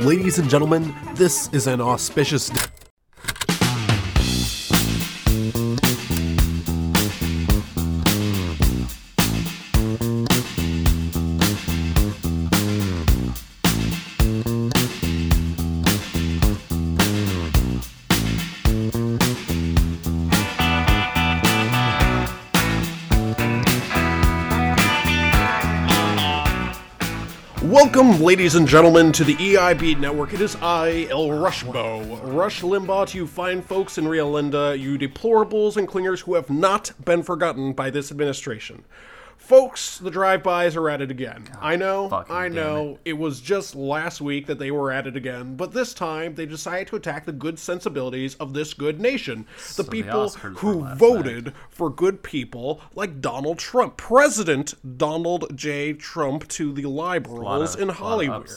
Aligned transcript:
Ladies 0.00 0.38
and 0.38 0.48
gentlemen, 0.48 0.94
this 1.14 1.52
is 1.52 1.66
an 1.66 1.82
auspicious. 1.82 2.50
Welcome, 2.50 2.79
ladies 28.30 28.54
and 28.54 28.68
gentlemen, 28.68 29.10
to 29.10 29.24
the 29.24 29.34
EIB 29.34 29.98
network. 29.98 30.32
It 30.32 30.40
is 30.40 30.54
I, 30.62 31.08
El 31.10 31.30
Rushbo. 31.30 32.20
Rush 32.32 32.60
Limbaugh 32.60 33.08
to 33.08 33.18
you 33.18 33.26
fine 33.26 33.60
folks 33.60 33.98
in 33.98 34.06
Rio 34.06 34.30
Linda, 34.30 34.78
you 34.78 34.96
deplorables 34.96 35.76
and 35.76 35.88
clingers 35.88 36.20
who 36.20 36.34
have 36.34 36.48
not 36.48 36.92
been 37.04 37.24
forgotten 37.24 37.72
by 37.72 37.90
this 37.90 38.12
administration. 38.12 38.84
Folks, 39.50 39.98
the 39.98 40.12
drive-bys 40.12 40.76
are 40.76 40.88
at 40.88 41.02
it 41.02 41.10
again. 41.10 41.42
I 41.60 41.74
know, 41.74 42.24
I 42.30 42.46
know. 42.46 43.00
It. 43.04 43.14
was 43.14 43.40
just 43.40 43.74
last 43.74 44.20
week 44.20 44.46
that 44.46 44.60
they 44.60 44.70
were 44.70 44.92
at 44.92 45.08
it 45.08 45.16
again, 45.16 45.56
but 45.56 45.72
this 45.72 45.92
time 45.92 46.36
they 46.36 46.46
decided 46.46 46.86
to 46.86 46.94
attack 46.94 47.26
the 47.26 47.32
good 47.32 47.58
sensibilities 47.58 48.36
of 48.36 48.52
this 48.54 48.72
good 48.74 49.00
nation. 49.00 49.48
The 49.76 49.82
the 49.82 49.90
people 49.90 50.26
Oscars 50.26 50.56
who 50.58 50.86
voted 50.94 51.52
for 51.68 51.90
good 51.90 52.22
people 52.22 52.80
like 52.94 53.20
Donald 53.20 53.58
Trump, 53.58 53.96
President 53.96 54.74
Donald 54.96 55.56
J. 55.56 55.94
Trump 55.94 56.46
to 56.50 56.72
the 56.72 56.84
liberals 56.86 57.74
of- 57.74 57.80
in 57.80 57.88
Hollywood. 57.88 58.48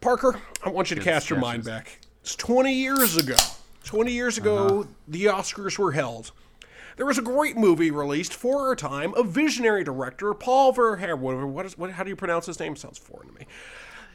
Parker, 0.00 0.40
I 0.64 0.70
want 0.70 0.88
you 0.88 0.96
to 0.96 1.02
cast 1.02 1.28
your 1.28 1.38
mind 1.40 1.62
back. 1.62 1.98
It's 2.22 2.34
20 2.36 2.72
years 2.72 3.18
ago. 3.18 3.36
20 3.84 4.12
years 4.12 4.38
ago, 4.38 4.80
Uh-huh. 4.80 4.88
the 5.06 5.26
Oscars 5.26 5.78
were 5.78 5.92
held. 5.92 6.32
There 6.96 7.06
was 7.06 7.18
a 7.18 7.22
great 7.22 7.56
movie 7.56 7.90
released 7.90 8.34
for 8.34 8.68
our 8.68 8.76
time. 8.76 9.14
A 9.16 9.24
visionary 9.24 9.82
director, 9.82 10.32
Paul 10.32 10.72
Verhoeven. 10.72 11.18
What, 11.18 11.36
what 11.48 11.66
is, 11.66 11.76
what, 11.76 11.90
how 11.92 12.04
do 12.04 12.10
you 12.10 12.16
pronounce 12.16 12.46
his 12.46 12.60
name? 12.60 12.76
Sounds 12.76 12.98
foreign 12.98 13.28
to 13.28 13.34
me. 13.34 13.46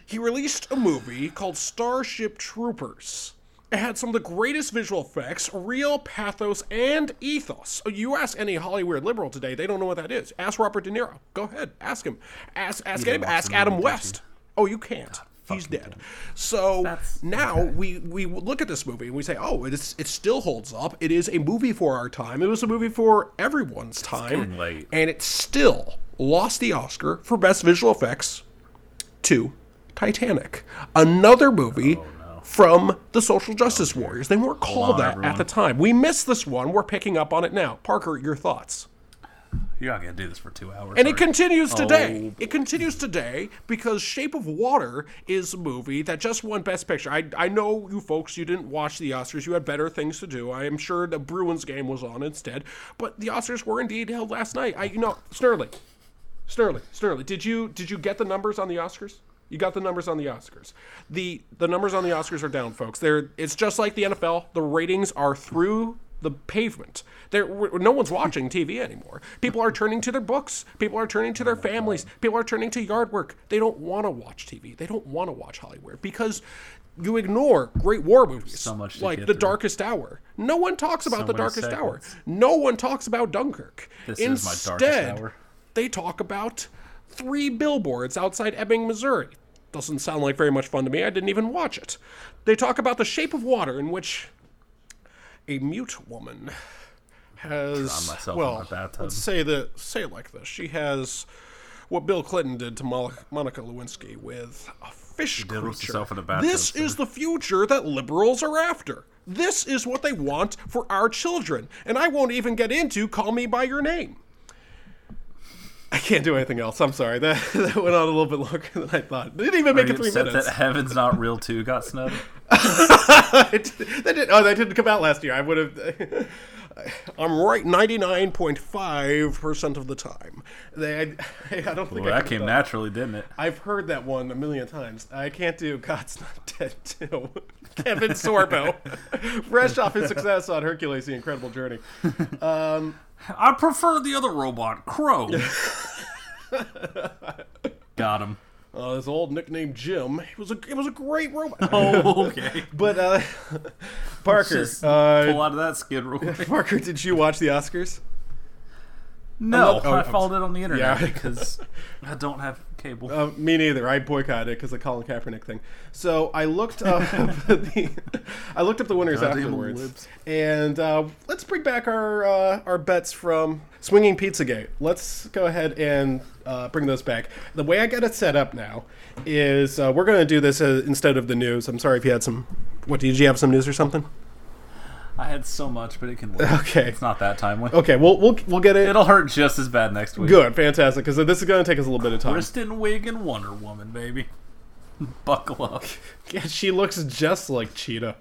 He 0.06 0.18
released 0.18 0.72
a 0.72 0.76
movie 0.76 1.30
called 1.30 1.58
Starship 1.58 2.38
Troopers. 2.38 3.34
It 3.72 3.78
had 3.78 3.98
some 4.00 4.10
of 4.10 4.14
the 4.14 4.20
greatest 4.20 4.74
visual 4.74 5.02
effects, 5.02 5.52
real 5.54 6.00
pathos, 6.00 6.64
and 6.72 7.12
ethos. 7.22 7.84
Oh, 7.86 7.90
you 7.90 8.16
ask 8.16 8.40
any 8.40 8.56
Hollywood 8.56 9.04
liberal 9.04 9.30
today, 9.30 9.54
they 9.54 9.68
don't 9.68 9.80
know 9.80 9.86
what 9.86 9.98
that 9.98 10.12
is. 10.12 10.34
Ask 10.40 10.58
Robert 10.58 10.86
De 10.86 10.90
Niro. 10.90 11.20
Go 11.36 11.44
ahead, 11.44 11.72
ask 11.80 12.08
him. 12.08 12.18
Ask 12.56 12.82
ask 12.88 13.06
him. 13.06 13.24
Ask 13.24 13.54
Adam 13.54 13.80
West. 13.80 14.24
Oh, 14.58 14.66
you 14.66 14.80
can't. 14.80 15.22
He's 15.56 15.68
dead. 15.68 15.96
So 16.36 16.84
That's- 16.84 17.20
now 17.22 17.64
we 17.64 18.00
we 18.00 18.26
look 18.26 18.62
at 18.62 18.68
this 18.68 18.86
movie 18.86 19.08
and 19.08 19.16
we 19.16 19.24
say, 19.24 19.36
oh, 19.40 19.66
it 19.66 19.74
is 19.74 19.96
it 19.98 20.08
still 20.08 20.42
holds 20.42 20.74
up. 20.74 20.96
It 21.00 21.12
is 21.12 21.30
a 21.30 21.40
movie 21.40 21.74
for 21.74 21.98
our 21.98 22.10
time. 22.10 22.42
It 22.42 22.48
was 22.48 22.64
a 22.64 22.68
movie 22.68 22.90
for 22.90 23.32
everyone's 23.40 24.02
time, 24.02 24.60
and 24.92 25.10
it 25.10 25.22
still 25.22 25.96
lost 26.18 26.60
the 26.60 26.74
Oscar 26.74 27.20
for 27.24 27.38
best 27.38 27.64
visual 27.64 27.92
effects 27.92 28.44
to 29.24 29.54
Titanic, 29.96 30.64
another 30.96 31.52
movie. 31.52 31.98
Oh, 31.98 32.06
from 32.42 32.98
the 33.12 33.22
social 33.22 33.54
justice 33.54 33.96
warriors. 33.96 34.28
They 34.28 34.36
weren't 34.36 34.60
called 34.60 35.00
on, 35.00 35.22
that 35.22 35.24
at 35.24 35.38
the 35.38 35.44
time. 35.44 35.78
We 35.78 35.94
missed 35.94 36.26
this 36.26 36.48
one. 36.48 36.74
We're 36.74 36.82
picking 36.82 37.16
up 37.16 37.32
on 37.32 37.44
it 37.46 37.54
now. 37.54 37.78
Parker, 37.84 38.18
your 38.18 38.36
thoughts? 38.36 38.88
You're 39.80 39.94
not 39.94 40.02
gonna 40.02 40.14
do 40.14 40.28
this 40.28 40.38
for 40.38 40.50
two 40.50 40.74
hours. 40.74 40.96
And 40.98 41.08
it 41.08 41.16
continues 41.16 41.74
today. 41.74 42.32
Oh. 42.32 42.36
It 42.40 42.52
continues 42.52 42.96
today 42.96 43.50
because 43.66 44.02
Shape 44.02 44.36
of 44.36 44.46
Water 44.46 45.06
is 45.28 45.54
a 45.54 45.58
movie 45.58 46.02
that 46.02 46.20
just 46.20 46.44
won 46.44 46.62
Best 46.62 46.88
Picture. 46.88 47.12
I, 47.12 47.26
I 47.38 47.48
know 47.48 47.88
you 47.90 48.02
folks, 48.02 48.36
you 48.36 48.44
didn't 48.44 48.70
watch 48.70 49.00
the 49.00 49.12
Oscars. 49.12 49.46
You 49.46 49.54
had 49.54 49.64
better 49.64 49.90
things 49.90 50.20
to 50.20 50.28
do. 50.28 50.52
I 50.52 50.66
am 50.66 50.78
sure 50.78 51.08
the 51.08 51.20
Bruins 51.20 51.64
game 51.64 51.88
was 51.88 52.04
on 52.04 52.24
instead. 52.24 52.66
But 52.98 53.20
the 53.20 53.28
Oscars 53.28 53.66
were 53.66 53.80
indeed 53.80 54.10
held 54.10 54.32
last 54.32 54.56
night. 54.56 54.76
I, 54.78 54.86
you 54.86 55.00
know, 55.00 55.18
Snurley, 55.32 55.74
Snurley, 56.48 56.82
Snurley. 56.94 57.26
Did 57.26 57.46
you 57.46 57.70
did 57.70 57.90
you 57.90 57.98
get 57.98 58.18
the 58.18 58.26
numbers 58.26 58.60
on 58.60 58.68
the 58.68 58.76
Oscars? 58.76 59.16
You 59.48 59.58
got 59.58 59.74
the 59.74 59.82
numbers 59.82 60.08
on 60.08 60.18
the 60.18 60.26
Oscars. 60.26 60.74
The 61.10 61.42
the 61.58 61.68
numbers 61.68 61.94
on 61.94 62.04
the 62.04 62.10
Oscars 62.10 62.44
are 62.44 62.50
down, 62.50 62.74
folks. 62.74 63.00
They're 63.00 63.32
it's 63.38 63.56
just 63.56 63.80
like 63.80 63.96
the 63.96 64.04
NFL. 64.04 64.46
The 64.54 64.62
ratings 64.62 65.12
are 65.14 65.36
through 65.36 65.98
the 66.22 66.32
pavement. 66.32 67.04
There, 67.32 67.48
no 67.80 67.92
one's 67.92 68.12
watching 68.12 68.50
TV 68.50 68.80
anymore. 68.80 69.22
People 69.42 69.62
are 69.62 69.72
turning 69.72 70.02
to 70.02 70.12
their 70.12 70.22
books. 70.22 70.66
People 70.80 70.98
are 70.98 71.08
turning 71.08 71.34
to 71.36 71.44
their 71.44 71.56
families. 71.56 72.06
People 72.22 72.38
are 72.38 72.44
turning 72.44 72.72
to 72.72 72.82
yard 72.82 73.12
work. 73.12 73.38
They 73.50 73.60
don't 73.60 73.78
want 73.78 74.06
to 74.06 74.10
watch 74.12 74.46
TV. 74.48 74.76
They 74.76 74.86
don't 74.88 75.06
want 75.08 75.28
to 75.30 75.32
watch 75.32 75.60
Hollywood 75.60 76.02
because 76.02 76.42
you 77.02 77.16
ignore 77.18 77.68
great 77.80 78.04
war 78.04 78.26
movies 78.26 78.60
So 78.60 78.76
much 78.76 79.02
like 79.02 79.20
The 79.20 79.28
through. 79.28 79.36
Darkest 79.36 79.82
Hour. 79.82 80.22
No 80.38 80.58
one 80.58 80.76
talks 80.76 81.06
about 81.06 81.22
So 81.22 81.26
The 81.28 81.34
Darkest 81.34 81.72
Hour. 81.72 82.02
No 82.26 82.56
one 82.56 82.76
talks 82.76 83.08
about 83.08 83.32
Dunkirk. 83.32 83.90
This 84.08 84.20
is 84.20 84.44
my 84.44 84.52
Instead, 84.52 84.80
darkest 84.80 85.22
hour. 85.22 85.34
they 85.76 85.88
talk 85.88 86.20
about 86.20 86.68
three 87.08 87.50
billboards 87.50 88.18
outside 88.18 88.54
Ebbing, 88.56 88.88
Missouri. 88.88 89.30
Doesn't 89.72 90.00
sound 90.00 90.24
like 90.24 90.36
very 90.36 90.52
much 90.52 90.68
fun 90.68 90.84
to 90.86 90.90
me. 90.90 91.04
I 91.04 91.10
didn't 91.12 91.30
even 91.30 91.54
watch 91.54 91.78
it. 91.78 91.98
They 92.46 92.56
talk 92.56 92.80
about 92.80 92.98
the 92.98 93.06
shape 93.06 93.34
of 93.36 93.44
water 93.44 93.80
in 93.80 93.92
which 93.92 94.28
a 95.50 95.60
mute 95.60 96.08
woman 96.08 96.52
has 97.38 98.08
myself 98.08 98.28
in 98.28 98.36
well, 98.36 98.60
my 98.60 98.64
bathtub. 98.66 99.02
let's 99.02 99.16
say 99.16 99.44
the 99.44 99.70
say 99.76 100.04
it 100.04 100.12
like 100.12 100.32
this. 100.32 100.48
She 100.48 100.68
has 100.68 101.26
what 101.90 102.06
Bill 102.06 102.22
Clinton 102.22 102.58
did 102.58 102.78
to 102.78 102.84
Monica 102.84 103.62
Lewinsky 103.62 104.16
with 104.16 104.70
a 104.84 104.92
fish 104.92 105.44
creature. 105.44 105.66
herself 105.66 106.12
in 106.12 106.20
a 106.20 106.22
bathtub, 106.22 106.50
This 106.50 106.76
is 106.76 106.96
the 106.96 107.06
future 107.06 107.66
that 107.66 107.86
liberals 107.86 108.44
are 108.44 108.58
after. 108.58 109.06
This 109.26 109.66
is 109.66 109.88
what 109.88 110.02
they 110.04 110.14
want 110.14 110.58
for 110.68 110.86
our 110.92 111.10
children. 111.10 111.68
And 111.86 111.98
I 111.98 112.08
won't 112.08 112.32
even 112.32 112.56
get 112.56 112.72
into 112.72 113.08
call 113.08 113.32
me 113.32 113.46
by 113.48 113.64
your 113.64 113.82
name. 113.82 114.18
I 115.92 115.98
can't 115.98 116.24
do 116.24 116.36
anything 116.36 116.60
else. 116.60 116.80
I'm 116.82 116.94
sorry. 116.94 117.18
That, 117.20 117.42
that 117.54 117.76
went 117.76 117.96
on 117.96 118.04
a 118.04 118.06
little 118.06 118.26
bit 118.28 118.38
longer 118.40 118.62
than 118.74 118.90
I 118.92 119.02
thought. 119.02 119.36
They 119.36 119.46
didn't 119.46 119.62
even 119.62 119.76
make 119.76 119.88
you 119.88 119.94
it 119.94 119.98
three 119.98 120.12
minutes. 120.12 120.46
that 120.46 120.54
Heaven's 120.54 120.94
Not 120.94 121.18
Real 121.18 121.38
2 121.38 121.64
got 121.64 121.84
snubbed? 121.86 122.14
that 122.50 123.62
did, 124.04 124.30
oh, 124.30 124.44
that 124.44 124.58
didn't 124.58 124.76
come 124.76 124.88
out 124.88 125.02
last 125.02 125.24
year. 125.24 125.34
I 125.34 125.42
would 125.42 125.58
have. 125.58 126.28
I'm 127.18 127.40
right 127.40 127.66
99.5% 127.66 129.78
of 129.78 129.88
the 129.88 129.96
time. 129.96 130.44
They, 130.78 131.16
I, 131.52 131.58
I 131.58 131.74
don't 131.74 131.90
think 131.90 132.06
Well, 132.06 132.14
I 132.14 132.22
that 132.22 132.30
came 132.30 132.46
naturally, 132.46 132.90
didn't 132.90 133.16
it? 133.16 133.26
I've 133.38 133.58
heard 133.60 133.88
that 133.88 134.06
one 134.06 134.32
a 134.32 134.36
million 134.36 134.68
times. 134.68 135.08
I 135.12 135.30
can't 135.30 135.58
do 135.58 135.78
God's 135.78 136.22
Not 136.22 136.54
Dead 136.58 136.76
too. 136.86 137.30
Kevin 137.76 138.12
Sorbo, 138.12 138.76
fresh 139.46 139.78
off 139.78 139.94
his 139.94 140.08
success 140.08 140.48
on 140.50 140.64
Hercules: 140.64 141.06
The 141.06 141.14
Incredible 141.14 141.50
Journey. 141.50 141.80
Um, 142.42 142.96
I 143.28 143.54
prefer 143.54 144.00
the 144.00 144.16
other 144.16 144.32
robot, 144.32 144.86
Crow. 144.86 145.28
got 147.96 148.22
him. 148.22 148.38
Uh, 148.74 148.96
his 148.96 149.08
old 149.08 149.32
nickname 149.32 149.74
Jim. 149.74 150.20
It 150.20 150.38
was 150.38 150.52
a 150.52 150.58
it 150.68 150.76
was 150.76 150.86
a 150.88 150.92
great 150.92 151.34
robot. 151.34 151.58
Oh, 151.74 152.28
okay. 152.28 152.66
But 152.74 153.00
uh, 153.00 153.22
Parker, 154.24 154.56
Just 154.56 154.84
uh, 154.84 155.26
pull 155.26 155.42
out 155.42 155.52
of 155.52 155.58
that 155.58 155.76
skid 155.78 156.04
real 156.06 156.20
quick. 156.20 156.48
Parker, 156.48 156.80
did 156.80 157.04
you 157.04 157.16
watch 157.16 157.40
the 157.40 157.48
Oscars? 157.48 158.00
No, 159.42 159.80
oh, 159.84 159.94
I 159.94 160.04
followed 160.04 160.36
it 160.36 160.42
on 160.42 160.52
the 160.54 160.64
internet 160.64 161.00
Yeah. 161.02 161.08
because 161.08 161.60
I 162.04 162.16
don't 162.16 162.40
have 162.40 162.60
cable. 162.78 163.12
Uh, 163.12 163.28
me 163.38 163.58
neither. 163.58 163.88
I 163.88 164.00
boycotted 164.00 164.50
it 164.52 164.58
because 164.58 164.74
of 164.74 164.80
the 164.80 164.84
Colin 164.84 165.06
Kaepernick 165.08 165.44
thing. 165.44 165.60
So 165.92 166.30
I 166.34 166.46
looked 166.46 166.82
up 166.82 167.02
the 167.48 167.90
I 168.56 168.62
looked 168.64 168.82
up 168.82 168.88
the 168.88 168.96
winners 168.98 169.22
Goddamn 169.22 169.46
afterwards, 169.46 169.82
libs. 169.82 170.08
and 170.26 170.80
uh, 170.80 171.06
let's 171.28 171.44
bring 171.44 171.64
back 171.64 171.88
our 171.88 172.26
uh, 172.26 172.62
our 172.66 172.78
bets 172.78 173.12
from 173.14 173.62
Swinging 173.80 174.18
Pizzagate. 174.18 174.68
Let's 174.80 175.28
go 175.28 175.46
ahead 175.46 175.80
and 175.80 176.22
uh, 176.46 176.68
bring 176.70 176.86
those 176.86 177.02
back. 177.02 177.30
The 177.56 177.64
way 177.64 177.80
I 177.80 177.88
got 177.88 178.04
it 178.04 178.16
set 178.16 178.36
up 178.36 178.54
now 178.54 178.84
is 179.26 179.80
uh, 179.80 179.92
we're 179.96 180.06
going 180.06 180.20
to 180.20 180.26
do 180.26 180.40
this 180.42 180.60
uh, 180.60 180.84
instead 180.86 181.16
of 181.18 181.28
the 181.28 181.36
news. 181.36 181.68
I'm 181.68 181.80
sorry 181.80 181.98
if 181.98 182.06
you 182.06 182.12
had 182.12 182.24
some. 182.24 182.46
What 182.88 183.00
did 183.00 183.18
you 183.20 183.28
have 183.28 183.38
some 183.40 183.52
news 183.52 183.68
or 183.68 183.74
something? 183.74 184.06
I 185.20 185.26
had 185.26 185.46
so 185.46 185.70
much, 185.70 186.00
but 186.00 186.08
it 186.08 186.18
can 186.18 186.32
wait. 186.32 186.50
Okay. 186.50 186.88
It's 186.88 187.02
not 187.02 187.20
that 187.20 187.38
timely. 187.38 187.72
Okay, 187.74 187.98
we'll 187.98 188.18
we'll 188.18 188.40
we'll 188.48 188.62
get 188.62 188.78
it. 188.78 188.88
It'll 188.88 189.04
hurt 189.04 189.30
just 189.30 189.60
as 189.60 189.68
bad 189.68 189.92
next 189.94 190.18
week. 190.18 190.30
Good, 190.30 190.56
fantastic, 190.56 191.04
because 191.04 191.18
this 191.18 191.40
is 191.40 191.46
going 191.46 191.62
to 191.62 191.70
take 191.70 191.78
us 191.78 191.86
a 191.86 191.90
little 191.90 192.02
bit 192.02 192.14
of 192.14 192.22
time. 192.22 192.32
Kristen 192.32 192.80
Wiig 192.80 193.06
and 193.06 193.26
Wonder 193.26 193.52
Woman, 193.52 193.92
baby. 193.92 194.28
Buckle 195.26 195.66
up. 195.66 195.84
Yeah, 196.32 196.42
she 196.42 196.70
looks 196.70 197.04
just 197.04 197.50
like 197.50 197.74
Cheetah. 197.74 198.16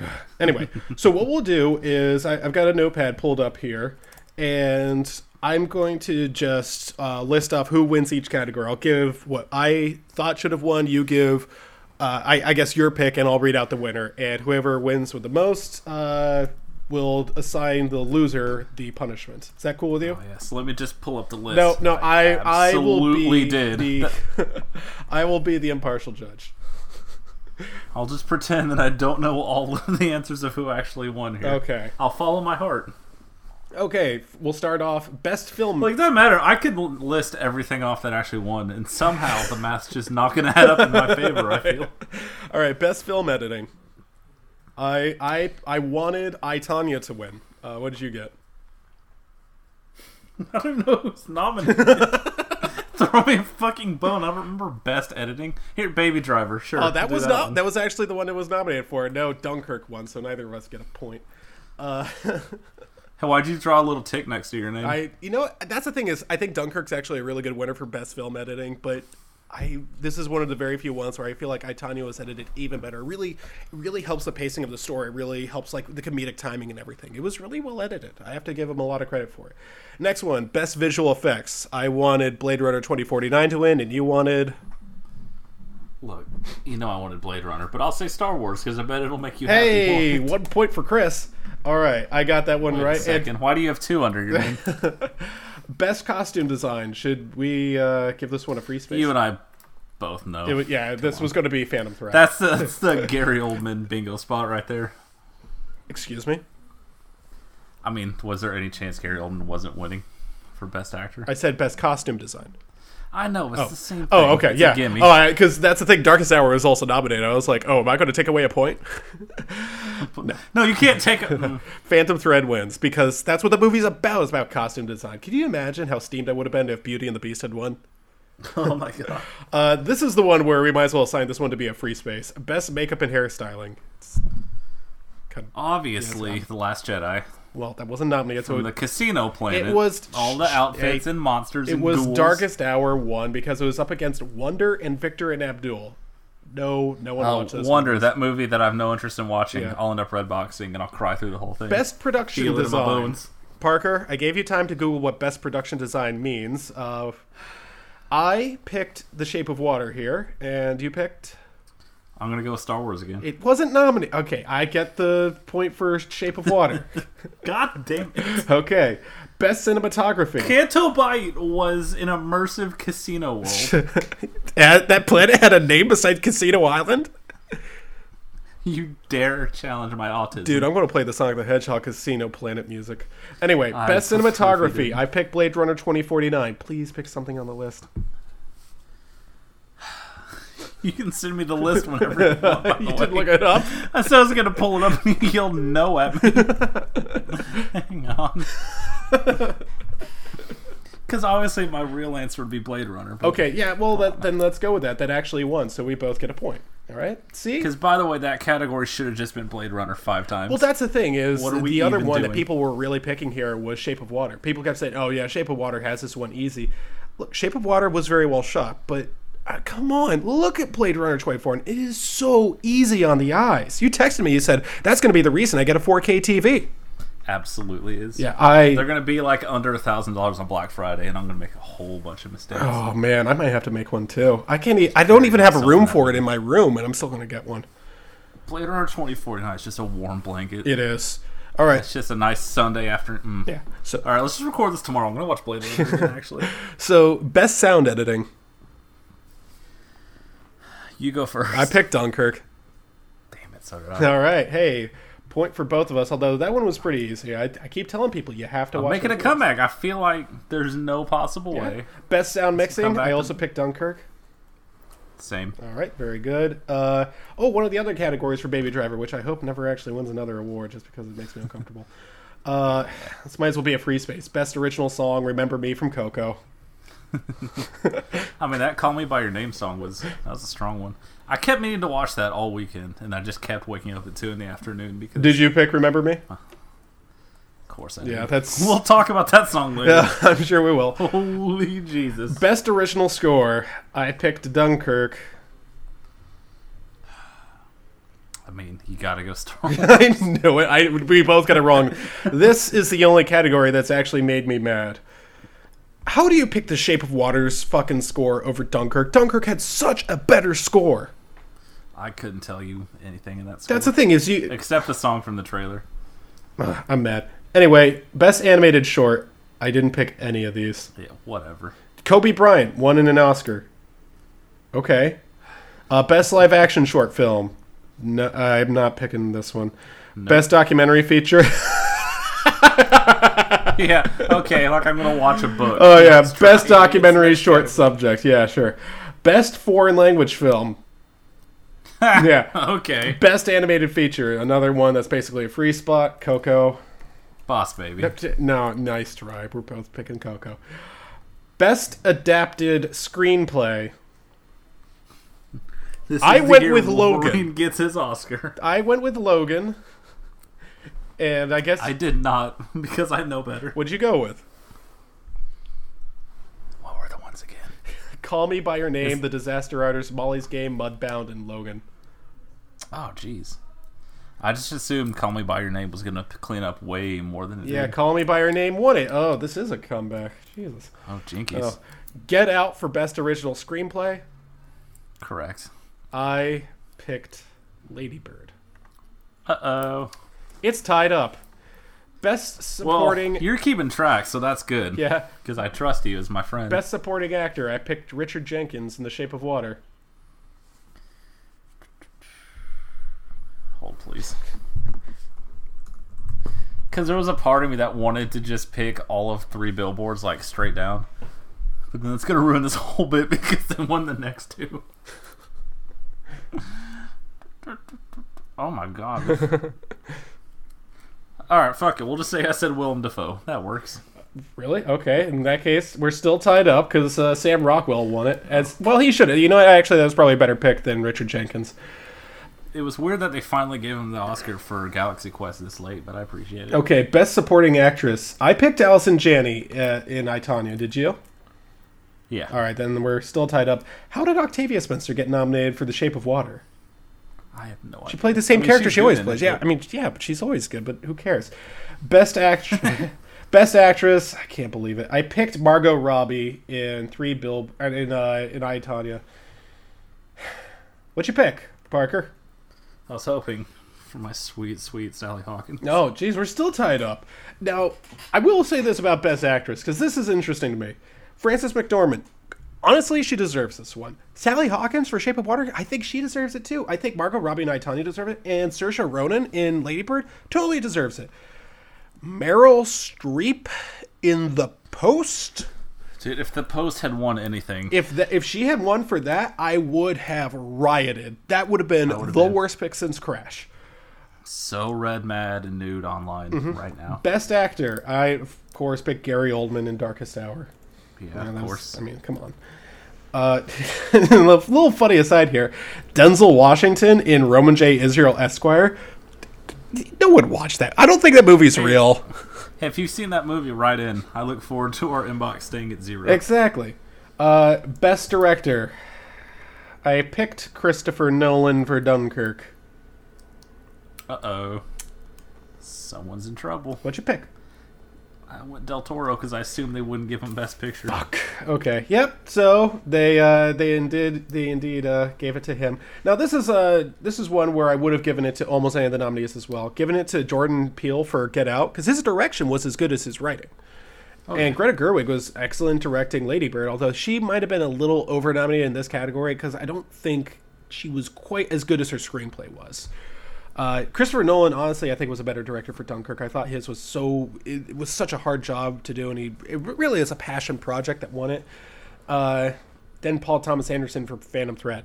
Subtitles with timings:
[0.40, 3.98] Anyway, so what we'll do is I, I've got a notepad pulled up here,
[4.38, 8.68] and I'm going to just uh, list off who wins each category.
[8.68, 10.86] I'll give what I thought should have won.
[10.86, 11.48] You give,
[12.00, 14.14] uh, I, I guess, your pick, and I'll read out the winner.
[14.18, 16.46] And whoever wins with the most uh,
[16.88, 19.50] will assign the loser the punishment.
[19.56, 20.18] Is that cool with you?
[20.20, 20.52] Oh, yes.
[20.52, 21.56] Let me just pull up the list.
[21.56, 23.78] No, no, I, I will absolutely be did.
[23.78, 24.10] the,
[25.10, 26.54] I will be the impartial judge.
[27.94, 31.38] I'll just pretend that I don't know all of the answers of who actually won
[31.38, 31.48] here.
[31.48, 31.90] Okay.
[31.98, 32.92] I'll follow my heart.
[33.74, 35.80] Okay, we'll start off best film.
[35.80, 36.40] Like, it doesn't matter.
[36.40, 40.46] I could list everything off that actually won, and somehow the math's just not going
[40.46, 41.86] to add up in my favor, I feel.
[42.54, 43.68] All right, best film editing.
[44.76, 47.40] I I I wanted I Tonya to win.
[47.62, 48.32] Uh, what did you get?
[50.54, 51.86] I don't know who's nominated.
[52.94, 54.22] Throw me a fucking bone.
[54.24, 55.54] I don't remember best editing.
[55.76, 56.82] Here, Baby Driver, sure.
[56.82, 57.44] Oh, that was that not.
[57.46, 57.54] one.
[57.54, 59.08] That was actually the one that was nominated for.
[59.08, 61.22] No, Dunkirk won, so neither of us get a point.
[61.78, 62.08] Uh,
[63.20, 64.86] Why'd you draw a little tick next to your name?
[64.86, 67.74] I, you know, that's the thing is, I think Dunkirk's actually a really good winner
[67.74, 69.02] for best film editing, but
[69.50, 72.04] I this is one of the very few ones where I feel like I Tonya
[72.04, 73.02] was edited even better.
[73.02, 73.38] Really,
[73.72, 75.10] really helps the pacing of the story.
[75.10, 77.14] Really helps like the comedic timing and everything.
[77.14, 78.12] It was really well edited.
[78.24, 79.56] I have to give him a lot of credit for it.
[79.98, 81.66] Next one, best visual effects.
[81.72, 84.54] I wanted Blade Runner 2049 to win, and you wanted.
[86.00, 86.26] Look,
[86.64, 89.18] you know I wanted Blade Runner, but I'll say Star Wars because I bet it'll
[89.18, 89.66] make you happy.
[89.66, 91.28] Hey, one point for Chris.
[91.64, 92.96] All right, I got that one Wait a right.
[92.96, 93.40] And second.
[93.40, 94.58] Why do you have two under your name?
[95.68, 96.92] best costume design.
[96.92, 99.00] Should we uh, give this one a free space?
[99.00, 99.38] you and I
[99.98, 100.54] both know.
[100.54, 102.14] Was- yeah, this was going to be Phantom Thread.
[102.14, 104.92] that's, the, that's the Gary Oldman bingo spot right there.
[105.88, 106.40] Excuse me.
[107.84, 110.04] I mean, was there any chance Gary Oldman wasn't winning
[110.54, 111.24] for Best Actor?
[111.26, 112.54] I said best costume design.
[113.12, 114.08] I know, it's the same thing.
[114.12, 114.74] Oh, okay, It's a yeah.
[114.74, 115.00] gimme.
[115.02, 116.02] Oh, because that's the thing.
[116.02, 117.24] Darkest Hour is also nominated.
[117.24, 118.78] I was like, oh, am I going to take away a point?
[120.54, 121.28] no, you can't take it.
[121.38, 121.60] Mm.
[121.84, 124.22] Phantom Thread wins because that's what the movie's about.
[124.22, 125.20] It's about costume design.
[125.20, 127.54] Can you imagine how steamed I would have been if Beauty and the Beast had
[127.54, 127.76] won?
[128.56, 129.22] oh my god.
[129.52, 131.66] Uh, this is the one where we might as well assign this one to be
[131.68, 132.32] a free space.
[132.32, 133.76] Best makeup and hairstyling.
[135.30, 137.24] Kind of, Obviously, Yes, The Last Jedi.
[137.54, 139.66] Well, that wasn't nominated, so From it, the casino planet.
[139.68, 142.16] it was- all the outfits and monsters it and was ghouls.
[142.16, 145.96] Darkest Hour one because it was up against Wonder and Victoria and Abdul.
[146.54, 147.66] No, no one Oh, watched this.
[147.66, 149.62] Wonder, that movie that I have no interest in watching.
[149.62, 149.74] Yeah.
[149.78, 151.68] I'll end up red boxing and I'll cry through the whole thing.
[151.68, 152.84] Best production Feel it in my design.
[152.86, 153.28] bones.
[153.60, 156.70] Parker, I gave you time to Google what best production design means.
[156.76, 157.12] Uh,
[158.10, 161.36] I picked The Shape of Water here, and you picked.
[162.20, 163.20] I'm gonna go with Star Wars again.
[163.24, 164.14] It wasn't nominated.
[164.14, 166.86] Okay, I get the point for Shape of Water.
[167.44, 168.50] God damn it.
[168.50, 168.98] okay,
[169.38, 170.40] best cinematography.
[170.46, 173.88] Canto Bight was an immersive casino world.
[174.56, 177.10] That planet had a name besides Casino Island.
[178.64, 180.42] you dare challenge my autism.
[180.44, 183.06] Dude, I'm going to play the Sonic the Hedgehog Casino Planet music.
[183.40, 184.94] Anyway, I best prefer if you cinematography.
[184.96, 186.56] I picked Blade Runner 2049.
[186.56, 187.86] Please pick something on the list.
[190.88, 192.80] You can send me the list whenever you want.
[192.80, 193.62] you did look it up.
[193.92, 196.30] I said I was gonna pull it up and you yelled no at me.
[197.74, 198.44] Hang on.
[201.06, 203.18] Because obviously my real answer would be Blade Runner.
[203.22, 204.98] Okay, yeah, well, that, then let's go with that.
[204.98, 206.60] That actually won, so we both get a point.
[206.90, 207.18] All right?
[207.34, 207.56] See?
[207.56, 210.50] Because by the way, that category should have just been Blade Runner five times.
[210.50, 212.36] Well, that's the thing is What are we the other even one that doing?
[212.36, 214.36] people were really picking here was Shape of Water.
[214.36, 216.72] People kept saying, "Oh yeah, Shape of Water has this one easy."
[217.16, 219.08] Look, Shape of Water was very well shot, but
[219.64, 223.80] come on, look at Blade Runner 24, and it is so easy on the eyes.
[223.82, 226.20] You texted me, you said that's going to be the reason I get a 4K
[226.20, 226.68] TV.
[227.26, 228.18] absolutely is.
[228.18, 228.74] Yeah, I.
[228.74, 231.54] They're gonna be like under a thousand dollars on Black Friday, and I'm gonna make
[231.54, 232.60] a whole bunch of mistakes.
[232.62, 234.44] Oh man, I might have to make one too.
[234.48, 234.78] I can't.
[234.78, 237.08] E- I don't even have a room for it in my room, and I'm still
[237.08, 237.64] going to get one.
[238.46, 240.66] Blade Runner 2049 is just a warm blanket.
[240.66, 241.20] It is.
[241.58, 241.80] All right.
[241.80, 243.44] It's just a nice Sunday afternoon.
[243.44, 243.48] Mm.
[243.48, 243.60] Yeah.
[243.82, 245.08] So, All right, let's just record this tomorrow.
[245.08, 246.46] I'm gonna watch Blade Runner again, actually.
[246.78, 248.26] so best sound editing.
[250.98, 251.56] You go first.
[251.56, 252.42] I picked Dunkirk.
[253.30, 254.12] Damn it, so did I.
[254.12, 254.48] All right.
[254.48, 254.90] Hey,
[255.28, 256.10] point for both of us.
[256.10, 257.36] Although that one was pretty easy.
[257.36, 258.90] I, I keep telling people you have to watch.
[258.92, 259.58] Make it a those comeback.
[259.58, 261.78] I feel like there's no possible movies.
[261.78, 261.84] way.
[262.08, 262.84] Best sound mixing.
[262.84, 264.00] come back I to- also picked Dunkirk.
[265.18, 265.52] Same.
[265.62, 265.92] All right.
[265.96, 266.60] Very good.
[266.68, 269.92] Uh, oh, one of the other categories for Baby Driver, which I hope never actually
[269.92, 271.86] wins another award, just because it makes me uncomfortable.
[272.44, 272.84] Uh,
[273.24, 274.28] this might as well be a free space.
[274.28, 275.24] Best original song.
[275.24, 276.38] Remember me from Coco.
[278.40, 280.94] I mean, that "Call Me by Your Name" song was that was a strong one.
[281.28, 284.14] I kept meaning to watch that all weekend, and I just kept waking up at
[284.14, 286.18] two in the afternoon because, Did you pick Remember Me?
[286.30, 286.38] of
[287.68, 288.12] course, I did.
[288.12, 288.30] Yeah, did.
[288.30, 288.60] that's.
[288.66, 289.90] We'll talk about that song later.
[289.92, 290.92] Yeah, I'm sure we will.
[290.92, 292.38] Holy Jesus!
[292.38, 293.66] Best original score.
[293.94, 295.18] I picked Dunkirk.
[298.46, 299.78] I mean, you gotta go Star Wars.
[299.80, 300.08] I
[300.42, 300.64] know it.
[300.66, 301.94] I we both got it wrong.
[302.24, 305.00] this is the only category that's actually made me mad.
[306.08, 309.12] How do you pick the Shape of Water's fucking score over Dunkirk?
[309.12, 311.10] Dunkirk had such a better score.
[311.94, 314.50] I couldn't tell you anything in that score That's the thing is you.
[314.50, 315.82] except the song from the trailer.
[316.58, 317.28] Ugh, I'm mad.
[317.54, 319.28] Anyway, best animated short.
[319.60, 320.92] I didn't pick any of these.
[320.96, 321.74] Yeah, whatever.
[322.06, 323.66] Kobe Bryant won in an Oscar.
[324.72, 325.18] Okay.
[325.90, 327.54] Uh, best live action short film.
[327.98, 329.72] No, I'm not picking this one.
[330.16, 331.42] Best documentary feature.
[333.78, 334.04] yeah.
[334.30, 334.68] Okay.
[334.68, 335.78] Like I'm gonna watch a book.
[335.80, 338.24] oh yeah, It's best trying- documentary it's- short subject.
[338.24, 338.76] Yeah, sure.
[339.22, 340.76] Best foreign language film.
[342.02, 342.50] yeah.
[342.54, 343.16] Okay.
[343.20, 344.36] Best animated feature.
[344.36, 346.20] Another one that's basically a free spot.
[346.20, 346.78] Coco.
[347.46, 348.04] Boss baby.
[348.38, 349.48] No, nice try.
[349.52, 350.58] We're both picking Coco.
[351.56, 353.90] Best adapted screenplay.
[356.08, 357.52] This I the went year with Wolverine Logan.
[357.54, 358.54] Gets his Oscar.
[358.62, 359.74] I went with Logan.
[361.18, 363.70] And I guess I did not because I know better.
[363.72, 364.44] what'd you go with?
[366.82, 367.56] What were the ones again?
[368.22, 371.82] Call Me by Your Name, The Disaster Artist, Molly's Game, Mudbound, and Logan.
[372.92, 373.56] Oh, jeez.
[374.40, 377.58] I just assumed "Call Me by Your Name" was gonna clean up way more than
[377.60, 377.74] it did.
[377.74, 377.92] Yeah, did.
[377.92, 379.08] Call Me by Your Name won it.
[379.10, 380.32] Oh, this is a comeback.
[380.54, 380.90] Jesus.
[381.08, 381.60] Oh, jinkies.
[381.62, 381.78] Oh.
[382.28, 384.20] Get Out for Best Original Screenplay.
[385.20, 385.70] Correct.
[386.12, 386.64] I
[386.98, 387.42] picked
[387.90, 388.52] Ladybird.
[389.46, 390.10] Uh oh.
[390.62, 391.36] It's tied up.
[392.20, 393.36] Best Well, supporting.
[393.36, 394.98] you're keeping track, so that's good.
[394.98, 395.26] yeah.
[395.42, 396.68] Because I trust you as my friend.
[396.68, 397.70] Best supporting actor.
[397.70, 399.78] I picked Richard Jenkins in The Shape of Water.
[403.78, 404.34] Hold, please.
[406.90, 409.70] Because there was a part of me that wanted to just pick all of three
[409.70, 411.06] billboards, like straight down.
[411.92, 414.82] But then it's going to ruin this whole bit because they won the next two.
[418.58, 419.72] oh my god.
[421.50, 422.04] Alright, fuck it.
[422.04, 423.40] We'll just say I said Willem Dafoe.
[423.46, 424.00] That works.
[424.56, 424.84] Really?
[424.84, 425.26] Okay.
[425.26, 428.44] In that case, we're still tied up because uh, Sam Rockwell won it.
[428.48, 429.38] As well, he should have.
[429.38, 431.74] You know, actually, that was probably a better pick than Richard Jenkins.
[432.74, 436.04] It was weird that they finally gave him the Oscar for Galaxy Quest this late,
[436.04, 436.74] but I appreciate it.
[436.74, 438.36] Okay, best supporting actress.
[438.40, 440.76] I picked Allison Janney uh, in I Tonya.
[440.76, 441.16] Did you?
[442.28, 442.48] Yeah.
[442.52, 443.84] All right, then we're still tied up.
[444.10, 446.62] How did Octavia Spencer get nominated for The Shape of Water?
[447.58, 448.10] I have no idea.
[448.10, 449.42] She played the same I mean, character she always plays.
[449.42, 450.84] it, Yeah, I mean, yeah, but she's always good.
[450.84, 451.50] But who cares?
[452.00, 452.72] Best act,
[453.50, 454.34] best actress.
[454.34, 455.08] I can't believe it.
[455.10, 459.20] I picked Margot Robbie in three bill uh, in uh, in I Tonya.
[461.14, 462.30] What'd you pick, Parker?
[463.08, 463.66] I was hoping
[464.08, 465.80] for my sweet, sweet Sally Hawkins.
[465.86, 467.26] Oh, geez, we're still tied up.
[467.60, 467.92] Now,
[468.32, 470.94] I will say this about Best Actress because this is interesting to me.
[471.36, 472.22] Frances McDormand,
[472.82, 474.16] honestly, she deserves this one.
[474.34, 476.86] Sally Hawkins for Shape of Water, I think she deserves it too.
[476.88, 480.80] I think Margot Robbie and I, Tonya deserve it, and Saoirse Ronan in Ladybird totally
[480.80, 481.30] deserves it.
[482.24, 483.68] Meryl Streep
[484.22, 485.66] in The Post.
[486.20, 489.54] Dude, if the post had won anything, If the, if she had won for that,
[489.56, 491.36] I would have rioted.
[491.46, 493.68] That would have been the been- worst pick since Crash.
[494.42, 496.72] so red, mad, and nude online Mm-hmm.
[496.72, 497.20] right now.
[497.22, 500.66] Best actor, I of course picked Gary Oldman in Darkest Hour.
[501.20, 501.96] Yeah, Yeah, of that's- course.
[501.98, 502.54] I mean, come on.
[503.34, 503.60] Uh,
[504.12, 505.72] a little funny aside here.
[506.14, 507.98] Denzel Washington in Roman J.
[507.98, 508.96] Israel Esquire.
[510.20, 510.94] No one watched that.
[510.96, 512.24] I don't think that movie's real.
[512.78, 514.24] Hey, if you've seen that movie, write in.
[514.34, 516.28] I look forward to our inbox staying at zero.
[516.30, 516.96] Exactly.
[517.38, 518.92] Uh, best director.
[520.04, 522.64] I picked Christopher Nolan for Dunkirk.
[524.28, 524.82] Uh oh.
[525.80, 526.98] Someone's in trouble.
[527.02, 527.42] What'd you pick?
[528.50, 531.08] I went Del Toro because I assumed they wouldn't give him Best Picture.
[531.66, 532.06] Okay.
[532.08, 532.48] Yep.
[532.48, 535.98] So they uh, they indeed they indeed uh, gave it to him.
[536.24, 538.96] Now this is uh this is one where I would have given it to almost
[538.96, 539.90] any of the nominees as well.
[539.90, 543.24] Given it to Jordan Peele for Get Out because his direction was as good as
[543.24, 543.70] his writing.
[544.48, 548.24] And Greta Gerwig was excellent directing Lady Bird, although she might have been a little
[548.28, 552.08] over nominated in this category because I don't think she was quite as good as
[552.10, 553.10] her screenplay was.
[553.78, 556.40] Uh, Christopher Nolan, honestly, I think was a better director for Dunkirk.
[556.40, 559.54] I thought his was so it, was such a hard job to do, and he
[559.68, 561.64] it really is a passion project that won it.
[562.28, 562.72] Uh,
[563.20, 565.04] then Paul Thomas Anderson for Phantom Thread.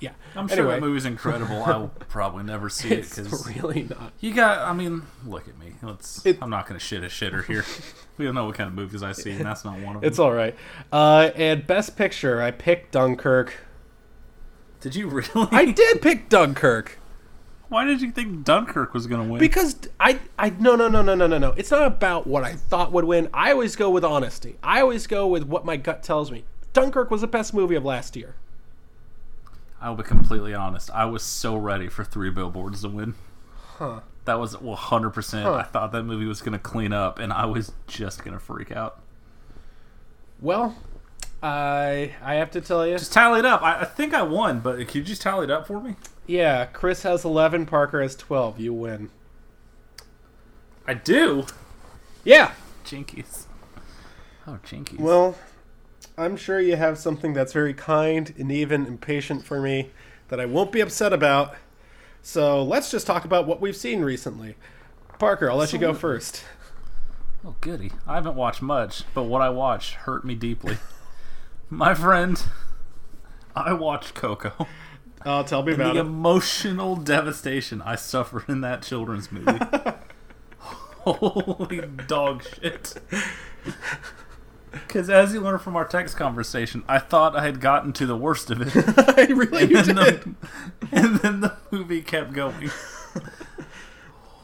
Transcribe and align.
Yeah, 0.00 0.12
I'm 0.34 0.48
sure 0.48 0.58
anyway, 0.58 0.74
that 0.74 0.80
movie's 0.80 1.04
incredible. 1.04 1.64
I 1.64 1.76
will 1.76 1.88
probably 2.08 2.44
never 2.44 2.70
see 2.70 2.92
it 2.92 3.08
because 3.08 3.46
really 3.46 3.82
not. 3.82 4.12
you 4.20 4.32
got. 4.32 4.66
I 4.66 4.72
mean, 4.72 5.02
look 5.26 5.48
at 5.48 5.58
me. 5.58 5.74
Let's. 5.82 6.24
It- 6.24 6.38
I'm 6.40 6.50
not 6.50 6.66
gonna 6.66 6.80
shit 6.80 7.02
a 7.04 7.08
shitter 7.08 7.44
here. 7.44 7.64
we 8.16 8.24
don't 8.24 8.34
know 8.34 8.46
what 8.46 8.54
kind 8.54 8.68
of 8.68 8.74
movies 8.74 9.02
I 9.02 9.12
see, 9.12 9.32
and 9.32 9.44
that's 9.44 9.66
not 9.66 9.78
one 9.80 9.96
of 9.96 10.00
them. 10.00 10.08
It's 10.08 10.18
all 10.18 10.32
right. 10.32 10.56
Uh, 10.90 11.30
and 11.34 11.66
Best 11.66 11.94
Picture, 11.96 12.40
I 12.40 12.52
picked 12.52 12.92
Dunkirk. 12.92 13.54
Did 14.80 14.94
you 14.94 15.08
really? 15.08 15.48
I 15.50 15.66
did 15.72 16.00
pick 16.00 16.28
Dunkirk. 16.30 16.97
Why 17.68 17.84
did 17.84 18.00
you 18.00 18.10
think 18.10 18.44
Dunkirk 18.44 18.94
was 18.94 19.06
gonna 19.06 19.24
win? 19.24 19.38
Because 19.38 19.76
I, 20.00 20.20
I 20.38 20.50
no 20.50 20.74
no 20.74 20.88
no 20.88 21.02
no 21.02 21.14
no 21.14 21.26
no 21.26 21.38
no. 21.38 21.52
It's 21.52 21.70
not 21.70 21.86
about 21.86 22.26
what 22.26 22.44
I 22.44 22.54
thought 22.54 22.92
would 22.92 23.04
win. 23.04 23.28
I 23.34 23.52
always 23.52 23.76
go 23.76 23.90
with 23.90 24.04
honesty. 24.04 24.56
I 24.62 24.80
always 24.80 25.06
go 25.06 25.26
with 25.26 25.44
what 25.44 25.64
my 25.64 25.76
gut 25.76 26.02
tells 26.02 26.30
me. 26.30 26.44
Dunkirk 26.72 27.10
was 27.10 27.20
the 27.20 27.26
best 27.26 27.52
movie 27.52 27.74
of 27.74 27.84
last 27.84 28.16
year. 28.16 28.36
I 29.80 29.90
will 29.90 29.96
be 29.96 30.02
completely 30.02 30.54
honest. 30.54 30.90
I 30.90 31.04
was 31.04 31.22
so 31.22 31.56
ready 31.56 31.88
for 31.88 32.04
Three 32.04 32.30
Billboards 32.30 32.82
to 32.82 32.88
win. 32.88 33.14
Huh. 33.76 34.00
That 34.24 34.40
was 34.40 34.56
100%. 34.56 35.42
Huh. 35.42 35.54
I 35.54 35.62
thought 35.62 35.92
that 35.92 36.02
movie 36.02 36.26
was 36.26 36.40
going 36.40 36.52
to 36.52 36.58
clean 36.58 36.92
up, 36.92 37.18
and 37.18 37.32
I 37.32 37.46
was 37.46 37.72
just 37.86 38.24
going 38.24 38.36
to 38.36 38.40
freak 38.40 38.72
out. 38.72 39.00
Well, 40.40 40.76
I 41.42 42.14
I 42.22 42.34
have 42.34 42.50
to 42.52 42.60
tell 42.60 42.86
you, 42.86 42.98
Just 42.98 43.12
tally 43.12 43.40
it 43.40 43.46
up. 43.46 43.62
I, 43.62 43.80
I 43.80 43.84
think 43.84 44.14
I 44.14 44.22
won, 44.22 44.60
but 44.60 44.76
could 44.78 44.94
you 44.96 45.02
just 45.02 45.22
tally 45.22 45.44
it 45.44 45.50
up 45.50 45.66
for 45.66 45.80
me? 45.80 45.96
Yeah, 46.28 46.66
Chris 46.66 47.02
has 47.02 47.24
eleven, 47.24 47.66
Parker 47.66 48.00
has 48.00 48.14
twelve. 48.14 48.60
You 48.60 48.72
win. 48.72 49.10
I 50.86 50.94
do. 50.94 51.46
Yeah. 52.22 52.52
Jinkies. 52.84 53.46
Oh, 54.46 54.58
jinkies. 54.64 55.00
Well, 55.00 55.36
I'm 56.16 56.36
sure 56.36 56.60
you 56.60 56.76
have 56.76 56.96
something 56.98 57.32
that's 57.32 57.52
very 57.52 57.74
kind 57.74 58.32
and 58.38 58.52
even 58.52 58.86
impatient 58.86 59.44
for 59.44 59.60
me 59.60 59.90
that 60.28 60.40
I 60.40 60.46
won't 60.46 60.72
be 60.72 60.80
upset 60.80 61.12
about. 61.12 61.54
So 62.22 62.62
let's 62.62 62.90
just 62.90 63.06
talk 63.06 63.24
about 63.24 63.46
what 63.46 63.60
we've 63.60 63.76
seen 63.76 64.02
recently. 64.02 64.56
Parker, 65.18 65.50
I'll 65.50 65.56
let 65.56 65.72
you 65.72 65.78
go 65.78 65.94
first. 65.94 66.44
Oh, 67.44 67.54
goody. 67.60 67.92
I 68.06 68.14
haven't 68.14 68.36
watched 68.36 68.62
much, 68.62 69.04
but 69.14 69.24
what 69.24 69.42
I 69.42 69.48
watched 69.48 69.94
hurt 69.94 70.24
me 70.24 70.34
deeply. 70.34 70.78
My 71.70 71.94
friend, 71.94 72.42
I 73.54 73.72
watched 73.72 74.14
Coco. 74.14 74.66
Oh, 75.26 75.42
tell 75.42 75.62
me 75.62 75.72
about 75.72 75.94
the 75.94 76.00
it. 76.00 76.06
emotional 76.06 76.96
devastation 76.96 77.82
I 77.82 77.96
suffered 77.96 78.44
in 78.48 78.60
that 78.62 78.82
children's 78.82 79.30
movie. 79.32 79.58
Holy 81.00 81.80
dog 82.06 82.44
shit. 82.44 82.94
Because 84.70 85.08
as 85.10 85.32
you 85.32 85.40
learned 85.40 85.62
from 85.62 85.76
our 85.76 85.86
text 85.86 86.16
conversation, 86.16 86.84
I 86.88 86.98
thought 86.98 87.34
I 87.34 87.42
had 87.42 87.60
gotten 87.60 87.92
to 87.94 88.06
the 88.06 88.16
worst 88.16 88.50
of 88.50 88.60
it. 88.60 88.72
I 89.18 89.26
really 89.32 89.62
and, 89.62 89.70
did. 89.70 89.96
the, 89.96 90.34
and 90.92 91.16
then 91.16 91.40
the 91.40 91.56
movie 91.70 92.02
kept 92.02 92.32
going. 92.32 92.70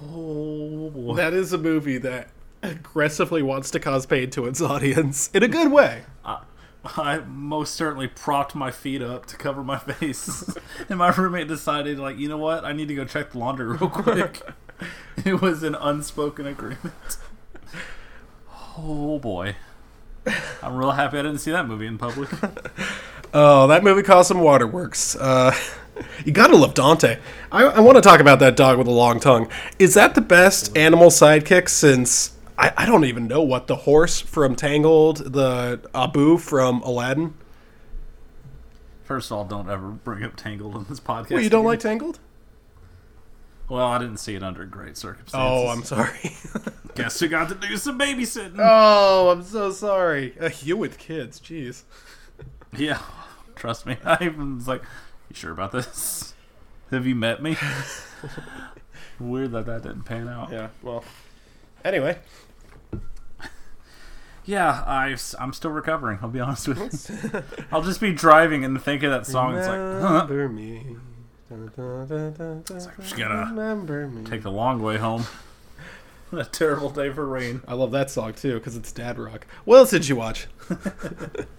Oh 0.02 0.90
boy. 0.90 1.14
That 1.16 1.35
is 1.35 1.52
a 1.52 1.59
movie 1.59 1.99
that 1.99 2.28
aggressively 2.62 3.43
wants 3.43 3.71
to 3.73 3.81
cause 3.81 4.07
pain 4.07 4.31
to 4.31 4.47
its 4.47 4.61
audience 4.61 5.31
in 5.35 5.43
a 5.43 5.49
good 5.49 5.71
way. 5.71 6.04
I 6.84 7.18
most 7.26 7.74
certainly 7.74 8.08
propped 8.08 8.54
my 8.54 8.70
feet 8.70 9.00
up 9.02 9.26
to 9.26 9.36
cover 9.36 9.64
my 9.64 9.78
face. 9.90 10.54
and 10.88 10.98
my 10.98 11.08
roommate 11.08 11.48
decided, 11.48 11.98
like, 11.98 12.18
you 12.18 12.28
know 12.28 12.36
what? 12.38 12.64
I 12.64 12.72
need 12.72 12.88
to 12.88 12.94
go 12.94 13.04
check 13.04 13.32
the 13.32 13.38
laundry 13.38 13.66
real 13.66 13.88
quick. 13.88 14.42
it 15.24 15.40
was 15.40 15.62
an 15.62 15.74
unspoken 15.74 16.46
agreement. 16.46 17.16
Oh 18.76 19.18
boy. 19.18 19.56
I'm 20.62 20.74
real 20.76 20.92
happy 20.92 21.18
I 21.18 21.22
didn't 21.22 21.38
see 21.38 21.50
that 21.52 21.66
movie 21.68 21.86
in 21.86 21.98
public. 21.98 22.30
Oh, 23.36 23.66
that 23.66 23.82
movie 23.82 24.04
caused 24.04 24.28
some 24.28 24.42
waterworks. 24.42 25.16
Uh, 25.16 25.52
you 26.24 26.30
gotta 26.30 26.56
love 26.56 26.72
Dante. 26.74 27.18
I, 27.50 27.64
I 27.64 27.80
want 27.80 27.96
to 27.96 28.00
talk 28.00 28.20
about 28.20 28.38
that 28.38 28.54
dog 28.54 28.78
with 28.78 28.86
a 28.86 28.92
long 28.92 29.18
tongue. 29.18 29.48
Is 29.76 29.94
that 29.94 30.14
the 30.14 30.20
best 30.20 30.76
animal 30.76 31.08
sidekick 31.08 31.68
since 31.68 32.33
I, 32.56 32.73
I 32.76 32.87
don't 32.87 33.04
even 33.04 33.26
know 33.26 33.42
what 33.42 33.66
the 33.66 33.76
horse 33.76 34.20
from 34.20 34.54
Tangled, 34.54 35.32
the 35.32 35.80
Abu 35.94 36.38
from 36.38 36.82
Aladdin? 36.82 37.34
First 39.02 39.30
of 39.30 39.37
all, 39.37 39.44
don't 39.44 39.68
ever 39.68 39.88
bring 39.88 40.23
up 40.23 40.37
Tangled 40.37 40.76
in 40.76 40.84
this 40.84 41.00
podcast. 41.00 41.30
Well, 41.30 41.42
you 41.42 41.50
don't 41.50 41.61
again. 41.61 41.68
like 41.68 41.80
Tangled? 41.80 42.20
Well, 43.68 43.87
I 43.87 43.99
didn't 43.99 44.18
see 44.18 44.34
it 44.34 44.42
under 44.42 44.64
great 44.66 44.96
circumstances. 44.96 45.34
Oh, 45.34 45.68
I'm 45.68 45.84
sorry. 45.84 46.37
Guess 46.94 47.18
who 47.20 47.28
got 47.28 47.49
to 47.49 47.54
do 47.54 47.76
some 47.76 47.99
babysitting? 47.99 48.56
oh, 48.58 49.30
I'm 49.30 49.42
so 49.42 49.70
sorry. 49.73 50.34
Uh, 50.38 50.50
you 50.62 50.76
with 50.76 50.99
kids, 50.99 51.40
jeez. 51.40 51.82
Yeah, 52.76 53.00
trust 53.56 53.87
me. 53.87 53.96
I 54.04 54.18
even 54.23 54.56
was 54.56 54.68
like, 54.68 54.82
"You 55.30 55.34
sure 55.34 55.52
about 55.52 55.73
this? 55.73 56.34
Have 56.90 57.06
you 57.06 57.14
met 57.14 57.42
me?" 57.42 57.56
Weird 59.20 59.52
that 59.52 59.66
that 59.66 59.82
didn't 59.82 60.02
pan 60.02 60.28
out. 60.28 60.50
Yeah. 60.52 60.68
Well. 60.82 61.02
Anyway, 61.84 62.18
Yeah, 64.44 64.84
I, 64.86 65.16
I'm 65.38 65.52
still 65.52 65.70
recovering. 65.70 66.18
I'll 66.22 66.28
be 66.28 66.40
honest 66.40 66.68
with 66.68 67.10
you. 67.34 67.42
I'll 67.72 67.82
just 67.82 68.00
be 68.00 68.12
driving 68.12 68.64
and 68.64 68.80
think 68.82 69.02
of 69.02 69.10
that 69.10 69.26
song. 69.26 69.56
It's 69.56 69.66
like, 69.66 69.78
huh, 69.78 70.26
remember 70.28 70.48
me. 70.48 70.96
Dun, 71.48 71.72
dun, 71.76 72.06
dun, 72.06 72.32
dun, 72.32 72.62
dun, 72.62 72.92
just 73.00 73.16
gotta 73.16 73.50
remember 73.50 74.08
me. 74.08 74.24
take 74.24 74.42
the 74.42 74.50
long 74.50 74.82
way 74.82 74.98
home. 74.98 75.24
What 76.30 76.48
a 76.48 76.50
terrible 76.50 76.90
day 76.90 77.12
for 77.12 77.24
rain. 77.24 77.62
I 77.68 77.74
love 77.74 77.92
that 77.92 78.10
song 78.10 78.32
too 78.32 78.54
because 78.54 78.74
it's 78.76 78.90
dad 78.90 79.20
rock. 79.20 79.46
What 79.64 79.76
else 79.76 79.90
did 79.90 80.08
you 80.08 80.16
watch? 80.16 80.48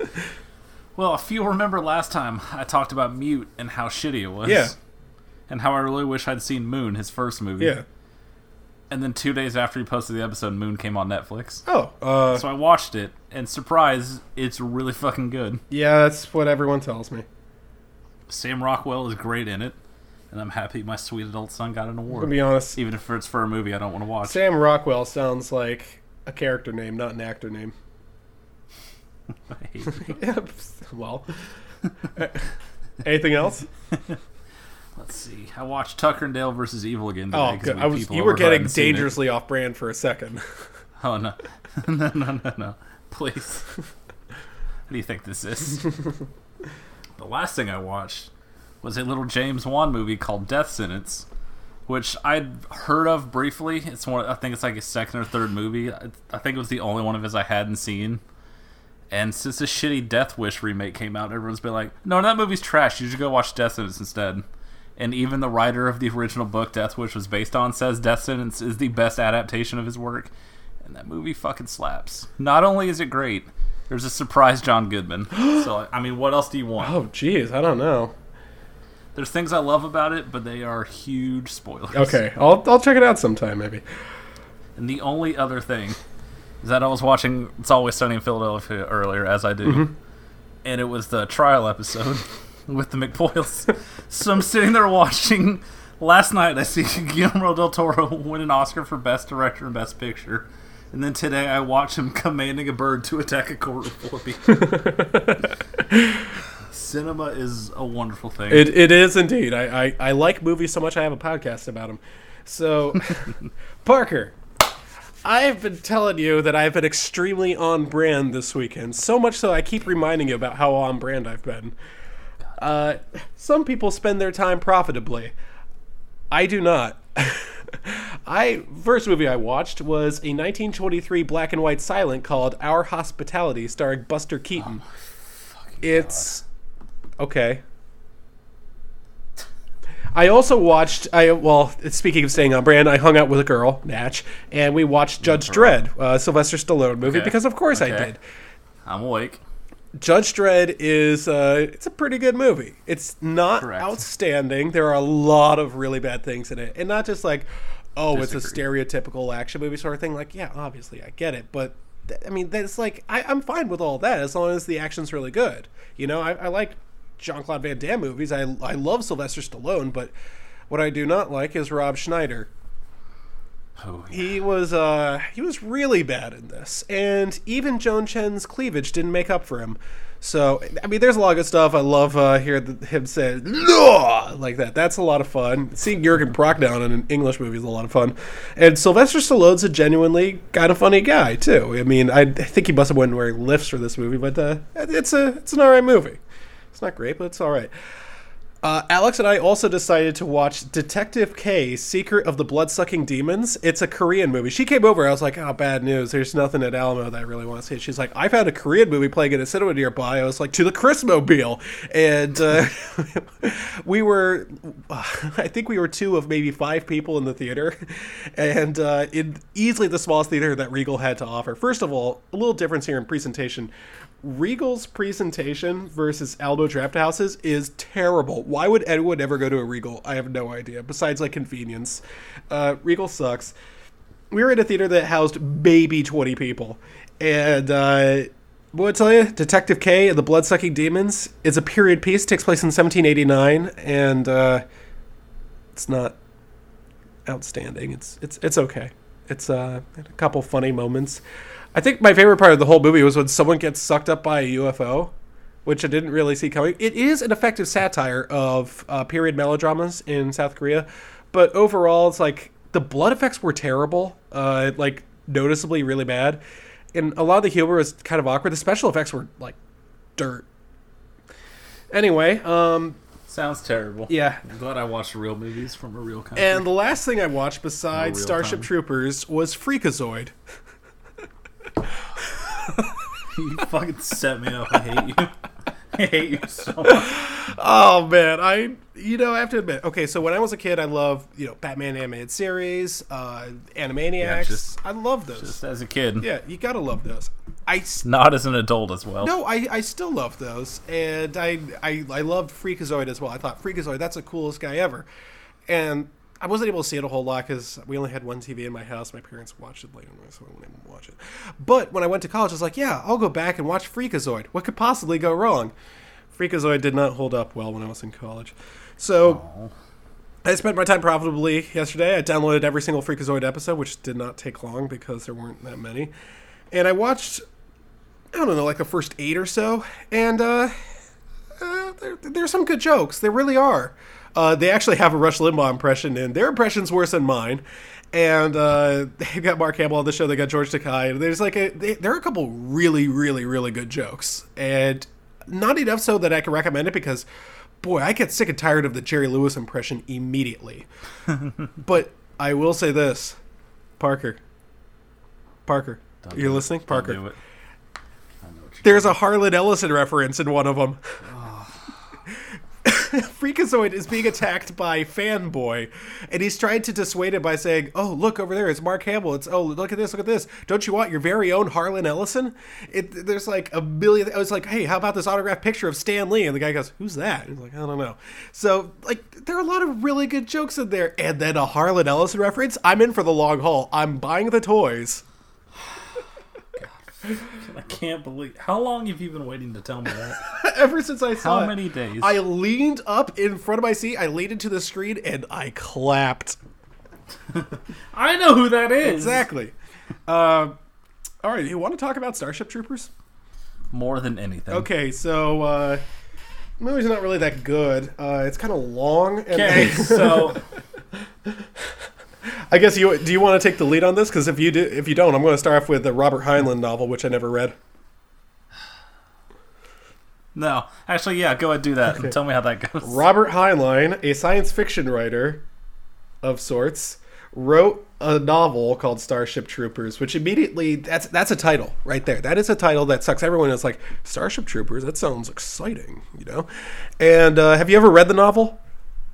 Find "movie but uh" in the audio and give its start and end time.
193.98-194.58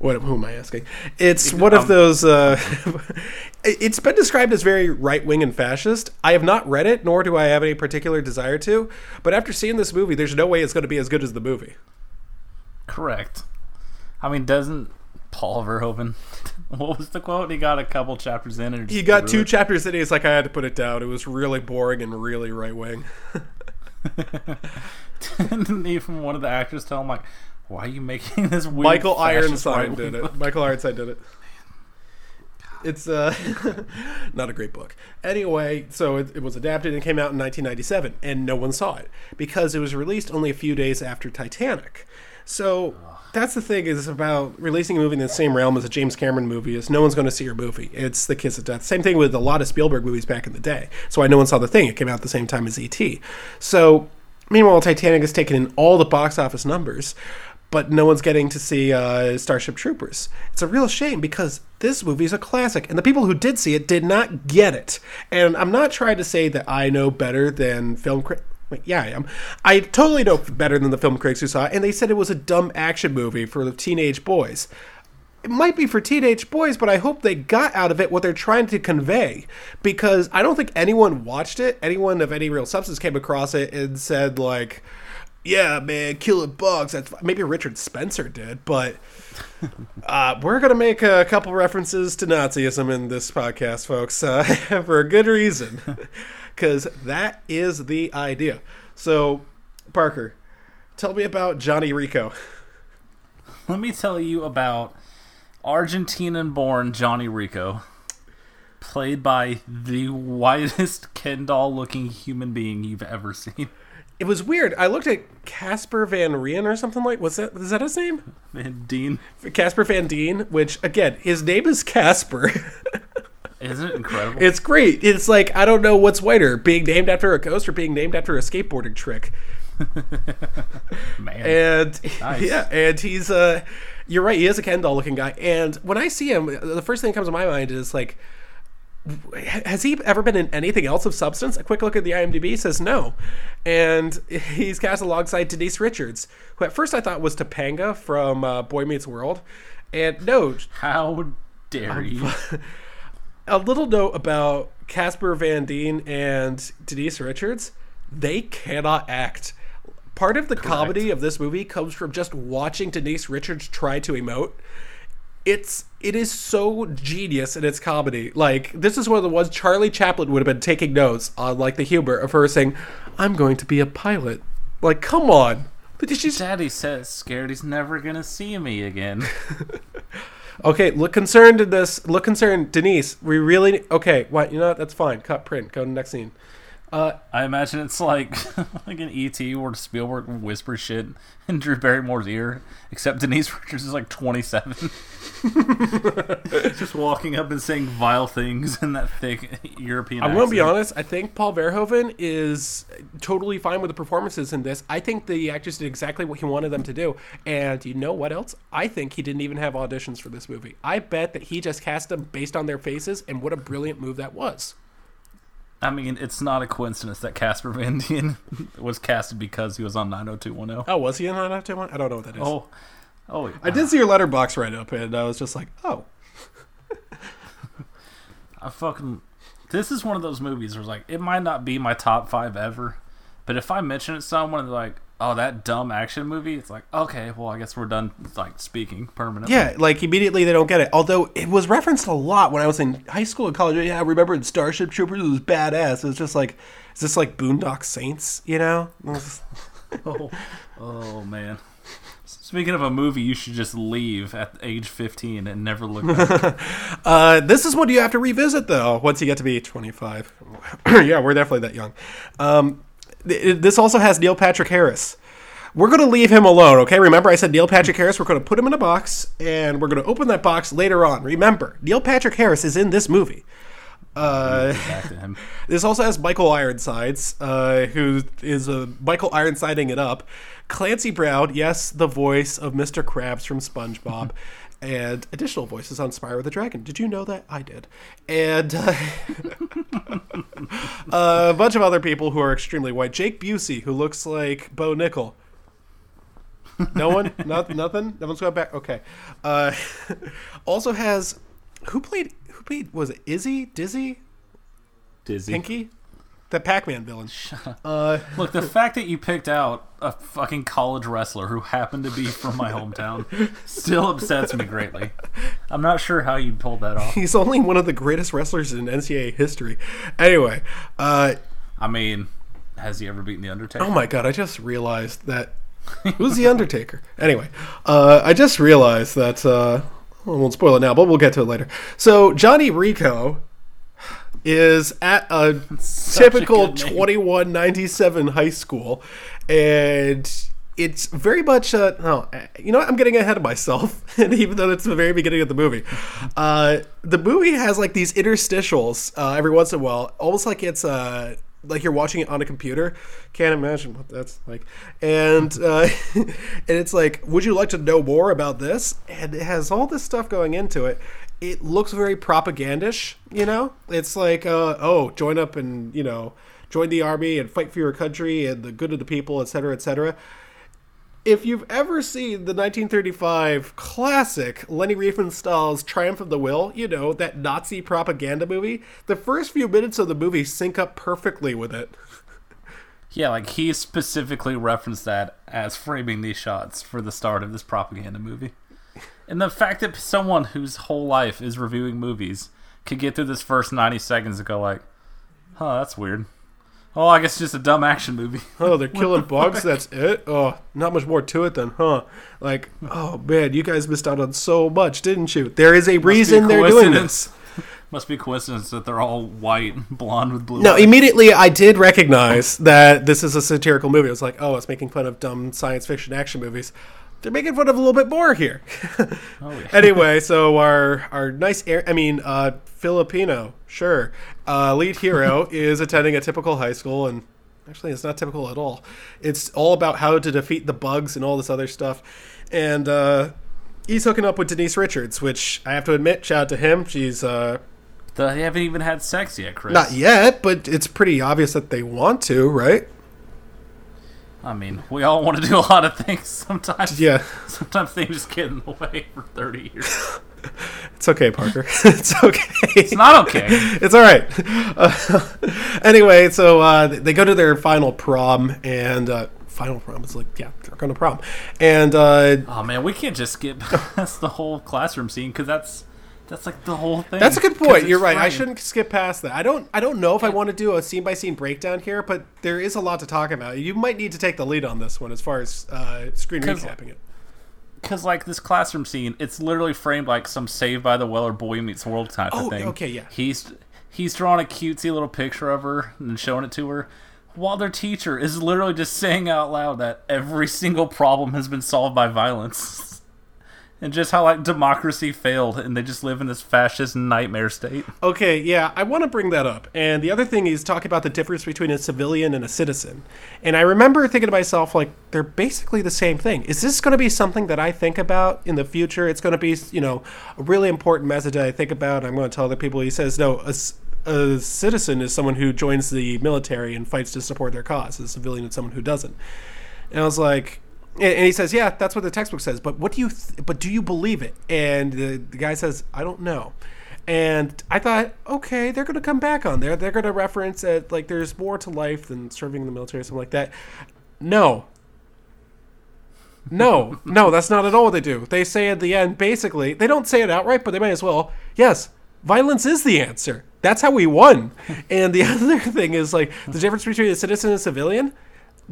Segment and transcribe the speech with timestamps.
[0.02, 0.20] What?
[0.24, 0.88] Who am I asking?
[1.20, 2.24] It's one of those.
[2.24, 2.60] Uh,
[3.64, 6.10] it's been described as very right wing and fascist.
[6.24, 8.90] I have not read it, nor do I have any particular desire to.
[9.22, 11.34] But after seeing this movie, there's no way it's going to be as good as
[11.34, 11.76] the movie.
[12.88, 13.44] Correct.
[14.24, 14.90] I mean, doesn't
[15.30, 16.16] Paul Verhoeven?
[16.70, 17.52] What was the quote?
[17.52, 19.94] He got a couple chapters in and He got two chapters in.
[19.94, 21.04] He's like, I had to put it down.
[21.04, 23.04] It was really boring and really right wing.
[25.38, 27.24] Didn't even one of the actors tell him like,
[27.72, 30.38] "Why are you making this weird?" Michael Ironside did book?" it.
[30.40, 31.20] Michael Ironside did it.
[32.84, 33.34] it's uh,
[34.34, 34.96] not a great book.
[35.24, 38.96] Anyway, so it, it was adapted and came out in 1997, and no one saw
[38.96, 42.08] it because it was released only a few days after Titanic.
[42.46, 42.96] So
[43.34, 46.16] that's the thing is about releasing a movie in the same realm as a James
[46.16, 47.90] Cameron movie is no one's going to see your movie.
[47.94, 48.84] It's the kiss of death.
[48.84, 50.90] Same thing with a lot of Spielberg movies back in the day.
[51.10, 51.88] So why no one saw the thing.
[51.88, 53.22] It came out at the same time as E.T.
[53.60, 54.10] So
[54.50, 57.16] meanwhile, Titanic has taken in all the box office numbers,
[57.72, 60.30] but no one's getting to see uh, Starship Troopers.
[60.52, 63.74] It's a real shame because this movie's a classic, and the people who did see
[63.74, 65.00] it did not get it.
[65.32, 68.46] And I'm not trying to say that I know better than film critics.
[68.86, 69.28] Yeah, I am.
[69.66, 72.16] I totally know better than the film critics who saw it, and they said it
[72.16, 74.68] was a dumb action movie for the teenage boys.
[75.44, 78.22] It might be for teenage boys, but I hope they got out of it what
[78.22, 79.48] they're trying to convey.
[79.82, 83.74] Because I don't think anyone watched it, anyone of any real substance came across it
[83.74, 84.84] and said, like,
[85.44, 86.92] yeah, man, killing bugs.
[86.94, 88.96] That's fine." maybe Richard Spencer did, but
[90.06, 94.44] uh, we're gonna make a couple references to Nazism in this podcast, folks, uh,
[94.86, 95.82] for a good reason,
[96.56, 98.62] because that is the idea.
[98.96, 99.42] So,
[99.94, 100.36] Parker,
[100.98, 102.34] tell me about Johnny Rico.
[103.68, 104.96] Let me tell you about
[105.64, 107.82] Argentinian born Johnny Rico,
[108.82, 113.70] played by the whitest Ken doll looking human being you've ever seen.
[114.20, 114.76] It was weird.
[114.78, 117.20] I looked at Casper Van Rien or something like.
[117.20, 118.36] Was that is that his name?
[118.54, 119.18] Van Dean,
[119.54, 122.52] Casper Van Dien, which again, his name is Casper.
[123.60, 124.44] isn't it incredible?
[124.44, 125.04] it's great.
[125.04, 128.14] It's like I don't know what's whiter, being named after a ghost or being named
[128.14, 129.32] after a skateboarding trick.
[131.18, 132.42] Man, And Nice.
[132.42, 133.62] yeah, and he's uh
[134.08, 135.32] you're right, he is a Ken doll looking guy.
[135.40, 138.18] And when I see him, the first thing that comes to my mind is like
[139.36, 141.58] has he ever been in anything else of substance?
[141.58, 143.14] A quick look at the IMDb says no.
[143.66, 148.62] And he's cast alongside Denise Richards, who at first I thought was Topanga from uh,
[148.62, 149.42] Boy Meets World.
[149.92, 151.32] And no, how
[151.70, 152.30] dare you?
[153.48, 157.72] a little note about Casper Van Dien and Denise Richards.
[158.12, 159.54] They cannot act.
[160.14, 164.14] Part of the comedy of this movie comes from just watching Denise Richards try to
[164.14, 164.52] emote.
[165.44, 168.32] It's it is so genius in its comedy.
[168.36, 171.58] Like this is one of the ones Charlie Chaplin would have been taking notes on,
[171.58, 172.76] like the humor of her saying,
[173.18, 174.42] "I'm going to be a pilot."
[174.82, 175.66] Like, come on.
[175.98, 179.24] But she's Daddy says scared he's never gonna see me again.
[180.64, 182.06] Okay, look concerned in this.
[182.08, 183.22] Look concerned, Denise.
[183.22, 184.28] We really okay.
[184.30, 184.70] What you know?
[184.70, 184.78] what?
[184.78, 185.22] That's fine.
[185.22, 185.72] Cut print.
[185.72, 186.32] Go to the next scene.
[186.92, 188.36] Uh, I imagine it's like
[188.88, 191.06] like an ET where Spielberg whispers shit
[191.48, 194.74] in Drew Barrymore's ear, except Denise Richards is like 27.
[196.78, 200.92] Just walking up and saying vile things in that thick European I'm gonna be honest.
[200.98, 202.86] I think Paul Verhoeven is
[203.22, 204.84] totally fine with the performances in this.
[204.90, 207.16] I think the actors did exactly what he wanted them to do.
[207.46, 208.54] And you know what else?
[208.72, 210.76] I think he didn't even have auditions for this movie.
[210.84, 213.24] I bet that he just cast them based on their faces.
[213.30, 214.76] And what a brilliant move that was.
[215.82, 218.38] I mean, it's not a coincidence that Casper Van Dien
[218.78, 220.86] was casted because he was on 90210.
[220.88, 221.90] Oh, was he in oh that one?
[221.92, 222.42] I don't know what that is.
[222.44, 222.66] Oh,
[223.28, 226.06] oh, I did uh, see your letterbox right up, and I was just like, oh,
[228.62, 229.22] I fucking.
[229.72, 232.30] This is one of those movies where it's like it might not be my top
[232.30, 232.98] five ever,
[233.52, 236.70] but if I mention it to someone, they're like, "Oh, that dumb action movie," it's
[236.70, 239.54] like, okay, well, I guess we're done like speaking permanently.
[239.54, 240.88] Yeah, like immediately they don't get it.
[240.94, 243.76] Although it was referenced a lot when I was in high school and college.
[243.76, 246.06] Yeah, I remember in Starship Troopers it was badass.
[246.06, 246.58] It was just like,
[246.96, 248.42] is this like Boondock Saints?
[248.46, 248.90] You know?
[250.06, 250.32] Oh,
[250.80, 251.58] oh man.
[252.24, 256.58] Speaking of a movie, you should just leave at age 15 and never look back.
[257.06, 260.32] Uh, this is what you have to revisit though once you get to be 25.
[260.88, 261.92] yeah, we're definitely that young.
[262.40, 262.84] Um,
[263.24, 265.18] this also has Neil Patrick Harris.
[265.74, 267.00] We're going to leave him alone, okay?
[267.00, 268.20] Remember, I said Neil Patrick Harris.
[268.20, 270.74] We're going to put him in a box, and we're going to open that box
[270.74, 271.24] later on.
[271.24, 273.46] Remember, Neil Patrick Harris is in this movie.
[274.14, 275.38] Uh, back to him.
[275.68, 280.28] This also has Michael Ironsides, uh, who is uh, Michael Ironsiding it up.
[280.68, 283.04] Clancy Brown, yes, the voice of Mr.
[283.04, 284.32] Krabs from SpongeBob,
[284.82, 286.84] and additional voices on Spyro the Dragon.
[286.84, 287.46] Did you know that?
[287.50, 287.88] I did.
[288.28, 288.94] And uh,
[291.12, 293.14] a bunch of other people who are extremely white.
[293.14, 295.34] Jake Busey, who looks like Bo Nickal.
[296.96, 297.34] No one?
[297.46, 298.18] Not, nothing?
[298.20, 298.74] No one's going back?
[298.74, 299.02] Okay.
[299.44, 299.74] Uh,
[300.66, 301.40] also has.
[301.90, 302.34] Who played.
[302.52, 302.92] Who played.
[302.94, 303.66] Was it Izzy?
[303.68, 304.20] Dizzy?
[305.26, 305.54] Dizzy.
[305.54, 305.90] Pinky?
[306.52, 307.30] The Pac-Man villain.
[307.84, 312.12] Uh, Look, the fact that you picked out a fucking college wrestler who happened to
[312.12, 313.26] be from my hometown
[313.66, 315.12] still upsets me greatly.
[315.70, 317.14] I'm not sure how you pulled that off.
[317.14, 319.78] he's only one of the greatest wrestlers in NCAA history.
[320.20, 320.62] Anyway,
[321.00, 321.36] uh,
[321.80, 322.28] I mean,
[322.78, 323.86] has he ever beaten the Undertaker?
[323.86, 325.54] oh my god, I just realized that
[326.18, 327.02] who's the Undertaker?
[327.18, 327.48] Anyway,
[327.86, 329.82] uh, I just realized that uh,
[330.26, 331.68] I won't spoil it now, but we'll get to it later.
[331.98, 333.42] So Johnny Rico
[334.44, 335.78] is at a a
[336.14, 339.02] typical good 2197 high school,
[339.48, 342.28] and it's very much a no,
[342.60, 342.88] you know what?
[342.88, 345.84] I'm getting ahead of myself, and even though it's the very beginning of the movie,
[346.38, 350.64] uh, the movie has like these interstitials uh, every once in a while, almost like
[350.64, 352.96] it's uh, like you're watching it on a computer.
[353.34, 354.66] Can't imagine what that's like,
[355.02, 356.34] and uh, and
[356.68, 358.96] it's like, would you like to know more about this?
[359.08, 361.00] And it has all this stuff going into it.
[361.42, 363.74] It looks very propagandish, you know.
[363.90, 366.34] It's like, uh, oh, join up and you know,
[366.70, 369.74] join the army and fight for your country and the good of the people, etc.,
[369.74, 370.16] etc
[371.24, 377.14] if you've ever seen the 1935 classic Leni Riefenstahl's Triumph of the Will, you know,
[377.14, 381.74] that Nazi propaganda movie, the first few minutes of the movie sync up perfectly with
[381.74, 381.96] it.
[383.12, 387.64] Yeah, like he specifically referenced that as framing these shots for the start of this
[387.64, 388.54] propaganda movie.
[389.32, 392.50] And the fact that someone whose whole life is reviewing movies
[392.86, 394.82] could get through this first 90 seconds and go like,
[395.54, 396.26] "Huh, that's weird."
[396.98, 398.42] Oh, I guess it's just a dumb action movie.
[398.60, 400.26] Oh, they're killing bugs, that's it?
[400.28, 402.04] Oh, not much more to it then, huh?
[402.42, 405.48] Like, oh man, you guys missed out on so much, didn't you?
[405.48, 407.30] There is a reason they're doing this.
[407.92, 410.62] Must be coincidence that they're all white, blonde with blue.
[410.62, 410.84] No, eyes.
[410.84, 414.10] immediately I did recognize that this is a satirical movie.
[414.10, 416.74] I was like, oh, it's making fun of dumb science fiction action movies.
[417.22, 418.62] They're making fun of a little bit more here.
[419.00, 419.68] Oh, yeah.
[419.74, 424.12] anyway, so our our nice, air, I mean, uh, Filipino, sure,
[424.48, 427.24] uh, lead hero is attending a typical high school, and
[427.70, 428.84] actually, it's not typical at all.
[429.22, 432.02] It's all about how to defeat the bugs and all this other stuff,
[432.52, 433.32] and uh,
[433.86, 436.86] he's hooking up with Denise Richards, which I have to admit, shout out to him.
[436.86, 437.60] She's uh,
[438.16, 439.74] They haven't even had sex yet, Chris.
[439.76, 442.88] not yet, but it's pretty obvious that they want to, right?
[444.44, 447.00] I mean, we all want to do a lot of things sometimes.
[447.00, 447.24] Yeah.
[447.48, 450.20] Sometimes things just get in the way for 30 years.
[450.96, 451.66] It's okay, Parker.
[451.86, 452.42] it's okay.
[452.76, 453.46] It's not okay.
[453.50, 454.26] it's all right.
[454.78, 455.30] Uh,
[455.84, 460.40] anyway, so uh, they go to their final prom, and uh, final prom It's like,
[460.40, 461.20] yeah, they're going to prom,
[461.60, 465.86] and uh, Oh man, we can't just skip past the whole classroom scene because that's
[466.32, 467.20] that's like the whole thing.
[467.20, 467.88] that's a good point.
[467.88, 468.18] You're right.
[468.18, 469.34] I shouldn't skip past that.
[469.34, 469.70] I don't.
[469.74, 472.26] I don't know if I want to do a scene by scene breakdown here, but
[472.42, 473.58] there is a lot to talk about.
[473.60, 476.42] You might need to take the lead on this one as far as uh, screen
[476.42, 476.98] recapping it.
[477.82, 481.34] Because like this classroom scene, it's literally framed like some Saved by the Bell or
[481.34, 482.68] Boy Meets World type Oh, of thing.
[482.70, 483.06] okay, yeah.
[483.12, 483.52] He's
[483.90, 486.88] he's drawing a cutesy little picture of her and showing it to her,
[487.36, 491.62] while their teacher is literally just saying out loud that every single problem has been
[491.62, 492.91] solved by violence.
[493.84, 497.84] And just how like democracy failed, and they just live in this fascist nightmare state.
[498.04, 499.68] Okay, yeah, I want to bring that up.
[499.74, 503.02] And the other thing is talk about the difference between a civilian and a citizen.
[503.42, 506.44] And I remember thinking to myself, like, they're basically the same thing.
[506.44, 509.10] Is this going to be something that I think about in the future?
[509.10, 510.04] It's going to be, you know,
[510.38, 512.06] a really important message that I think about.
[512.06, 512.82] I'm going to tell other people.
[512.82, 517.52] He says, no, a citizen is someone who joins the military and fights to support
[517.52, 518.00] their cause.
[518.00, 519.16] A civilian is someone who doesn't.
[519.90, 520.62] And I was like,
[521.00, 523.10] and he says, "Yeah, that's what the textbook says." But what do you?
[523.10, 524.36] Th- but do you believe it?
[524.50, 526.54] And the, the guy says, "I don't know."
[527.08, 529.76] And I thought, okay, they're going to come back on there.
[529.76, 533.02] They're going to reference that like there's more to life than serving in the military
[533.02, 533.52] or something like that.
[534.20, 534.66] No.
[536.50, 538.26] No, no, that's not at all what they do.
[538.30, 541.04] They say at the end, basically, they don't say it outright, but they might as
[541.04, 541.32] well.
[541.56, 541.90] Yes,
[542.24, 543.44] violence is the answer.
[543.62, 544.52] That's how we won.
[544.90, 548.14] And the other thing is like the difference between a citizen and a civilian.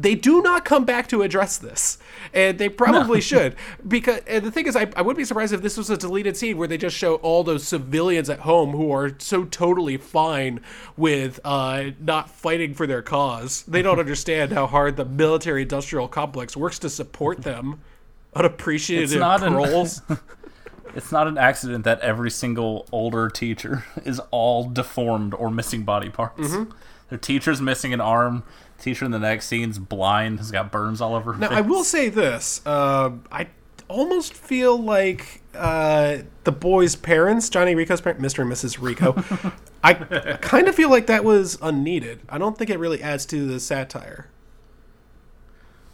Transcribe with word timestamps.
They 0.00 0.14
do 0.14 0.40
not 0.40 0.64
come 0.64 0.86
back 0.86 1.08
to 1.08 1.20
address 1.20 1.58
this, 1.58 1.98
and 2.32 2.58
they 2.58 2.70
probably 2.70 3.20
should. 3.30 3.54
Because 3.86 4.20
and 4.26 4.42
the 4.44 4.50
thing 4.50 4.66
is, 4.66 4.74
I, 4.74 4.90
I 4.96 5.02
would 5.02 5.16
be 5.16 5.24
surprised 5.24 5.52
if 5.52 5.60
this 5.60 5.76
was 5.76 5.90
a 5.90 5.96
deleted 5.98 6.38
scene 6.38 6.56
where 6.56 6.66
they 6.66 6.78
just 6.78 6.96
show 6.96 7.16
all 7.16 7.44
those 7.44 7.68
civilians 7.68 8.30
at 8.30 8.40
home 8.40 8.70
who 8.70 8.90
are 8.92 9.12
so 9.18 9.44
totally 9.44 9.98
fine 9.98 10.60
with 10.96 11.38
uh, 11.44 11.90
not 12.00 12.30
fighting 12.30 12.72
for 12.72 12.86
their 12.86 13.02
cause. 13.02 13.62
They 13.64 13.82
don't 13.82 14.00
understand 14.00 14.52
how 14.52 14.66
hard 14.66 14.96
the 14.96 15.04
military-industrial 15.04 16.08
complex 16.08 16.56
works 16.56 16.78
to 16.78 16.88
support 16.88 17.42
them. 17.42 17.80
Unappreciated 18.34 19.04
It's 19.10 19.14
not 19.14 19.42
an- 19.42 20.18
It's 20.94 21.12
not 21.12 21.28
an 21.28 21.38
accident 21.38 21.84
that 21.84 22.00
every 22.00 22.30
single 22.30 22.86
older 22.90 23.28
teacher 23.28 23.84
is 24.04 24.20
all 24.32 24.68
deformed 24.68 25.34
or 25.34 25.50
missing 25.50 25.84
body 25.84 26.08
parts. 26.08 26.40
Mm-hmm. 26.40 26.72
Their 27.10 27.18
teacher's 27.18 27.60
missing 27.60 27.92
an 27.92 28.00
arm. 28.00 28.42
Teacher 28.80 29.04
in 29.04 29.10
the 29.10 29.18
next 29.18 29.46
scene's 29.46 29.78
blind, 29.78 30.38
has 30.38 30.50
got 30.50 30.72
burns 30.72 31.00
all 31.00 31.14
over 31.14 31.34
her 31.34 31.38
Now, 31.38 31.48
face. 31.48 31.58
I 31.58 31.60
will 31.60 31.84
say 31.84 32.08
this: 32.08 32.60
uh, 32.66 33.10
I 33.30 33.48
almost 33.88 34.34
feel 34.34 34.78
like 34.78 35.42
uh, 35.54 36.18
the 36.44 36.52
boy's 36.52 36.96
parents, 36.96 37.48
Johnny 37.48 37.74
Rico's 37.74 38.00
parents, 38.00 38.22
Mr. 38.22 38.42
and 38.42 38.50
Mrs. 38.52 38.80
Rico, 38.80 39.22
I 39.84 39.94
kind 40.40 40.68
of 40.68 40.74
feel 40.74 40.90
like 40.90 41.06
that 41.06 41.24
was 41.24 41.58
unneeded. 41.60 42.20
I 42.28 42.38
don't 42.38 42.56
think 42.56 42.70
it 42.70 42.78
really 42.78 43.02
adds 43.02 43.26
to 43.26 43.46
the 43.46 43.60
satire. 43.60 44.28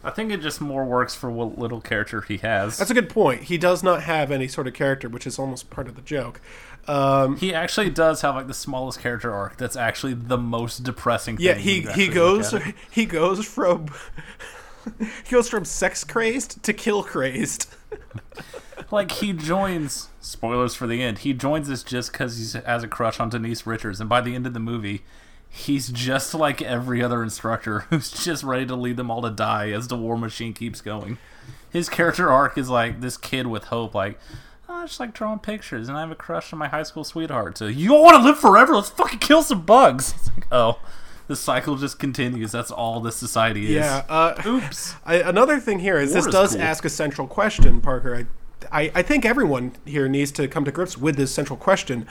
I 0.03 0.11
think 0.11 0.31
it 0.31 0.41
just 0.41 0.61
more 0.61 0.85
works 0.85 1.15
for 1.15 1.29
what 1.29 1.57
little 1.57 1.81
character 1.81 2.21
he 2.21 2.37
has. 2.37 2.77
That's 2.77 2.91
a 2.91 2.93
good 2.93 3.09
point. 3.09 3.43
He 3.43 3.57
does 3.57 3.83
not 3.83 4.03
have 4.03 4.31
any 4.31 4.47
sort 4.47 4.67
of 4.67 4.73
character, 4.73 5.09
which 5.09 5.27
is 5.27 5.39
almost 5.39 5.69
part 5.69 5.87
of 5.87 5.95
the 5.95 6.01
joke. 6.01 6.39
Um, 6.87 7.35
he 7.35 7.53
actually 7.53 7.89
does 7.89 8.21
have 8.21 8.35
like 8.35 8.47
the 8.47 8.53
smallest 8.53 9.01
character 9.01 9.33
arc. 9.33 9.57
That's 9.57 9.75
actually 9.75 10.13
the 10.13 10.37
most 10.37 10.83
depressing. 10.83 11.37
yeah, 11.39 11.55
thing 11.55 11.63
he 11.63 11.81
he 11.81 12.07
goes 12.07 12.53
look 12.53 12.61
at 12.61 12.69
it. 12.69 12.75
he 12.91 13.05
goes 13.05 13.45
from 13.45 13.87
he 14.99 15.31
goes 15.31 15.49
from 15.49 15.65
sex 15.65 16.03
crazed 16.03 16.63
to 16.63 16.73
kill 16.73 17.03
crazed. 17.03 17.67
like 18.91 19.11
he 19.11 19.33
joins. 19.33 20.09
Spoilers 20.21 20.75
for 20.75 20.87
the 20.87 21.01
end. 21.03 21.19
He 21.19 21.33
joins 21.33 21.69
us 21.69 21.83
just 21.83 22.11
because 22.11 22.53
he 22.53 22.59
has 22.65 22.83
a 22.83 22.87
crush 22.87 23.19
on 23.19 23.29
Denise 23.29 23.65
Richards, 23.65 23.99
and 23.99 24.09
by 24.09 24.21
the 24.21 24.35
end 24.35 24.47
of 24.47 24.53
the 24.53 24.59
movie, 24.59 25.03
he's 25.57 25.87
just 25.89 26.33
like 26.33 26.61
every 26.61 27.01
other 27.03 27.23
instructor 27.23 27.79
who's 27.89 28.11
just 28.11 28.43
ready 28.43 28.65
to 28.65 28.75
lead 28.75 28.97
them 28.97 29.09
all 29.09 29.21
to 29.23 29.31
die 29.31 29.71
as 29.71 29.87
the 29.87 29.97
war 29.97 30.17
machine 30.17 30.53
keeps 30.53 30.81
going. 30.81 31.17
His 31.69 31.89
character 31.89 32.29
arc 32.29 32.57
is 32.57 32.69
like 32.69 33.01
this 33.01 33.17
kid 33.17 33.47
with 33.47 33.65
hope, 33.65 33.93
like. 33.95 34.19
"Oh, 34.69 34.85
just 34.85 34.99
like 34.99 35.13
drawing 35.13 35.39
pictures, 35.39 35.89
and 35.89 35.97
I 35.97 36.01
have 36.01 36.11
a 36.11 36.15
crush 36.15 36.53
on 36.53 36.59
my 36.59 36.67
high 36.67 36.83
school 36.83 37.03
sweetheart. 37.03 37.57
So 37.57 37.67
you 37.67 37.89
don't 37.89 38.01
want 38.01 38.17
to 38.17 38.23
live 38.23 38.39
forever? 38.39 38.75
Let's 38.75 38.89
fucking 38.89 39.19
kill 39.19 39.41
some 39.41 39.63
bugs. 39.63 40.13
It's 40.17 40.29
like, 40.29 40.47
oh, 40.51 40.79
the 41.27 41.35
cycle 41.35 41.75
just 41.75 41.99
continues. 41.99 42.51
That's 42.51 42.71
all 42.71 42.99
this 42.99 43.15
society 43.17 43.65
is. 43.65 43.71
Yeah. 43.71 44.03
Uh, 44.07 44.41
Oops. 44.45 44.95
I, 45.05 45.15
another 45.15 45.59
thing 45.59 45.79
here 45.79 45.97
is 45.97 46.11
War 46.11 46.15
this 46.15 46.25
is 46.27 46.31
does 46.33 46.53
cool. 46.53 46.61
ask 46.61 46.85
a 46.85 46.89
central 46.89 47.27
question, 47.27 47.81
Parker. 47.81 48.15
I, 48.71 48.81
I, 48.83 48.91
I 48.95 49.01
think 49.01 49.25
everyone 49.25 49.73
here 49.85 50.07
needs 50.07 50.31
to 50.33 50.47
come 50.47 50.63
to 50.65 50.71
grips 50.71 50.97
with 50.97 51.15
this 51.17 51.31
central 51.33 51.57
question. 51.57 52.07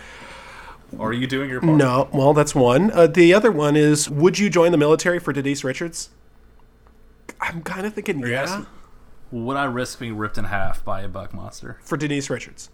Are 0.99 1.12
you 1.12 1.26
doing 1.26 1.51
your 1.51 1.61
part? 1.61 1.76
No, 1.76 2.09
well, 2.12 2.32
that's 2.32 2.55
one. 2.55 2.91
Uh, 2.93 3.07
the 3.07 3.34
other 3.34 3.51
one 3.51 3.76
is 3.76 4.09
Would 4.09 4.39
you 4.39 4.49
join 4.49 4.72
the 4.72 4.78
military 4.78 5.18
for 5.18 5.32
Denise 5.32 5.64
Richards? 5.64 6.11
I'm 7.41 7.62
kind 7.62 7.87
of 7.87 7.95
thinking, 7.95 8.20
yeah, 8.20 8.43
asking- 8.43 8.66
Would 9.32 9.57
I 9.57 9.64
risk 9.64 9.99
being 9.99 10.16
ripped 10.16 10.39
in 10.39 10.45
half 10.45 10.84
by 10.84 11.03
a 11.03 11.09
bug 11.09 11.34
monster? 11.34 11.78
for 11.82 11.97
Denise 11.97 12.30
Richards. 12.30 12.70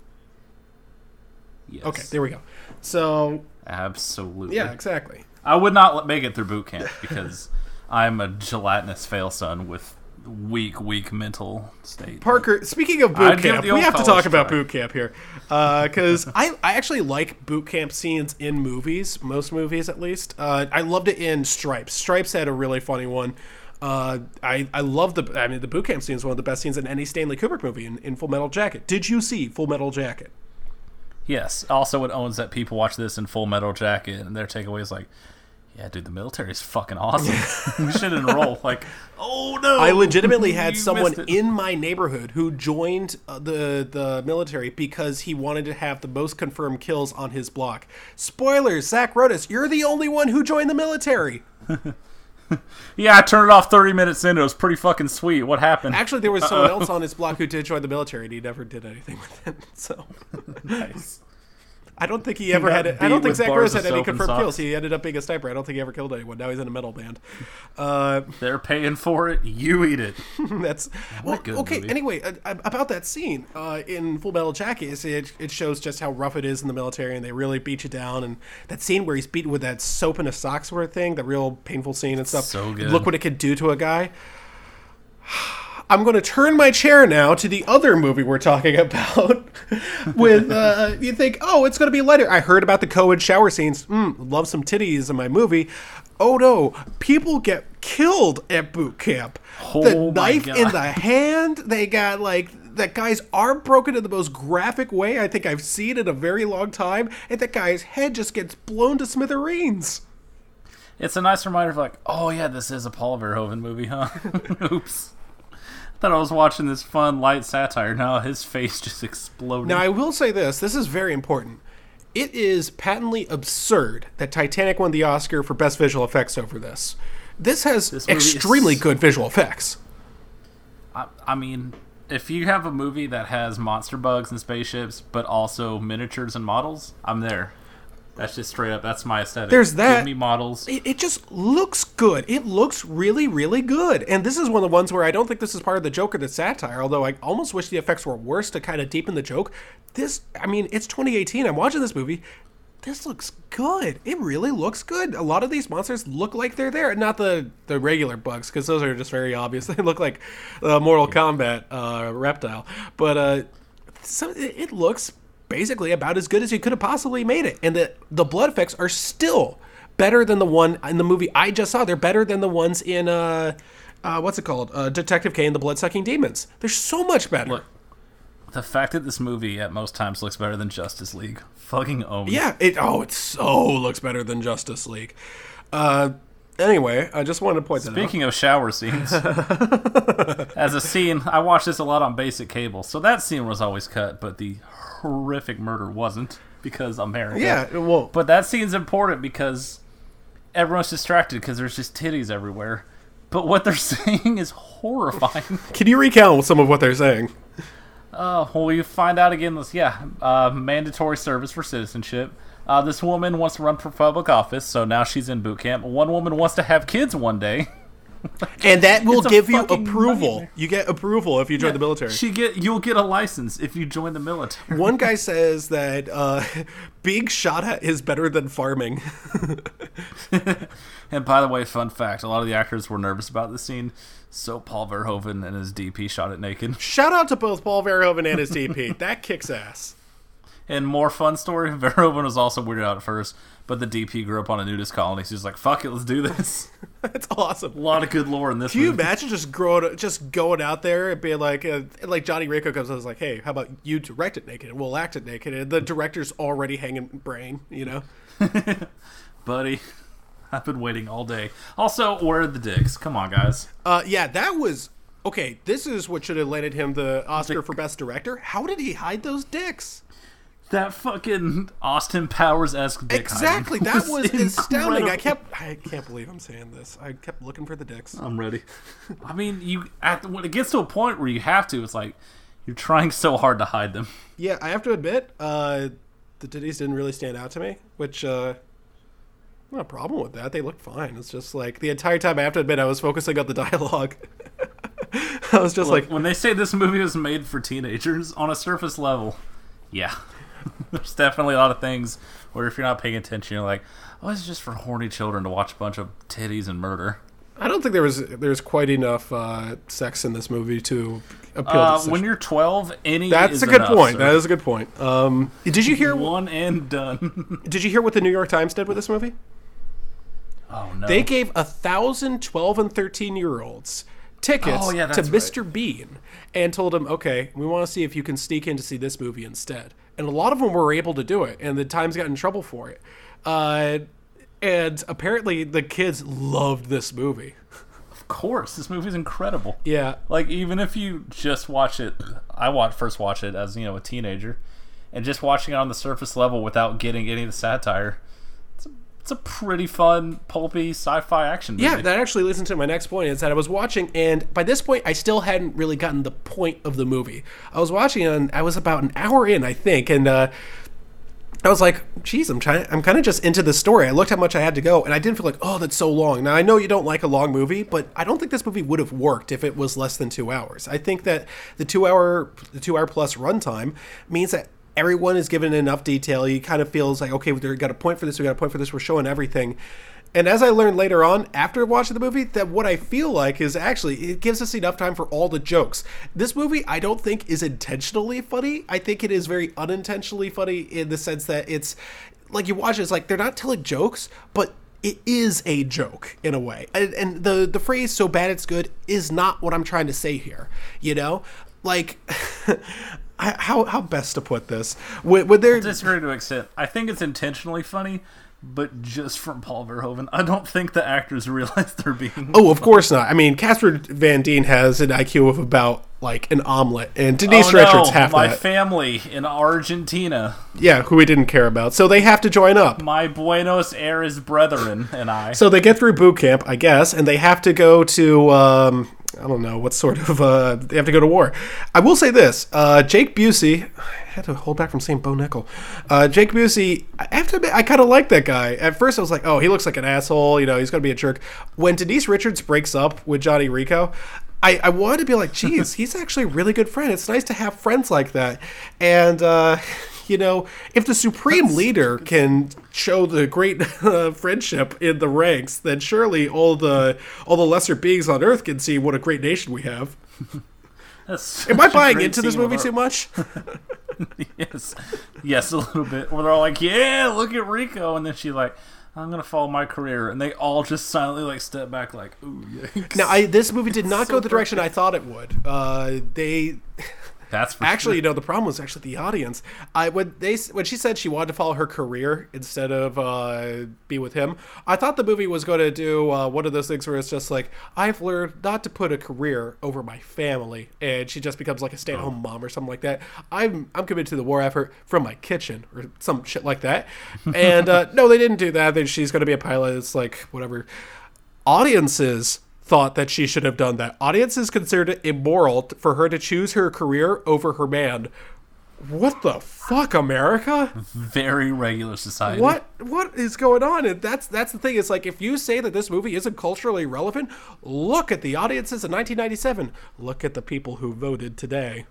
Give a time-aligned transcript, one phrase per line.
[1.69, 1.85] Yes.
[1.87, 2.41] Okay, there we go.
[2.83, 4.57] So, Absolutely.
[4.57, 5.25] yeah, exactly.
[5.45, 7.49] I would not make it through boot camp because
[7.91, 9.97] I'm a gelatinous fail son with
[10.27, 12.21] weak, weak mental state.
[12.21, 14.59] Parker, speaking of boot camp, we have to talk about try.
[14.59, 15.13] boot camp here.
[15.49, 20.35] Because I, I actually like boot camp scenes in movies, most movies at least.
[20.39, 21.93] Uh, I loved it in Stripes.
[21.93, 23.35] Stripes had a really funny one.
[23.81, 26.43] Uh, I, I love the, I mean, the boot camp scene is one of the
[26.45, 28.87] best scenes in any Stanley Kubrick movie in, in Full Metal Jacket.
[28.87, 30.31] Did you see Full Metal Jacket?
[31.27, 31.67] Yes.
[31.69, 34.93] Also, it owns that people watch this in Full Metal Jacket, and their takeaway is
[34.93, 35.07] like,
[35.77, 37.85] "Yeah, dude, the military is fucking awesome.
[37.87, 38.85] we should enroll." Like,
[39.19, 39.79] oh no!
[39.79, 45.35] I legitimately had someone in my neighborhood who joined uh, the the military because he
[45.35, 47.87] wanted to have the most confirmed kills on his block.
[48.17, 51.43] Spoilers, Zach Rodas, you're the only one who joined the military.
[52.97, 54.37] Yeah, I turned it off 30 minutes in.
[54.37, 55.43] It was pretty fucking sweet.
[55.45, 55.95] What happened?
[55.95, 58.41] Actually, there was someone else on his block who did join the military, and he
[58.41, 59.57] never did anything with it.
[59.75, 60.07] So
[60.65, 61.21] nice.
[62.03, 62.87] I don't think he ever got had.
[62.87, 62.97] It.
[63.01, 64.57] I don't think Zach of had any confirmed kills.
[64.57, 65.49] He ended up being a sniper.
[65.49, 66.37] I don't think he ever killed anyone.
[66.37, 67.21] Now he's in a metal band.
[67.79, 69.45] Uh, They're paying for it.
[69.45, 70.17] You eat it.
[70.51, 70.91] That's
[71.23, 71.77] well, good okay.
[71.77, 71.91] movie.
[71.91, 76.11] Anyway, uh, about that scene uh, in Full Metal Jacket, it, it shows just how
[76.11, 78.25] rough it is in the military, and they really beat you down.
[78.25, 78.37] And
[78.67, 81.23] that scene where he's beaten with that soap in a sock sort of thing, the
[81.23, 82.47] real painful scene and stuff.
[82.47, 82.91] So good.
[82.91, 84.11] Look what it could do to a guy.
[85.93, 89.47] I'm going to turn my chair now to the other movie we're talking about.
[90.17, 92.31] with uh, you think, oh, it's going to be lighter.
[92.31, 93.85] I heard about the co-ed shower scenes.
[93.89, 95.69] Mm, love some titties in my movie.
[96.19, 99.39] Oh no, people get killed at boot camp.
[99.59, 101.59] the Oh my knife in the hand.
[101.59, 105.61] They got like that guy's arm broken in the most graphic way I think I've
[105.61, 110.07] seen in a very long time, and that guy's head just gets blown to smithereens.
[110.99, 114.09] It's a nice reminder of like, oh yeah, this is a Paul Verhoeven movie, huh?
[114.73, 115.13] Oops.
[116.03, 117.95] Thought I was watching this fun light satire.
[117.95, 119.69] No, his face just exploded.
[119.69, 121.61] Now, I will say this this is very important.
[122.13, 126.97] It is patently absurd that Titanic won the Oscar for Best Visual Effects over this.
[127.39, 129.77] This has movie is extremely so- good visual effects.
[130.93, 131.73] I, I mean,
[132.11, 136.45] if you have a movie that has monster bugs and spaceships, but also miniatures and
[136.45, 137.53] models, I'm there.
[138.15, 138.83] That's just straight up.
[138.83, 139.51] That's my aesthetic.
[139.51, 139.99] There's that.
[139.99, 140.69] Give me models.
[140.69, 142.25] It, it just looks good.
[142.29, 144.03] It looks really, really good.
[144.05, 145.83] And this is one of the ones where I don't think this is part of
[145.83, 148.81] the joke or the satire, although I almost wish the effects were worse to kind
[148.83, 149.51] of deepen the joke.
[149.95, 151.47] This, I mean, it's 2018.
[151.47, 152.23] I'm watching this movie.
[152.83, 154.01] This looks good.
[154.05, 155.15] It really looks good.
[155.15, 156.95] A lot of these monsters look like they're there.
[156.95, 159.67] Not the, the regular bugs, because those are just very obvious.
[159.73, 160.21] They look like
[160.63, 162.67] uh, Mortal Kombat uh, reptile.
[162.97, 163.43] But uh,
[164.03, 165.13] so it, it looks
[165.53, 167.59] basically about as good as you could have possibly made it.
[167.63, 169.59] And the the blood effects are still
[169.99, 171.85] better than the one in the movie I just saw.
[171.85, 173.53] They're better than the ones in uh,
[174.03, 174.71] uh what's it called?
[174.73, 176.47] Uh, Detective K and the Blood Sucking Demons.
[176.61, 177.51] They're so much better.
[177.51, 177.65] Look,
[178.53, 182.29] the fact that this movie at most times looks better than Justice League, fucking own.
[182.29, 185.15] Yeah, it oh it so looks better than Justice League.
[185.71, 186.13] Uh
[186.59, 187.97] anyway, I just wanted to point that out.
[187.97, 189.13] Speaking of shower scenes,
[190.57, 193.61] as a scene, I watched this a lot on basic cable, so that scene was
[193.61, 194.57] always cut, but the
[195.01, 197.41] horrific murder wasn't because America.
[197.41, 198.13] Yeah, it won't.
[198.13, 199.81] But that scene's important because
[200.55, 202.85] everyone's distracted because there's just titties everywhere.
[203.31, 205.59] But what they're saying is horrifying.
[205.73, 207.31] Can you recount some of what they're saying?
[208.13, 209.55] Uh, well, we find out again.
[209.55, 212.33] This, yeah, uh, mandatory service for citizenship.
[212.73, 215.85] Uh, this woman wants to run for public office, so now she's in boot camp.
[215.85, 217.69] One woman wants to have kids one day.
[218.63, 220.35] And that will It's give you approval.
[220.35, 220.51] nightmare.
[220.55, 222.13] You get approval if you join the military.
[222.13, 224.79] She get you'll get a license if you join the military.
[224.79, 226.45] One guy says that uh,
[227.03, 229.03] being shot at is better than farming.
[231.11, 233.63] And by the way, fun fact: a lot of the actors were nervous about this
[233.63, 233.91] scene,
[234.31, 236.81] so Paul Verhoeven and his DP shot it naked.
[236.81, 238.97] Shout out to both Paul Verhoeven and his DP.
[238.99, 239.97] that kicks ass.
[240.73, 244.41] And more fun story: Verhoeven was also weirded out at first, but the DP grew
[244.41, 246.71] up on a nudist colony, so he's like, "Fuck it, let's do this."
[247.03, 247.77] That's awesome.
[247.77, 248.73] a lot of good lore in this.
[248.73, 252.49] Can you imagine just growing, just going out there and being like, uh, like Johnny
[252.49, 255.15] Rico comes and is like, "Hey, how about you direct it naked and we'll act
[255.15, 258.03] it naked?" And the director's already hanging brain, you know.
[259.45, 259.81] buddy?
[260.51, 261.51] I've been waiting all day.
[261.77, 262.97] Also, where are the dicks?
[262.97, 263.69] Come on, guys.
[263.85, 264.89] Uh, yeah, that was
[265.25, 268.39] Okay, this is what should have landed him the Oscar for Best Director.
[268.39, 270.03] How did he hide those dicks?
[270.73, 275.05] That fucking Austin Powers esque dick Exactly, that was astounding.
[275.05, 276.97] I kept, I can't believe I'm saying this.
[276.99, 278.15] I kept looking for the dicks.
[278.15, 278.63] I'm ready.
[279.25, 281.93] I mean, you at when it gets to a point where you have to, it's
[281.93, 282.15] like
[282.65, 284.09] you're trying so hard to hide them.
[284.39, 285.91] Yeah, I have to admit, uh,
[286.39, 288.55] the titties didn't really stand out to me, which, uh,
[289.71, 290.53] not a problem with that.
[290.53, 291.17] They looked fine.
[291.19, 293.55] It's just like the entire time I have to admit I was focusing on the
[293.71, 294.17] dialogue.
[295.53, 298.49] I was just Look, like, when they say this movie was made for teenagers on
[298.49, 299.37] a surface level,
[299.91, 300.15] yeah,
[300.91, 302.19] there's definitely a lot of things
[302.53, 303.83] where if you're not paying attention, you're like,
[304.23, 307.19] oh, it's just for horny children to watch a bunch of titties and murder.
[307.59, 311.23] I don't think there was there's quite enough uh, sex in this movie to
[311.55, 314.13] appeal Uh, to when you're 12, any That's a good enough, point.
[314.15, 314.19] sir.
[314.19, 315.01] That is a good point.
[315.01, 316.17] Um, did you hear?
[316.17, 317.61] one and done.
[317.69, 319.35] Did you hear what the New York Times did with this movie?
[320.71, 324.05] oh no, They gave a thousand 12 and 13 year olds
[324.43, 325.31] tickets Oh, yeah, to right.
[325.33, 325.71] Mr.
[325.71, 326.19] Bean
[326.53, 328.99] and told him, okay, we want to see if you can sneak in to see
[328.99, 329.95] this movie instead.
[330.19, 332.35] And a lot of them were able to do it, and the Times got in
[332.35, 333.01] trouble for it.
[333.47, 334.01] Uh,
[334.61, 337.55] and apparently, the kids loved this movie.
[338.11, 339.79] of course, this movie is incredible.
[339.85, 342.15] Yeah, Like even if you just watch it,
[342.55, 344.59] I watched first watch it as you know a teenager,
[345.13, 348.19] and just watching it on the surface level without getting any of the satire,
[349.23, 351.85] it's a pretty fun pulpy sci-fi action movie.
[351.85, 354.65] Yeah, that actually leads into my next point is that I was watching, and by
[354.65, 357.45] this point, I still hadn't really gotten the point of the movie.
[357.73, 360.51] I was watching, and I was about an hour in, I think, and uh,
[361.63, 362.85] I was like, "Geez, I'm trying.
[362.91, 365.05] I'm kind of just into the story." I looked how much I had to go,
[365.05, 367.23] and I didn't feel like, "Oh, that's so long." Now I know you don't like
[367.23, 369.97] a long movie, but I don't think this movie would have worked if it was
[369.97, 370.89] less than two hours.
[370.89, 371.47] I think that
[371.77, 373.95] the two hour, the two hour plus runtime
[374.29, 374.67] means that
[374.97, 376.47] everyone is given enough detail.
[376.47, 378.39] You kind of feels like, okay, we got a point for this.
[378.39, 378.93] We got a point for this.
[378.93, 379.77] We're showing everything.
[380.35, 383.61] And as I learned later on, after watching the movie, that what I feel like
[383.61, 386.05] is actually it gives us enough time for all the jokes.
[386.35, 388.85] This movie, I don't think is intentionally funny.
[388.89, 391.97] I think it is very unintentionally funny in the sense that it's
[392.49, 394.73] like you watch it, it's like they're not telling jokes, but
[395.03, 396.87] it is a joke in a way.
[396.95, 400.15] And, and the the phrase "so bad it's good" is not what I'm trying to
[400.15, 400.69] say here.
[401.01, 401.43] You know,
[401.83, 402.19] like.
[403.51, 404.97] I- How, how best to put this?
[405.25, 406.69] Would, would there disagree to extent.
[406.77, 408.21] I think it's intentionally funny,
[408.63, 410.29] but just from Paul Verhoeven.
[410.33, 412.51] I don't think the actors realize they're being.
[412.55, 413.29] Oh, of course not.
[413.29, 417.67] I mean, Casper Van Dien has an IQ of about like an omelet, and Denise
[417.67, 418.59] Oh, no, Richards half my that.
[418.61, 421.93] family in Argentina, yeah, who we didn't care about.
[421.95, 423.03] So they have to join up.
[423.03, 425.51] my Buenos Aires brethren, and I.
[425.53, 429.09] So they get through boot camp, I guess, and they have to go to um,
[429.41, 431.53] I don't know what sort of uh, they have to go to war.
[431.95, 433.89] I will say this: uh, Jake Busey.
[433.99, 434.03] I
[434.35, 435.67] had to hold back from saying Bo Nickal.
[436.09, 437.05] Uh, Jake Busey.
[437.19, 438.75] I have to admit, I kind of like that guy.
[438.75, 441.03] At first, I was like, "Oh, he looks like an asshole." You know, he's gonna
[441.03, 441.43] be a jerk.
[441.77, 444.13] When Denise Richards breaks up with Johnny Rico.
[444.63, 447.13] I, I wanted to be like, geez, he's actually a really good friend.
[447.13, 448.61] It's nice to have friends like that.
[449.01, 449.79] And, uh,
[450.29, 455.79] you know, if the supreme leader can show the great uh, friendship in the ranks,
[455.79, 459.41] then surely all the all the lesser beings on Earth can see what a great
[459.41, 460.17] nation we have.
[461.29, 463.29] Am I buying into this movie too much?
[464.59, 464.95] yes,
[465.43, 466.31] yes, a little bit.
[466.33, 468.77] Where they're all like, "Yeah, look at Rico," and then she's like,
[469.15, 472.63] "I'm gonna follow my career," and they all just silently like step back, like, "Ooh,
[472.63, 475.57] yikes." Now, I, this movie did not So go the direction I thought it would.
[475.65, 476.77] Uh, they
[477.53, 479.63] That's Actually, you know, the problem was actually the audience.
[479.95, 483.85] I when they when she said she wanted to follow her career instead of uh,
[484.09, 486.89] be with him, I thought the movie was going to do uh, one of those
[486.89, 490.89] things where it's just like I've learned not to put a career over my family,
[491.03, 493.21] and she just becomes like a stay-at-home mom or something like that.
[493.53, 497.07] I'm I'm committed to the war effort from my kitchen or some shit like that.
[497.55, 498.95] And uh, no, they didn't do that.
[498.95, 499.99] Then she's going to be a pilot.
[499.99, 500.87] It's like whatever.
[501.67, 502.61] Audiences
[502.93, 504.15] thought that she should have done that.
[504.21, 508.29] Audiences considered it immoral for her to choose her career over her man.
[509.09, 510.93] What the fuck, America?
[511.15, 512.61] very regular society.
[512.61, 514.05] What what is going on?
[514.05, 514.97] And that's that's the thing.
[514.97, 517.49] It's like if you say that this movie isn't culturally relevant,
[517.83, 519.91] look at the audiences in 1997.
[520.19, 522.05] Look at the people who voted today.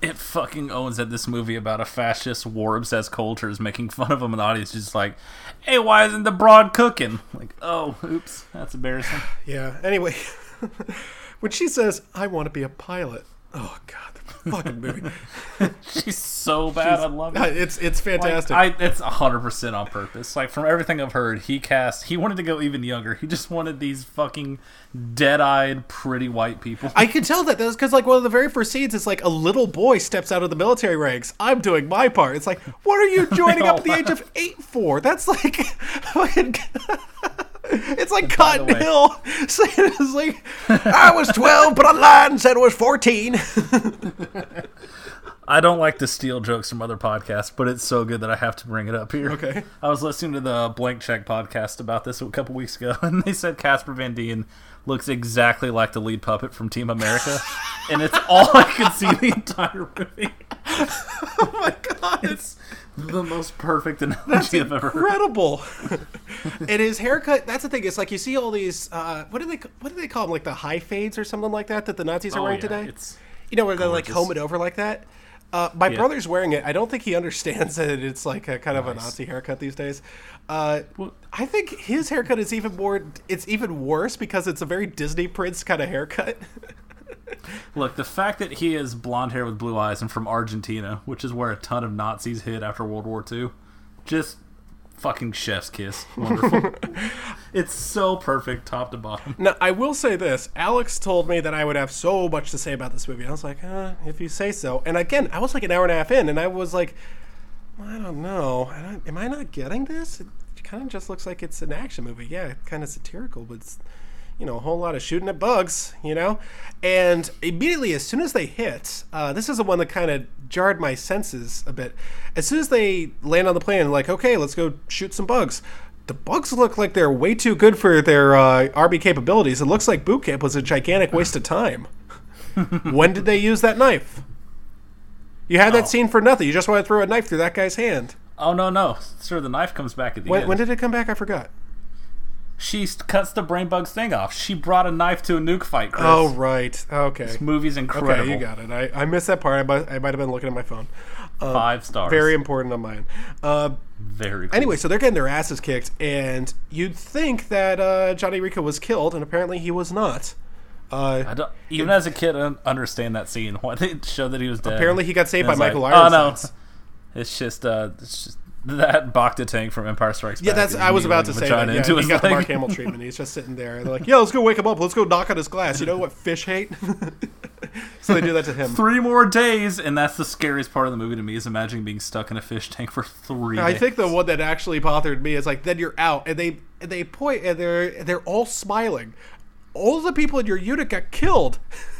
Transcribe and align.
It 0.00 0.16
fucking 0.16 0.70
owns 0.70 0.96
that 0.98 1.10
this 1.10 1.26
movie 1.26 1.56
about 1.56 1.80
a 1.80 1.84
fascist, 1.84 2.46
war 2.46 2.76
obsessed 2.76 3.10
culture 3.10 3.48
is 3.48 3.58
making 3.58 3.88
fun 3.90 4.12
of 4.12 4.22
him, 4.22 4.32
and 4.32 4.38
the 4.38 4.44
audience 4.44 4.74
is 4.74 4.84
just 4.84 4.94
like, 4.94 5.16
"Hey, 5.60 5.78
why 5.78 6.04
isn't 6.06 6.22
the 6.22 6.30
broad 6.30 6.72
cooking?" 6.72 7.18
Like, 7.34 7.54
oh, 7.60 7.96
oops, 8.04 8.44
that's 8.52 8.74
embarrassing. 8.74 9.20
Yeah. 9.46 9.78
Anyway, 9.82 10.14
when 11.40 11.50
she 11.52 11.66
says, 11.68 12.02
"I 12.14 12.26
want 12.28 12.46
to 12.46 12.50
be 12.50 12.62
a 12.62 12.68
pilot," 12.68 13.24
oh 13.54 13.78
god, 13.86 14.14
the 14.14 14.50
fucking 14.50 14.80
movie. 14.80 15.10
She's 15.90 16.16
so 16.18 16.70
bad. 16.70 17.00
I 17.00 17.06
love 17.06 17.36
it. 17.36 17.56
It's 17.56 17.78
it's 17.78 18.04
Like, 18.04 18.20
fantastic. 18.22 18.56
I, 18.56 18.74
it's 18.78 19.00
hundred 19.00 19.40
percent 19.40 19.74
on 19.74 19.86
purpose. 19.86 20.36
Like 20.36 20.50
from 20.50 20.66
everything 20.66 21.00
I've 21.00 21.12
heard, 21.12 21.40
he 21.40 21.58
cast. 21.60 22.04
He 22.04 22.16
wanted 22.16 22.36
to 22.38 22.42
go 22.42 22.60
even 22.60 22.82
younger. 22.82 23.14
He 23.14 23.26
just 23.26 23.50
wanted 23.50 23.80
these 23.80 24.04
fucking 24.04 24.58
dead-eyed, 25.14 25.86
pretty 25.88 26.28
white 26.28 26.60
people. 26.60 26.90
I 26.96 27.06
can 27.06 27.22
tell 27.24 27.44
that 27.44 27.58
that's 27.58 27.76
because 27.76 27.92
like 27.92 28.06
one 28.06 28.16
of 28.16 28.22
the 28.22 28.28
very 28.28 28.48
first 28.48 28.72
scenes 28.72 28.94
is 28.94 29.06
like 29.06 29.22
a 29.24 29.28
little 29.28 29.66
boy 29.66 29.98
steps 29.98 30.30
out 30.32 30.42
of 30.42 30.50
the 30.50 30.56
military 30.56 30.96
ranks. 30.96 31.34
I'm 31.40 31.60
doing 31.60 31.88
my 31.88 32.08
part. 32.08 32.36
It's 32.36 32.46
like, 32.46 32.60
what 32.84 32.96
are 32.96 33.08
you 33.08 33.26
joining 33.34 33.64
up 33.64 33.78
at 33.78 33.84
the 33.84 33.92
age 33.92 34.10
of 34.10 34.30
eight 34.36 34.62
for? 34.62 35.00
That's 35.00 35.26
like, 35.28 35.56
fucking- 36.12 36.54
It's 37.98 38.12
like 38.12 38.30
Cotton 38.30 38.68
Hill 38.76 39.10
saying 39.48 39.70
it's 39.76 40.14
like 40.14 40.44
I 40.68 41.12
was 41.14 41.28
twelve, 41.28 41.74
but 41.74 41.86
I 41.86 41.92
lied 41.92 42.30
and 42.32 42.40
said 42.40 42.56
it 42.56 42.60
was 42.60 42.74
fourteen. 42.74 43.36
I 45.50 45.60
don't 45.60 45.78
like 45.78 45.98
to 46.00 46.06
steal 46.06 46.40
jokes 46.40 46.68
from 46.68 46.82
other 46.82 46.98
podcasts, 46.98 47.50
but 47.54 47.68
it's 47.68 47.82
so 47.82 48.04
good 48.04 48.20
that 48.20 48.30
I 48.30 48.36
have 48.36 48.54
to 48.56 48.66
bring 48.66 48.86
it 48.86 48.94
up 48.94 49.12
here. 49.12 49.30
Okay. 49.32 49.64
I 49.82 49.88
was 49.88 50.02
listening 50.02 50.34
to 50.34 50.40
the 50.40 50.74
Blank 50.76 51.00
Check 51.00 51.24
podcast 51.24 51.80
about 51.80 52.04
this 52.04 52.20
a 52.20 52.28
couple 52.28 52.54
weeks 52.54 52.76
ago, 52.76 52.96
and 53.00 53.22
they 53.22 53.32
said 53.32 53.56
Casper 53.56 53.94
Van 53.94 54.12
Dien 54.12 54.44
looks 54.84 55.08
exactly 55.08 55.70
like 55.70 55.92
the 55.92 56.00
lead 56.00 56.20
puppet 56.20 56.52
from 56.52 56.68
Team 56.68 56.90
America, 56.90 57.38
and 57.90 58.02
it's 58.02 58.18
all 58.28 58.54
I 58.54 58.64
could 58.64 58.92
see 58.92 59.06
the 59.10 59.32
entire 59.34 59.88
movie. 59.98 60.34
oh 60.66 61.50
my 61.60 61.74
god, 61.98 62.20
It's 62.24 62.56
the 63.06 63.22
most 63.22 63.56
perfect 63.58 64.02
analogy 64.02 64.60
I've 64.60 64.72
ever 64.72 64.90
heard. 64.90 65.02
incredible. 65.02 65.62
and 66.60 66.68
his 66.80 66.98
haircut. 66.98 67.46
That's 67.46 67.62
the 67.62 67.68
thing. 67.68 67.84
It's 67.84 67.98
like 67.98 68.10
you 68.10 68.18
see 68.18 68.36
all 68.36 68.50
these. 68.50 68.88
Uh, 68.92 69.24
what 69.30 69.40
do 69.40 69.46
they? 69.48 69.60
What 69.80 69.94
do 69.94 70.00
they 70.00 70.08
call 70.08 70.24
them? 70.24 70.32
Like 70.32 70.44
the 70.44 70.54
high 70.54 70.78
fades 70.78 71.16
or 71.18 71.24
something 71.24 71.50
like 71.52 71.68
that 71.68 71.86
that 71.86 71.96
the 71.96 72.04
Nazis 72.04 72.34
are 72.36 72.40
Oh, 72.40 72.42
wearing 72.44 72.58
yeah, 72.58 72.68
today. 72.68 72.84
It's 72.88 73.16
You 73.50 73.56
know 73.56 73.64
where 73.64 73.76
they 73.76 73.84
like 73.86 74.06
comb 74.06 74.30
it 74.30 74.38
over 74.38 74.58
like 74.58 74.76
that. 74.76 75.04
Uh, 75.50 75.70
my 75.74 75.88
Yeah. 75.88 75.96
brother's 75.96 76.28
wearing 76.28 76.52
it. 76.52 76.62
I 76.64 76.72
don't 76.72 76.90
think 76.90 77.04
he 77.04 77.14
understands 77.14 77.76
that 77.76 77.88
it's 78.00 78.26
like 78.26 78.48
a 78.48 78.58
kind 78.58 78.76
of 78.76 78.86
a 78.86 78.92
Nazi 78.94 79.24
haircut 79.24 79.58
these 79.60 79.74
days. 79.74 80.02
Uh, 80.48 80.80
Well- 80.98 81.14
I 81.32 81.46
think 81.46 81.70
his 81.70 82.10
haircut 82.10 82.38
is 82.38 82.52
even 82.52 82.76
more. 82.76 83.02
It's 83.28 83.48
even 83.48 83.84
worse 83.86 84.16
because 84.16 84.46
it's 84.46 84.60
a 84.60 84.66
very 84.66 84.86
Disney 84.86 85.26
Prince 85.26 85.64
kind 85.64 85.80
of 85.80 85.88
haircut. 85.88 86.36
Look, 87.74 87.96
the 87.96 88.04
fact 88.04 88.38
that 88.38 88.54
he 88.54 88.74
has 88.74 88.94
blonde 88.94 89.32
hair 89.32 89.44
with 89.44 89.58
blue 89.58 89.76
eyes 89.76 90.00
and 90.00 90.10
from 90.10 90.26
Argentina, 90.26 91.02
which 91.04 91.24
is 91.24 91.32
where 91.32 91.50
a 91.50 91.56
ton 91.56 91.84
of 91.84 91.92
Nazis 91.92 92.42
hid 92.42 92.62
after 92.62 92.84
World 92.84 93.06
War 93.06 93.24
II, 93.30 93.50
just 94.04 94.38
fucking 94.98 95.32
chef's 95.32 95.70
kiss. 95.70 96.06
Wonderful. 96.16 96.74
it's 97.52 97.72
so 97.72 98.16
perfect, 98.16 98.66
top 98.66 98.90
to 98.90 98.96
bottom. 98.96 99.34
now, 99.38 99.56
I 99.60 99.70
will 99.70 99.94
say 99.94 100.16
this: 100.16 100.48
Alex 100.56 100.98
told 100.98 101.28
me 101.28 101.40
that 101.40 101.54
I 101.54 101.64
would 101.64 101.76
have 101.76 101.90
so 101.90 102.28
much 102.28 102.50
to 102.50 102.58
say 102.58 102.72
about 102.72 102.92
this 102.92 103.08
movie. 103.08 103.26
I 103.26 103.30
was 103.30 103.44
like, 103.44 103.62
uh, 103.62 103.94
if 104.04 104.20
you 104.20 104.28
say 104.28 104.52
so. 104.52 104.82
And 104.84 104.96
again, 104.96 105.28
I 105.32 105.38
was 105.38 105.54
like 105.54 105.62
an 105.62 105.70
hour 105.70 105.84
and 105.84 105.92
a 105.92 105.94
half 105.94 106.10
in, 106.10 106.28
and 106.28 106.38
I 106.38 106.48
was 106.48 106.74
like, 106.74 106.94
I 107.80 107.98
don't 107.98 108.20
know. 108.20 108.66
I 108.72 108.82
don't, 108.82 109.08
am 109.08 109.16
I 109.18 109.28
not 109.28 109.52
getting 109.52 109.84
this? 109.84 110.20
It 110.20 110.26
kind 110.64 110.82
of 110.82 110.88
just 110.88 111.08
looks 111.08 111.26
like 111.26 111.42
it's 111.42 111.62
an 111.62 111.72
action 111.72 112.04
movie. 112.04 112.26
Yeah, 112.26 112.54
kind 112.66 112.82
of 112.82 112.88
satirical, 112.88 113.44
but 113.44 113.58
it's 113.58 113.78
you 114.38 114.46
know 114.46 114.56
a 114.56 114.60
whole 114.60 114.78
lot 114.78 114.94
of 114.94 115.02
shooting 115.02 115.28
at 115.28 115.38
bugs. 115.38 115.94
You 116.02 116.14
know, 116.14 116.38
and 116.82 117.30
immediately 117.42 117.92
as 117.92 118.06
soon 118.06 118.20
as 118.20 118.32
they 118.32 118.46
hit, 118.46 119.04
uh, 119.12 119.32
this 119.32 119.48
is 119.48 119.56
the 119.58 119.64
one 119.64 119.78
that 119.78 119.86
kind 119.88 120.10
of 120.10 120.26
jarred 120.48 120.80
my 120.80 120.94
senses 120.94 121.62
a 121.66 121.72
bit. 121.72 121.94
As 122.36 122.46
soon 122.46 122.58
as 122.58 122.68
they 122.68 123.10
land 123.22 123.48
on 123.48 123.54
the 123.54 123.60
plane, 123.60 123.90
like 123.90 124.08
okay, 124.08 124.36
let's 124.36 124.54
go 124.54 124.74
shoot 124.88 125.12
some 125.14 125.26
bugs. 125.26 125.62
The 126.06 126.14
bugs 126.14 126.52
look 126.54 126.78
like 126.78 126.94
they're 126.94 127.12
way 127.12 127.34
too 127.34 127.54
good 127.54 127.78
for 127.78 128.00
their 128.00 128.34
uh, 128.34 128.68
army 128.74 128.98
capabilities. 128.98 129.60
It 129.60 129.66
looks 129.66 129.86
like 129.86 130.06
boot 130.06 130.22
camp 130.22 130.42
was 130.42 130.56
a 130.56 130.62
gigantic 130.62 131.12
waste 131.12 131.36
of 131.36 131.42
time. 131.42 131.86
when 132.90 133.12
did 133.12 133.26
they 133.26 133.36
use 133.36 133.60
that 133.60 133.76
knife? 133.76 134.22
You 135.48 135.58
had 135.58 135.74
that 135.74 135.84
Oh. 135.84 135.86
scene 135.86 136.08
for 136.08 136.20
nothing. 136.22 136.46
You 136.46 136.52
just 136.52 136.66
want 136.66 136.82
to 136.82 136.86
throw 136.88 137.02
a 137.02 137.06
knife 137.06 137.26
through 137.26 137.38
that 137.38 137.52
guy's 137.54 137.76
hand. 137.76 138.14
Oh 138.38 138.52
no, 138.54 138.70
no, 138.70 138.96
sir, 139.18 139.40
the 139.40 139.48
knife 139.50 139.74
comes 139.74 139.92
back 139.94 140.16
at 140.16 140.24
the 140.24 140.30
When, 140.30 140.40
end. 140.42 140.48
when 140.48 140.56
did 140.58 140.70
it 140.70 140.78
come 140.78 140.90
back? 140.90 141.08
I 141.10 141.14
forgot. 141.14 141.50
She 142.58 142.86
cuts 143.06 143.32
the 143.32 143.42
brain 143.42 143.68
bug's 143.68 143.92
thing 143.92 144.12
off. 144.12 144.34
She 144.34 144.52
brought 144.52 144.86
a 144.86 144.90
knife 144.90 145.22
to 145.22 145.36
a 145.36 145.40
nuke 145.40 145.62
fight. 145.62 145.92
Chris. 145.92 146.04
Oh, 146.06 146.28
right. 146.34 146.84
Okay. 146.92 147.24
this 147.24 147.40
movie's 147.40 147.76
incredible. 147.76 148.12
Okay, 148.12 148.32
you 148.32 148.38
got 148.38 148.58
it. 148.58 148.70
I, 148.70 148.90
I 149.02 149.04
missed 149.04 149.28
that 149.28 149.40
part. 149.40 149.60
I 149.60 149.62
might, 149.62 149.90
I 149.90 149.98
might 150.00 150.12
have 150.12 150.18
been 150.18 150.30
looking 150.30 150.48
at 150.48 150.54
my 150.54 150.62
phone. 150.62 150.88
Five 151.38 151.84
stars. 151.84 152.10
Very 152.10 152.34
important 152.34 152.72
on 152.74 152.80
mine. 152.80 153.06
Uh, 153.44 153.70
very. 154.00 154.48
Cool. 154.48 154.56
anyway, 154.56 154.76
so 154.76 154.88
they're 154.88 154.98
getting 154.98 155.14
their 155.14 155.28
asses 155.28 155.60
kicked, 155.60 155.92
and 156.00 156.52
you'd 156.68 156.96
think 156.96 157.48
that 157.48 157.78
uh, 157.78 158.14
Johnny 158.14 158.40
Rico 158.40 158.60
was 158.60 158.80
killed, 158.80 159.14
and 159.14 159.22
apparently 159.22 159.58
he 159.58 159.70
was 159.70 159.92
not. 159.92 160.34
Uh, 160.90 161.24
I 161.26 161.34
don't, 161.34 161.52
even 161.70 161.90
as 161.90 162.06
a 162.06 162.10
kid, 162.10 162.34
I 162.34 162.40
don't 162.40 162.58
understand 162.64 163.14
that 163.14 163.28
scene. 163.28 163.54
Why 163.60 163.76
they 163.76 164.00
show 164.04 164.26
that 164.28 164.40
he 164.40 164.48
was 164.48 164.60
dead? 164.60 164.74
apparently 164.74 165.04
he 165.04 165.12
got 165.12 165.28
saved 165.28 165.46
by 165.46 165.54
like, 165.54 165.74
Michael 165.74 165.84
Oh 165.84 166.08
no, 166.08 166.34
it's 167.14 167.38
just 167.38 167.64
uh, 167.64 167.90
it's 168.00 168.24
just 168.24 168.38
that 168.68 169.12
Bacta 169.12 169.46
tank 169.46 169.72
from 169.72 169.86
Empire 169.86 170.12
Strikes 170.12 170.40
Back. 170.40 170.46
Yeah, 170.46 170.52
that's. 170.52 170.74
I 170.74 170.90
was 170.90 171.04
about 171.04 171.24
to 171.26 171.34
say 171.34 171.48
that. 171.48 171.68
Yeah, 171.68 171.74
into 171.74 171.96
he 171.96 172.06
got 172.06 172.22
the. 172.22 172.30
Mark 172.30 172.46
Hamill 172.48 172.68
treatment. 172.68 173.02
He's 173.02 173.16
just 173.16 173.32
sitting 173.32 173.56
there. 173.56 173.82
They're 173.82 173.92
like, 173.92 174.06
"Yeah, 174.06 174.16
let's 174.16 174.32
go 174.32 174.40
wake 174.40 174.58
him 174.58 174.66
up. 174.66 174.78
Let's 174.78 174.94
go 174.94 175.04
knock 175.04 175.30
on 175.30 175.36
his 175.36 175.48
glass." 175.48 175.80
You 175.80 175.86
know 175.86 175.98
what 175.98 176.12
fish 176.12 176.44
hate? 176.44 176.70
so 178.00 178.14
they 178.14 178.20
do 178.20 178.32
that 178.34 178.44
to 178.44 178.52
him. 178.52 178.70
Three 178.74 179.00
more 179.00 179.26
days, 179.26 179.78
and 179.80 179.96
that's 179.96 180.16
the 180.16 180.24
scariest 180.24 180.72
part 180.72 180.86
of 180.86 180.92
the 180.92 180.96
movie 180.96 181.16
to 181.16 181.22
me 181.22 181.34
is 181.34 181.46
imagining 181.46 181.84
being 181.84 182.00
stuck 182.00 182.30
in 182.30 182.36
a 182.36 182.42
fish 182.42 182.70
tank 182.70 182.90
for 182.90 183.02
three. 183.02 183.58
I 183.58 183.72
days. 183.72 183.80
think 183.80 183.96
the 183.96 184.08
one 184.08 184.26
that 184.26 184.40
actually 184.40 184.78
bothered 184.78 185.22
me 185.22 185.34
is 185.34 185.46
like, 185.46 185.62
then 185.62 185.78
you're 185.78 185.94
out, 185.98 186.28
and 186.28 186.38
they 186.38 186.58
and 186.80 186.90
they 186.90 187.04
point, 187.04 187.44
and 187.44 187.58
they're 187.58 188.04
they're 188.04 188.20
all 188.20 188.46
smiling. 188.46 189.14
All 189.74 190.00
the 190.00 190.12
people 190.12 190.38
in 190.38 190.46
your 190.46 190.56
unit 190.56 190.88
got 190.88 191.10
killed. 191.10 191.58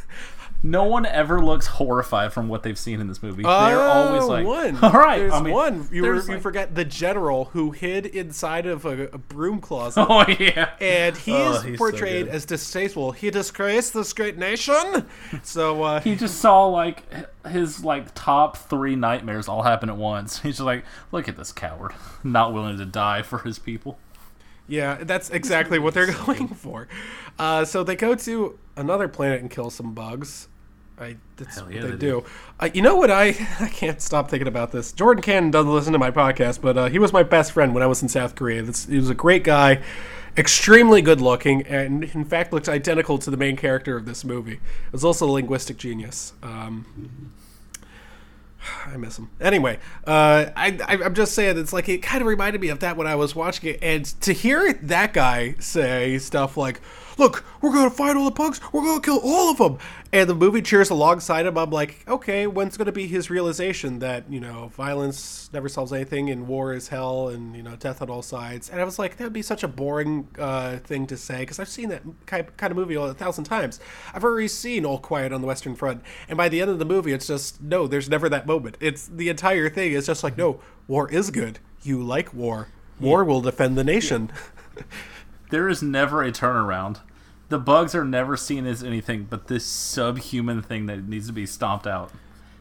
no 0.62 0.84
one 0.84 1.06
ever 1.06 1.40
looks 1.44 1.66
horrified 1.66 2.32
from 2.32 2.48
what 2.48 2.62
they've 2.64 2.78
seen 2.78 3.00
in 3.00 3.06
this 3.06 3.22
movie. 3.22 3.42
They're 3.44 3.50
always 3.80 4.22
Uh, 4.24 4.26
like, 4.26 4.46
one. 4.46 4.76
"All 4.82 4.90
right." 4.92 5.18
There's 5.18 5.32
I 5.32 5.40
mean, 5.42 5.52
one. 5.52 5.88
You, 5.92 6.02
were, 6.02 6.16
you 6.16 6.20
like- 6.22 6.40
forget 6.42 6.74
the 6.74 6.84
general 6.84 7.46
who 7.46 7.70
hid 7.70 8.06
inside 8.06 8.66
of 8.66 8.84
a, 8.84 9.04
a 9.08 9.18
broom 9.18 9.60
closet. 9.60 10.04
Oh 10.10 10.24
yeah. 10.28 10.70
And 10.80 11.16
he 11.16 11.32
Oh, 11.32 11.52
is 11.54 11.62
he's 11.62 11.74
so 11.74 11.78
portrayed 11.78 12.26
good. 12.26 12.34
as 12.34 12.44
distasteful. 12.44 13.12
He 13.12 13.30
disgraced 13.30 13.94
this 13.94 14.12
great 14.12 14.36
nation. 14.38 15.06
So 15.42 15.82
uh, 15.82 16.00
he 16.00 16.16
just 16.16 16.38
saw 16.40 16.66
like 16.66 17.04
his 17.46 17.84
like 17.84 18.14
top 18.14 18.56
three 18.56 18.96
nightmares 18.96 19.48
all 19.48 19.62
happen 19.62 19.88
at 19.88 19.96
once. 19.96 20.40
He's 20.40 20.54
just 20.56 20.66
like, 20.66 20.84
look 21.12 21.28
at 21.28 21.36
this 21.36 21.52
coward, 21.52 21.92
not 22.24 22.52
willing 22.52 22.78
to 22.78 22.84
die 22.84 23.22
for 23.22 23.38
his 23.38 23.58
people. 23.58 23.98
Yeah, 24.68 25.02
that's 25.02 25.30
exactly 25.30 25.78
what 25.78 25.94
they're 25.94 26.12
going 26.26 26.48
for. 26.48 26.88
Uh, 27.38 27.64
so 27.64 27.82
they 27.82 27.96
go 27.96 28.14
to 28.14 28.58
another 28.76 29.08
planet 29.08 29.40
and 29.40 29.50
kill 29.50 29.70
some 29.70 29.94
bugs. 29.94 30.48
I, 31.00 31.16
that's 31.36 31.56
Hell 31.56 31.66
what 31.66 31.74
yeah, 31.74 31.82
they, 31.82 31.90
they 31.90 31.96
do. 31.96 32.24
Uh, 32.58 32.68
you 32.74 32.82
know 32.82 32.96
what? 32.96 33.10
I 33.10 33.28
I 33.60 33.68
can't 33.68 34.00
stop 34.00 34.30
thinking 34.30 34.48
about 34.48 34.72
this. 34.72 34.92
Jordan 34.92 35.22
Cannon 35.22 35.50
doesn't 35.50 35.72
listen 35.72 35.92
to 35.92 35.98
my 35.98 36.10
podcast, 36.10 36.60
but 36.60 36.76
uh, 36.76 36.88
he 36.88 36.98
was 36.98 37.12
my 37.12 37.22
best 37.22 37.52
friend 37.52 37.72
when 37.72 37.82
I 37.82 37.86
was 37.86 38.02
in 38.02 38.08
South 38.08 38.34
Korea. 38.34 38.62
That's, 38.62 38.86
he 38.86 38.96
was 38.96 39.10
a 39.10 39.14
great 39.14 39.44
guy, 39.44 39.80
extremely 40.36 41.00
good 41.00 41.20
looking, 41.20 41.62
and 41.62 42.04
in 42.04 42.24
fact 42.24 42.52
looks 42.52 42.68
identical 42.68 43.18
to 43.18 43.30
the 43.30 43.36
main 43.36 43.56
character 43.56 43.96
of 43.96 44.06
this 44.06 44.24
movie. 44.24 44.56
He 44.56 44.60
was 44.92 45.04
also 45.04 45.28
a 45.28 45.30
linguistic 45.30 45.76
genius. 45.76 46.32
Um, 46.42 47.32
I 48.86 48.96
miss 48.96 49.18
him. 49.18 49.30
Anyway, 49.40 49.78
uh, 50.06 50.46
I, 50.56 50.78
I 50.86 51.04
I'm 51.04 51.14
just 51.14 51.34
saying 51.34 51.58
it's 51.58 51.72
like 51.72 51.88
it 51.88 52.02
kind 52.02 52.20
of 52.20 52.28
reminded 52.28 52.60
me 52.60 52.68
of 52.68 52.80
that 52.80 52.96
when 52.96 53.06
I 53.06 53.14
was 53.14 53.34
watching 53.34 53.70
it, 53.74 53.78
and 53.82 54.04
to 54.22 54.32
hear 54.32 54.72
that 54.72 55.12
guy 55.12 55.54
say 55.58 56.18
stuff 56.18 56.56
like, 56.56 56.80
"Look, 57.18 57.44
we're 57.60 57.72
gonna 57.72 57.90
fight 57.90 58.16
all 58.16 58.24
the 58.24 58.30
punks. 58.30 58.60
We're 58.72 58.82
gonna 58.82 59.00
kill 59.00 59.20
all 59.22 59.50
of 59.50 59.58
them," 59.58 59.78
and 60.12 60.30
the 60.30 60.34
movie 60.34 60.62
cheers 60.62 60.88
alongside 60.88 61.46
him. 61.46 61.58
I'm 61.58 61.70
like, 61.70 62.04
okay, 62.08 62.46
when's 62.46 62.76
gonna 62.76 62.92
be 62.92 63.06
his 63.06 63.28
realization 63.28 63.98
that 63.98 64.30
you 64.30 64.40
know 64.40 64.68
violence 64.68 65.50
never 65.52 65.68
solves 65.68 65.92
anything 65.92 66.30
and 66.30 66.46
war 66.46 66.72
is 66.72 66.88
hell 66.88 67.28
and 67.28 67.56
you 67.56 67.62
know 67.62 67.76
death 67.76 68.00
on 68.00 68.08
all 68.08 68.22
sides? 68.22 68.70
And 68.70 68.80
I 68.80 68.84
was 68.84 68.98
like, 68.98 69.16
that'd 69.16 69.32
be 69.32 69.42
such 69.42 69.62
a 69.62 69.68
boring 69.68 70.28
uh, 70.38 70.76
thing 70.78 71.06
to 71.08 71.16
say 71.16 71.40
because 71.40 71.58
I've 71.58 71.68
seen 71.68 71.88
that 71.88 72.02
kind 72.26 72.48
of 72.62 72.76
movie 72.76 72.94
a 72.94 73.14
thousand 73.14 73.44
times. 73.44 73.80
I've 74.14 74.24
already 74.24 74.48
seen 74.48 74.84
All 74.84 74.98
Quiet 74.98 75.32
on 75.32 75.40
the 75.40 75.46
Western 75.46 75.74
Front, 75.74 76.02
and 76.28 76.36
by 76.36 76.48
the 76.48 76.60
end 76.60 76.70
of 76.70 76.78
the 76.78 76.84
movie, 76.84 77.12
it's 77.12 77.26
just 77.26 77.60
no, 77.60 77.86
there's 77.86 78.08
never 78.08 78.28
that 78.28 78.46
moment. 78.46 78.76
It's 78.80 79.06
the 79.06 79.28
entire 79.28 79.68
thing 79.68 79.92
is 79.92 80.06
just 80.06 80.22
like, 80.22 80.38
no, 80.38 80.60
war 80.86 81.10
is 81.10 81.30
good. 81.30 81.58
You 81.82 82.02
like 82.02 82.32
war. 82.32 82.68
War 83.00 83.24
will 83.24 83.40
defend 83.40 83.76
the 83.76 83.84
nation. 83.84 84.30
There 85.50 85.68
is 85.68 85.82
never 85.82 86.22
a 86.22 86.30
turnaround. 86.30 87.00
The 87.48 87.58
bugs 87.58 87.94
are 87.94 88.04
never 88.04 88.36
seen 88.36 88.66
as 88.66 88.82
anything 88.82 89.26
but 89.28 89.46
this 89.46 89.64
subhuman 89.64 90.62
thing 90.62 90.86
that 90.86 91.08
needs 91.08 91.26
to 91.28 91.32
be 91.32 91.46
stomped 91.46 91.86
out. 91.86 92.10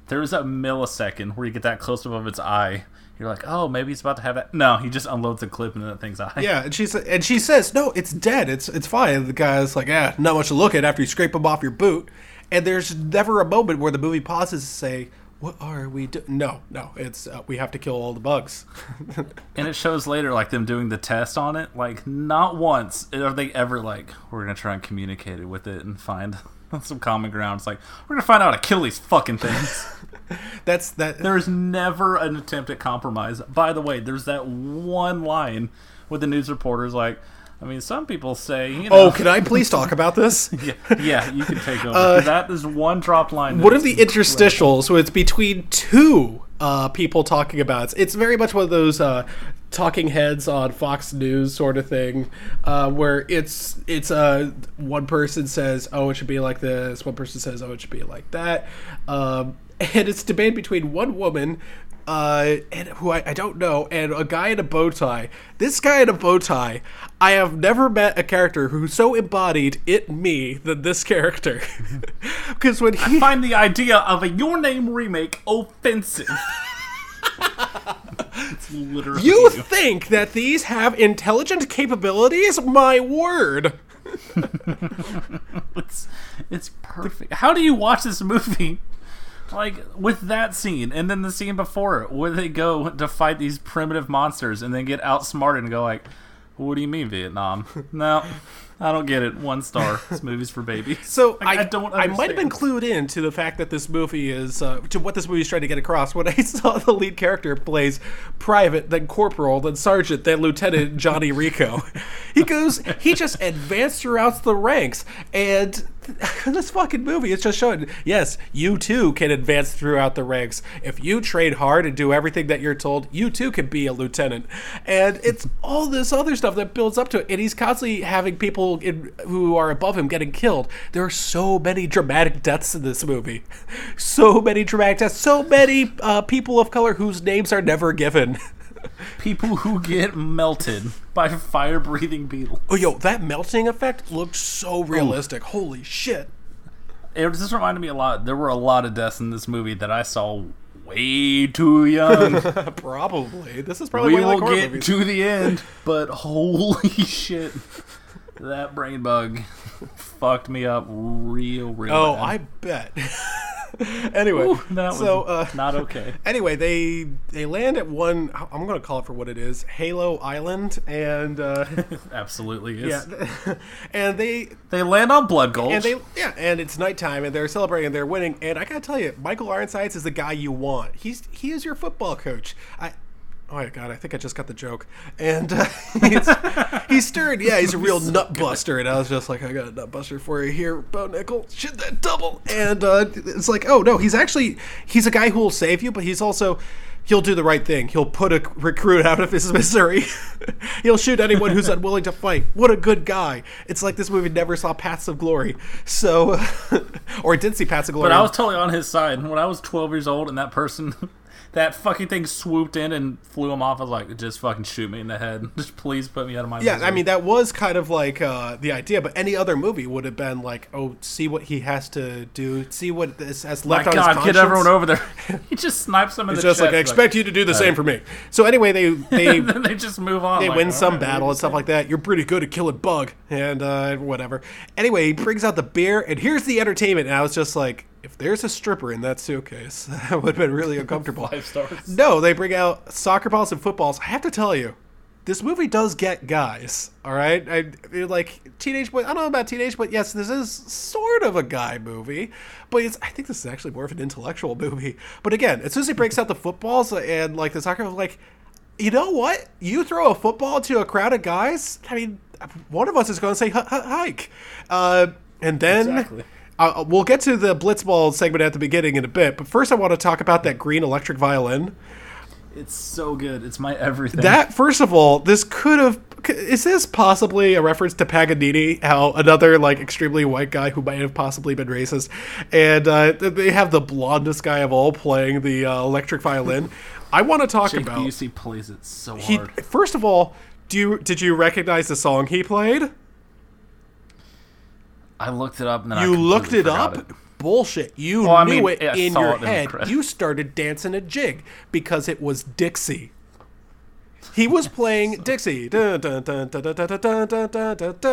There 0.08 0.22
is 0.22 0.32
a 0.32 0.40
millisecond 0.40 1.36
where 1.36 1.46
you 1.46 1.52
get 1.52 1.64
that 1.64 1.80
close 1.80 2.06
up 2.06 2.14
of 2.14 2.26
its 2.28 2.40
eye. 2.40 2.86
You're 3.20 3.28
like, 3.28 3.46
oh, 3.48 3.68
maybe 3.68 3.92
he's 3.92 4.02
about 4.02 4.18
to 4.18 4.22
have 4.22 4.36
that. 4.36 4.54
No, 4.54 4.78
he 4.78 4.90
just 4.90 5.08
unloads 5.08 5.44
a 5.44 5.48
clip 5.48 5.76
into 5.76 5.88
that 5.88 6.00
thing's 6.00 6.20
eye. 6.20 6.32
Yeah, 6.40 6.64
and 6.64 6.74
she's 6.74 6.94
and 6.96 7.24
she 7.24 7.40
says, 7.40 7.74
"No, 7.74 7.92
it's 7.92 8.14
dead. 8.14 8.48
It's 8.48 8.70
it's 8.70 8.86
fine." 8.86 9.26
The 9.26 9.34
guy's 9.34 9.76
like, 9.76 9.88
"Yeah, 9.88 10.14
not 10.20 10.36
much 10.36 10.50
to 10.50 10.54
look 10.54 10.76
at 10.76 10.86
after 10.86 11.02
you 11.02 11.08
scrape 11.08 11.32
them 11.34 11.46
off 11.46 11.64
your 11.64 11.72
boot." 11.72 12.10
And 12.52 12.66
there's 12.66 12.96
never 12.96 13.42
a 13.42 13.46
moment 13.46 13.80
where 13.80 13.92
the 13.92 13.98
movie 13.98 14.22
pauses 14.22 14.62
to 14.62 14.68
say, 14.68 15.10
"What 15.40 15.56
are 15.60 15.88
we 15.88 16.08
doing?" 16.08 16.26
No, 16.28 16.62
no, 16.70 16.92
it's 16.96 17.28
uh, 17.28 17.42
we 17.48 17.58
have 17.58 17.72
to 17.72 17.80
kill 17.80 17.96
all 17.96 18.14
the 18.14 18.20
bugs. 18.20 18.66
And 19.56 19.68
it 19.68 19.74
shows 19.74 20.06
later, 20.06 20.32
like 20.34 20.52
them 20.52 20.66
doing 20.66 20.90
the 20.90 20.98
test 20.98 21.36
on 21.38 21.56
it. 21.56 21.76
Like, 21.76 22.06
not 22.06 22.58
once 22.58 23.08
are 23.12 23.34
they 23.34 23.52
ever 23.54 23.82
like, 23.82 24.12
we're 24.30 24.42
gonna 24.44 24.54
try 24.54 24.74
and 24.76 24.84
communicate 24.84 25.40
it 25.40 25.46
with 25.46 25.66
it 25.66 25.84
and 25.84 26.00
find 26.00 26.38
some 26.84 27.00
common 27.00 27.32
ground. 27.32 27.60
It's 27.60 27.68
like 27.68 27.80
we're 28.08 28.16
gonna 28.16 28.26
find 28.26 28.44
out 28.44 28.54
how 28.54 28.60
to 28.60 28.68
kill 28.68 28.82
these 28.82 29.00
fucking 29.00 29.40
things. 29.40 29.88
That's 30.66 30.92
that. 30.92 31.20
There 31.20 31.38
is 31.38 31.48
never 31.48 32.18
an 32.18 32.36
attempt 32.36 32.70
at 32.70 32.80
compromise. 32.80 33.42
By 33.42 33.74
the 33.74 33.82
way, 33.82 34.00
there's 34.00 34.26
that 34.26 34.46
one 34.48 35.24
line 35.24 35.70
with 36.10 36.22
the 36.22 36.28
news 36.28 36.50
reporters 36.50 36.94
like, 36.94 37.20
I 37.62 37.66
mean, 37.66 37.82
some 37.82 38.05
people 38.05 38.36
say, 38.36 38.72
you 38.72 38.89
know, 38.89 39.08
Oh, 39.08 39.12
can 39.12 39.28
I 39.28 39.39
please 39.41 39.70
talk 39.70 39.91
about 39.91 40.14
this? 40.16 40.49
yeah, 40.64 40.74
yeah, 40.99 41.32
you 41.32 41.43
can 41.43 41.60
take 41.60 41.84
over. 41.84 41.93
'Cause 41.93 42.26
that 42.26 42.51
is 42.51 42.66
one 42.66 42.99
drop 42.99 43.32
line. 43.32 43.60
One 43.60 43.74
of 43.74 43.84
the 43.84 43.95
interstitials, 43.95 44.84
so 44.84 44.95
it's 44.95 45.10
between 45.10 45.68
two 45.70 46.41
uh, 46.60 46.89
people 46.89 47.24
talking 47.24 47.60
about 47.60 47.93
it. 47.93 47.99
It's 47.99 48.16
very 48.16 48.38
much 48.38 48.53
one 48.53 48.64
of 48.64 48.70
those 48.70 49.01
uh, 49.01 49.26
talking 49.72 50.10
heads 50.10 50.47
on 50.47 50.72
Fox 50.72 51.14
News 51.14 51.53
sort 51.55 51.78
of 51.78 51.88
thing, 51.88 52.30
uh, 52.64 52.91
where 52.91 53.26
it's 53.28 53.78
it's 53.88 54.12
uh, 54.12 54.51
one 54.78 55.08
person 55.08 55.47
says, 55.47 55.88
"Oh, 55.91 56.10
it 56.12 56.16
should 56.16 56.28
be 56.28 56.39
like 56.39 56.60
this," 56.60 57.05
one 57.05 57.16
person 57.16 57.39
says, 57.39 57.62
"Oh, 57.64 57.74
it 57.74 57.82
should 57.82 57.89
be 57.89 58.03
like 58.03 58.30
that," 58.32 58.68
um, 59.08 59.58
and 59.80 60.08
it's 60.08 60.22
debate 60.24 60.53
between 60.55 60.91
one 60.93 61.16
woman. 61.18 61.60
Uh, 62.08 62.58
and 62.72 62.88
who 62.88 63.12
I, 63.12 63.22
I 63.26 63.34
don't 63.34 63.58
know, 63.58 63.89
and 63.91 64.14
a 64.14 64.24
guy 64.24 64.47
in 64.47 64.60
a 64.60 64.64
bow 64.64 64.89
tie. 64.89 65.28
This 65.58 65.82
guy 65.82 66.01
in 66.01 66.08
a 66.08 66.14
bow 66.14 66.39
tie, 66.39 66.82
I 67.20 67.32
have 67.32 67.58
never 67.58 67.89
met 67.89 68.18
a 68.18 68.24
character 68.24 68.70
who 68.70 68.88
so 68.88 69.14
embodied 69.14 69.82
it 69.86 70.10
me 70.10 70.53
than 70.53 70.84
this 70.84 71.03
character. 71.03 71.62
Because 72.47 72.82
when 72.82 72.93
he 72.93 73.18
I 73.18 73.20
Find 73.20 73.43
the 73.43 73.53
idea 73.53 73.97
of 73.97 74.24
a 74.24 74.30
Your 74.30 74.58
Name 74.60 74.89
remake 74.89 75.41
offensive. 75.45 76.30
it's 78.36 78.72
literally 78.72 79.22
You 79.22 79.49
think 79.49 80.08
that 80.08 80.34
these 80.34 80.64
have 80.64 80.97
intelligent 80.99 81.70
capabilities? 81.70 82.60
My 82.62 82.99
word. 82.99 83.74
It's, 85.76 86.08
it's 86.49 86.72
perfect. 86.82 87.34
How 87.34 87.53
do 87.53 87.62
you 87.62 87.74
watch 87.74 88.03
this 88.03 88.22
movie? 88.22 88.80
Like 89.52 89.84
with 89.95 90.22
that 90.22 90.56
scene 90.56 90.91
and 90.91 91.10
then 91.10 91.22
the 91.22 91.32
scene 91.32 91.56
before 91.56 92.02
it, 92.04 92.12
where 92.12 92.32
they 92.32 92.50
go 92.50 92.89
to 92.89 93.08
fight 93.08 93.39
these 93.39 93.60
primitive 93.60 94.10
monsters 94.10 94.62
and 94.62 94.74
then 94.74 94.86
get 94.86 95.04
outsmarted 95.04 95.64
and 95.64 95.72
go 95.72 95.84
like, 95.84 96.06
"What 96.58 96.76
do 96.76 96.82
you 96.82 96.88
mean 96.88 97.10
Vietnam? 97.10 97.66
No, 97.91 98.24
I 98.80 98.91
don't 98.91 99.08
get 99.08 99.24
it. 99.24 99.36
One 99.36 99.64
star. 99.64 100.00
This 100.10 100.22
movie's 100.22 100.50
for 100.52 100.62
babies." 100.62 101.00
So 101.08 101.38
Like, 101.41 101.58
I, 101.58 101.62
I 101.62 101.64
don't 101.64 101.93
I 101.93 102.08
might 102.08 102.30
have 102.30 102.36
been 102.38 102.50
clued 102.50 102.84
in 102.84 103.08
to 103.08 103.22
the 103.22 103.32
fact 103.32 103.58
that 103.58 103.70
this 103.70 103.89
movie 103.89 104.30
is 104.32 104.62
uh, 104.62 104.82
to 104.89 105.00
what 105.00 105.16
this 105.16 105.28
movie 105.28 105.41
is 105.41 105.48
trying 105.48 105.62
to 105.62 105.68
get 105.68 105.78
across. 105.78 106.14
When 106.14 106.28
I 106.28 106.34
saw 106.43 106.78
the 106.78 106.93
lead 106.93 107.18
character 107.18 107.56
plays 107.56 108.00
private, 108.38 108.89
then 108.89 109.08
corporal, 109.08 109.62
then 109.62 109.76
sergeant, 109.76 110.26
then 110.26 110.41
lieutenant 110.41 110.98
Johnny 110.98 111.32
Rico, 111.32 111.82
he 112.36 112.43
goes 112.43 112.82
he 113.00 113.14
just 113.16 113.41
advanced 113.41 114.02
throughout 114.02 114.43
the 114.43 114.56
ranks, 114.56 115.06
and 115.34 115.88
this 116.45 116.72
fucking 116.72 117.03
movie 117.03 117.32
is 117.32 117.41
just 117.41 117.58
showing 117.58 117.88
yes, 118.05 118.38
you 118.53 118.78
too 118.78 119.14
can 119.14 119.32
advance 119.32 119.74
throughout 119.74 120.16
the 120.16 120.24
ranks 120.24 120.62
if 120.84 121.03
you 121.03 121.22
train 121.22 121.53
hard 121.53 121.86
and 121.86 121.95
do 121.95 122.14
everything 122.14 122.47
that 122.47 122.62
you're 122.62 122.76
told. 122.76 123.08
You 123.12 123.30
too 123.30 123.51
can 123.51 123.68
be 123.68 123.86
a 123.88 123.93
lieutenant, 123.93 124.45
and 124.86 125.20
it's 125.24 125.47
all 125.62 125.88
this 125.88 126.14
other 126.14 126.36
stuff 126.36 126.55
that 126.55 126.74
builds 126.74 126.97
up 126.97 127.10
to 127.10 127.20
it. 127.20 127.28
And 127.30 127.39
he's 127.39 127.53
constantly 127.53 128.01
having 128.01 128.38
people 128.38 128.80
in, 128.80 129.12
who 129.26 129.55
are 129.55 129.70
above 129.70 129.97
him 129.97 130.08
getting 130.08 130.32
killed. 130.32 130.68
There 130.91 131.03
are 131.03 131.10
so 131.10 131.60
many 131.60 131.88
dramatic 131.88 132.41
deaths 132.41 132.76
in 132.76 132.84
this 132.84 133.03
movie, 133.05 133.43
so 133.97 134.41
many 134.41 134.64
dramatic 134.64 134.99
deaths, 134.99 135.18
so 135.18 135.43
many 135.43 135.93
uh, 136.01 136.22
people 136.22 136.60
of 136.60 136.72
color 136.72 136.95
whose 136.95 137.22
names 137.22 137.51
are 137.51 137.62
never 137.62 137.93
given. 137.93 138.38
People 139.19 139.57
who 139.57 139.80
get 139.82 140.15
melted 140.15 140.91
by 141.13 141.30
fire-breathing 141.30 142.28
beetles. 142.28 142.59
Oh, 142.69 142.75
yo, 142.75 142.97
that 142.99 143.21
melting 143.23 143.67
effect 143.67 144.11
looked 144.11 144.36
so 144.36 144.84
realistic. 144.84 145.43
Holy 145.43 145.84
shit. 145.84 146.30
It 147.15 147.30
just 147.32 147.51
reminded 147.51 147.80
me 147.82 147.88
a 147.88 147.93
lot. 147.93 148.25
There 148.25 148.36
were 148.36 148.47
a 148.49 148.55
lot 148.55 148.86
of 148.86 148.93
deaths 148.93 149.19
in 149.19 149.32
this 149.32 149.47
movie 149.47 149.73
that 149.75 149.89
I 149.91 150.03
saw 150.03 150.43
way 150.86 151.47
too 151.47 151.86
young. 151.86 152.41
Probably. 152.75 153.61
This 153.61 153.82
is 153.82 153.89
probably 153.89 154.15
we 154.15 154.21
why 154.21 154.32
I 154.32 154.34
like 154.36 154.43
will 154.43 154.55
get 154.55 154.71
movies. 154.71 154.86
to 154.86 155.03
the 155.03 155.23
end, 155.23 155.61
but 155.84 156.09
holy 156.09 156.89
shit, 156.89 157.51
that 158.40 158.76
brain 158.76 159.02
bug 159.04 159.40
fucked 159.96 160.50
me 160.50 160.66
up 160.66 160.86
real, 160.90 161.74
real. 161.74 161.94
Oh, 161.94 162.16
bad. 162.16 162.24
I 162.24 162.38
bet. 162.62 162.98
anyway, 164.16 164.44
Ooh, 164.46 164.62
that 164.72 164.90
was 164.90 164.98
so 164.98 165.24
uh, 165.24 165.48
not 165.54 165.76
okay. 165.76 166.14
anyway, 166.26 166.56
they 166.56 167.08
they 167.30 167.46
land 167.46 167.78
at 167.78 167.88
one. 167.88 168.32
I'm 168.34 168.66
going 168.66 168.80
to 168.80 168.86
call 168.86 169.00
it 169.00 169.06
for 169.06 169.14
what 169.14 169.30
it 169.30 169.38
is, 169.38 169.64
Halo 169.64 170.18
Island, 170.18 170.80
and 170.88 171.40
uh, 171.40 171.66
Absolutely 172.12 172.82
is. 172.84 173.08
yeah, 173.08 173.56
and 173.94 174.18
they 174.18 174.50
They 174.70 174.84
land 174.84 175.12
on 175.12 175.28
Blood 175.28 175.54
Gulch. 175.54 175.74
and 175.74 175.84
they 175.84 175.96
yeah, 176.16 176.34
and 176.38 176.60
it's 176.60 176.78
nighttime, 176.78 177.24
and 177.24 177.36
they're 177.36 177.48
celebrating, 177.48 177.88
and 177.88 177.96
they're 177.96 178.06
winning, 178.06 178.38
and 178.42 178.58
I 178.58 178.64
gotta 178.66 178.80
tell 178.82 179.00
you, 179.00 179.14
Michael 179.22 179.50
Ironsides 179.52 179.96
is 179.96 180.04
the 180.04 180.12
guy 180.12 180.32
you 180.32 180.52
want. 180.52 180.96
He's 180.96 181.28
he 181.32 181.52
is 181.52 181.66
your 181.66 181.76
football 181.76 182.16
coach. 182.16 182.56
I. 182.80 182.94
Oh 183.50 183.56
my 183.56 183.68
god! 183.70 183.91
I 183.91 183.95
think 183.95 184.14
I 184.14 184.18
just 184.18 184.36
got 184.36 184.48
the 184.48 184.54
joke, 184.54 184.88
and 185.18 185.54
uh, 185.54 185.66
he's, 186.02 186.30
he's 186.89 187.08
stirred. 187.08 187.41
Yeah, 187.41 187.60
he's 187.62 187.74
a 187.74 187.78
real 187.78 188.00
nut 188.02 188.34
buster, 188.38 188.78
and 188.78 188.89
I 188.89 188.98
was 188.98 189.08
just 189.08 189.30
like, 189.30 189.41
I 189.41 189.54
got 189.54 189.68
a 189.68 189.72
nut 189.72 189.89
buster 189.89 190.20
for 190.20 190.43
you 190.43 190.52
here, 190.52 190.82
Bo 190.82 191.08
Nickal. 191.08 191.50
Should 191.56 191.76
that 191.80 192.02
double? 192.02 192.41
And 192.52 192.84
uh, 192.84 193.06
it's 193.16 193.48
like, 193.48 193.66
oh 193.70 193.82
no, 193.84 193.98
he's 193.98 194.14
actually 194.14 194.58
he's 194.86 195.08
a 195.08 195.12
guy 195.12 195.30
who 195.30 195.39
will 195.39 195.50
save 195.50 195.82
you, 195.82 195.93
but 195.93 196.04
he's 196.04 196.20
also 196.20 196.60
he'll 197.06 197.22
do 197.22 197.36
the 197.36 197.43
right 197.43 197.66
thing. 197.66 197.88
He'll 197.88 198.06
put 198.06 198.34
a 198.34 198.41
recruit 198.56 199.06
out 199.06 199.22
of 199.22 199.32
his 199.32 199.54
misery. 199.54 200.04
he'll 200.84 200.98
shoot 200.98 201.22
anyone 201.22 201.52
who's 201.52 201.70
unwilling 201.70 202.04
to 202.04 202.12
fight. 202.12 202.43
What 202.54 202.70
a 202.70 202.76
good 202.76 203.06
guy! 203.06 203.43
It's 203.66 203.82
like 203.82 203.95
this 203.95 204.10
movie 204.10 204.28
never 204.28 204.58
saw 204.58 204.74
Paths 204.74 205.08
of 205.08 205.18
Glory, 205.18 205.56
so 205.86 206.38
or 207.24 207.34
it 207.34 207.39
did 207.39 207.56
see 207.56 207.64
Paths 207.64 207.88
of 207.88 207.93
Glory. 207.93 208.10
but 208.10 208.18
I 208.18 208.22
was 208.22 208.32
totally 208.32 208.56
on 208.58 208.74
his 208.74 208.89
side. 208.89 209.24
When 209.24 209.39
I 209.39 209.45
was 209.45 209.62
12 209.62 209.91
years 209.91 210.06
old 210.06 210.28
and 210.28 210.38
that 210.38 210.52
person, 210.52 210.93
that 211.54 211.74
fucking 211.76 212.08
thing 212.08 212.26
swooped 212.26 212.76
in 212.76 212.91
and 212.91 213.20
flew 213.22 213.52
him 213.52 213.62
off, 213.62 213.80
I 213.80 213.84
was 213.84 213.89
like, 213.89 214.18
just 214.18 214.39
fucking 214.39 214.64
shoot 214.66 214.89
me 214.91 215.00
in 215.00 215.08
the 215.08 215.18
head. 215.18 215.50
Just 215.58 215.76
please 215.76 216.08
put 216.08 216.28
me 216.28 216.38
out 216.38 216.43
of 216.43 216.50
my 216.50 216.60
Yeah, 216.62 216.74
misery. 216.74 216.88
I 216.88 216.91
mean 216.91 217.06
that 217.06 217.24
was 217.24 217.52
kind 217.52 217.78
of 217.78 217.89
like 217.89 218.22
uh, 218.22 218.58
the 218.60 218.72
idea, 218.72 219.02
but 219.02 219.14
any 219.16 219.36
other 219.36 219.56
movie 219.56 219.88
would 219.88 220.06
have 220.06 220.16
been 220.16 220.41
like, 220.41 220.70
oh, 220.74 220.95
see 221.02 221.28
what 221.28 221.43
he 221.43 221.62
has 221.62 221.89
to 221.89 222.26
do, 222.28 222.66
see 222.70 222.91
what 222.91 223.18
this 223.18 223.43
has 223.43 223.66
My 223.66 223.78
left 223.78 223.88
on 223.89 223.98
his 223.98 224.06
conscience. 224.06 224.26
get 224.26 224.36
everyone 224.36 224.68
over 224.68 224.86
there. 224.86 225.02
he 225.50 225.56
just 225.56 225.82
snipes 225.82 226.16
them 226.16 226.30
in 226.30 226.34
It's 226.36 226.43
the 226.43 226.50
just 226.50 226.62
like 226.62 226.74
I 226.74 226.78
expect 226.78 227.16
you 227.16 227.24
to 227.24 227.32
do 227.32 227.43
the 227.45 227.54
same 227.54 227.74
for 227.76 227.84
me. 227.84 228.02
So 228.30 228.45
anyway, 228.45 228.72
they 228.72 228.89
they 229.12 229.39
they 229.39 229.76
just 229.76 230.00
move 230.00 230.24
on. 230.24 230.41
they 230.41 230.50
like, 230.50 230.58
win 230.58 230.72
some 230.72 230.93
right, 230.93 231.02
battle 231.02 231.30
and 231.30 231.38
stuff 231.38 231.54
like 231.54 231.66
that. 231.68 231.89
You're 231.89 231.98
pretty 231.98 232.24
good 232.26 232.43
at 232.43 232.52
killing 232.52 232.78
bug 232.78 233.14
and 233.30 233.62
uh, 233.62 233.98
whatever. 233.98 234.41
Anyway, 234.78 235.08
he 235.08 235.14
brings 235.14 235.43
out 235.43 235.56
the 235.56 235.64
beer, 235.64 236.02
and 236.02 236.20
here's 236.20 236.43
the 236.43 236.60
entertainment. 236.60 237.08
And 237.08 237.16
I 237.16 237.22
was 237.22 237.34
just 237.34 237.56
like, 237.56 237.86
if 238.04 238.18
there's 238.18 238.43
a 238.43 238.50
stripper 238.50 238.91
in 238.91 239.02
that 239.02 239.20
suitcase, 239.20 239.86
that 239.89 240.12
would 240.22 240.36
have 240.36 240.38
been 240.38 240.54
really 240.54 240.78
uncomfortable. 240.78 241.28
Five 241.28 241.45
stars. 241.45 241.88
No, 241.88 242.20
they 242.20 242.34
bring 242.34 242.54
out 242.54 242.91
soccer 242.93 243.30
balls 243.30 243.52
and 243.52 243.62
footballs. 243.62 244.00
I 244.00 244.06
have 244.06 244.22
to 244.22 244.32
tell 244.32 244.56
you, 244.56 244.76
this 245.26 245.43
movie 245.43 245.68
does 245.68 245.93
get 245.95 246.26
guys. 246.26 246.91
All 247.04 247.14
right, 247.14 247.45
I 247.50 247.72
like 248.06 248.58
teenage 248.60 248.91
boy. 248.91 249.02
I 249.04 249.08
don't 249.08 249.16
know 249.16 249.26
about 249.26 249.48
teenage, 249.48 249.76
but 249.78 249.91
yes, 249.91 250.14
this 250.14 250.30
is 250.30 250.50
sort 250.52 251.24
of 251.24 251.36
a 251.36 251.43
guy 251.43 251.78
movie. 251.80 252.32
But 252.70 252.84
it's 252.84 252.98
I 253.02 253.10
think 253.10 253.28
this 253.28 253.39
is 253.39 253.45
actually 253.45 253.72
more 253.72 253.84
of 253.86 253.91
an 253.91 254.00
intellectual 254.00 254.56
movie. 254.60 254.95
But 255.24 255.34
again, 255.34 255.62
as 255.62 255.74
soon 255.74 255.82
as 255.82 255.88
he 255.88 255.93
breaks 255.93 256.18
out 256.18 256.28
the 256.30 256.36
footballs 256.36 256.93
and 256.93 257.36
like 257.36 257.52
the 257.54 257.62
soccer, 257.62 257.89
like 257.89 258.20
you 258.80 258.91
know 258.91 259.10
what? 259.12 259.48
You 259.60 259.84
throw 259.84 260.12
a 260.12 260.16
football 260.16 260.62
to 260.62 260.80
a 260.80 260.86
crowd 260.86 261.12
of 261.12 261.24
guys. 261.24 261.80
I 261.89 261.95
mean, 261.95 262.20
one 262.70 262.88
of 262.88 262.95
us 262.95 263.10
is 263.10 263.20
going 263.20 263.32
to 263.32 263.36
say 263.36 263.50
"Hi- 263.50 263.66
hi- 263.68 263.82
hike, 263.82 264.32
uh, 264.70 265.08
and 265.41 265.60
then. 265.60 265.89
Exactly. 265.89 266.24
Uh, 266.60 266.84
we'll 266.88 267.03
get 267.03 267.22
to 267.22 267.38
the 267.38 267.55
blitzball 267.55 268.14
segment 268.14 268.41
at 268.41 268.53
the 268.53 268.60
beginning 268.60 268.95
in 268.95 269.05
a 269.05 269.08
bit, 269.08 269.38
but 269.38 269.47
first 269.47 269.72
I 269.72 269.76
want 269.76 269.91
to 269.91 269.97
talk 269.97 270.22
about 270.22 270.43
that 270.43 270.58
green 270.58 270.84
electric 270.84 271.18
violin. 271.18 271.76
It's 272.55 272.74
so 272.74 273.16
good. 273.16 273.43
It's 273.43 273.60
my 273.60 273.76
everything. 273.76 274.22
That 274.22 274.53
first 274.53 274.82
of 274.82 274.91
all, 274.91 275.20
this 275.20 275.43
could 275.43 275.78
have 275.78 275.99
is 276.28 276.64
this 276.64 276.86
possibly 276.86 277.53
a 277.53 277.62
reference 277.62 277.93
to 277.93 278.05
Paganini, 278.05 278.80
how 278.82 279.12
another 279.14 279.60
like 279.60 279.80
extremely 279.80 280.26
white 280.26 280.49
guy 280.49 280.72
who 280.72 280.82
might 280.82 280.99
have 280.99 281.14
possibly 281.14 281.53
been 281.53 281.68
racist, 281.68 282.10
and 282.51 282.88
uh, 282.88 283.12
they 283.12 283.51
have 283.51 283.70
the 283.70 283.80
blondest 283.80 284.41
guy 284.43 284.60
of 284.60 284.72
all 284.72 284.91
playing 284.91 285.41
the 285.41 285.66
uh, 285.66 285.84
electric 285.84 286.22
violin. 286.22 286.70
I 287.14 287.22
want 287.22 287.41
to 287.41 287.47
talk 287.47 287.72
Jake 287.72 287.82
about 287.82 287.99
Busey 287.99 288.34
plays 288.34 288.70
it 288.70 288.84
so 288.84 289.16
he. 289.16 289.38
hard. 289.38 289.64
First 289.64 289.95
of 289.95 290.03
all, 290.03 290.36
do 290.68 290.78
you 290.78 290.97
did 290.99 291.22
you 291.22 291.36
recognize 291.36 291.88
the 291.88 291.95
song 291.95 292.28
he 292.28 292.43
played? 292.43 292.91
I 295.20 295.30
looked 295.32 295.59
it 295.61 295.68
up 295.68 295.84
and 295.84 295.91
then 295.91 295.97
I 295.99 296.03
You 296.05 296.15
looked 296.15 296.53
it 296.53 296.68
up. 296.68 297.11
Bullshit. 297.38 297.93
You 297.95 298.24
Well, 298.24 298.36
I 298.36 298.43
knew 298.45 298.63
mean, 298.63 298.78
it 298.80 298.84
I 298.84 298.95
in 298.95 299.13
your 299.13 299.36
it 299.36 299.41
head. 299.41 299.70
credits. 299.70 299.91
You 299.91 300.01
started 300.03 300.55
dancing 300.55 300.95
a 300.95 301.01
jig 301.01 301.43
because 301.72 302.07
it 302.07 302.22
was 302.22 302.43
Dixie. 302.43 303.11
He 304.34 304.47
was 304.47 304.68
playing 304.68 305.22
Dixie. 305.24 305.68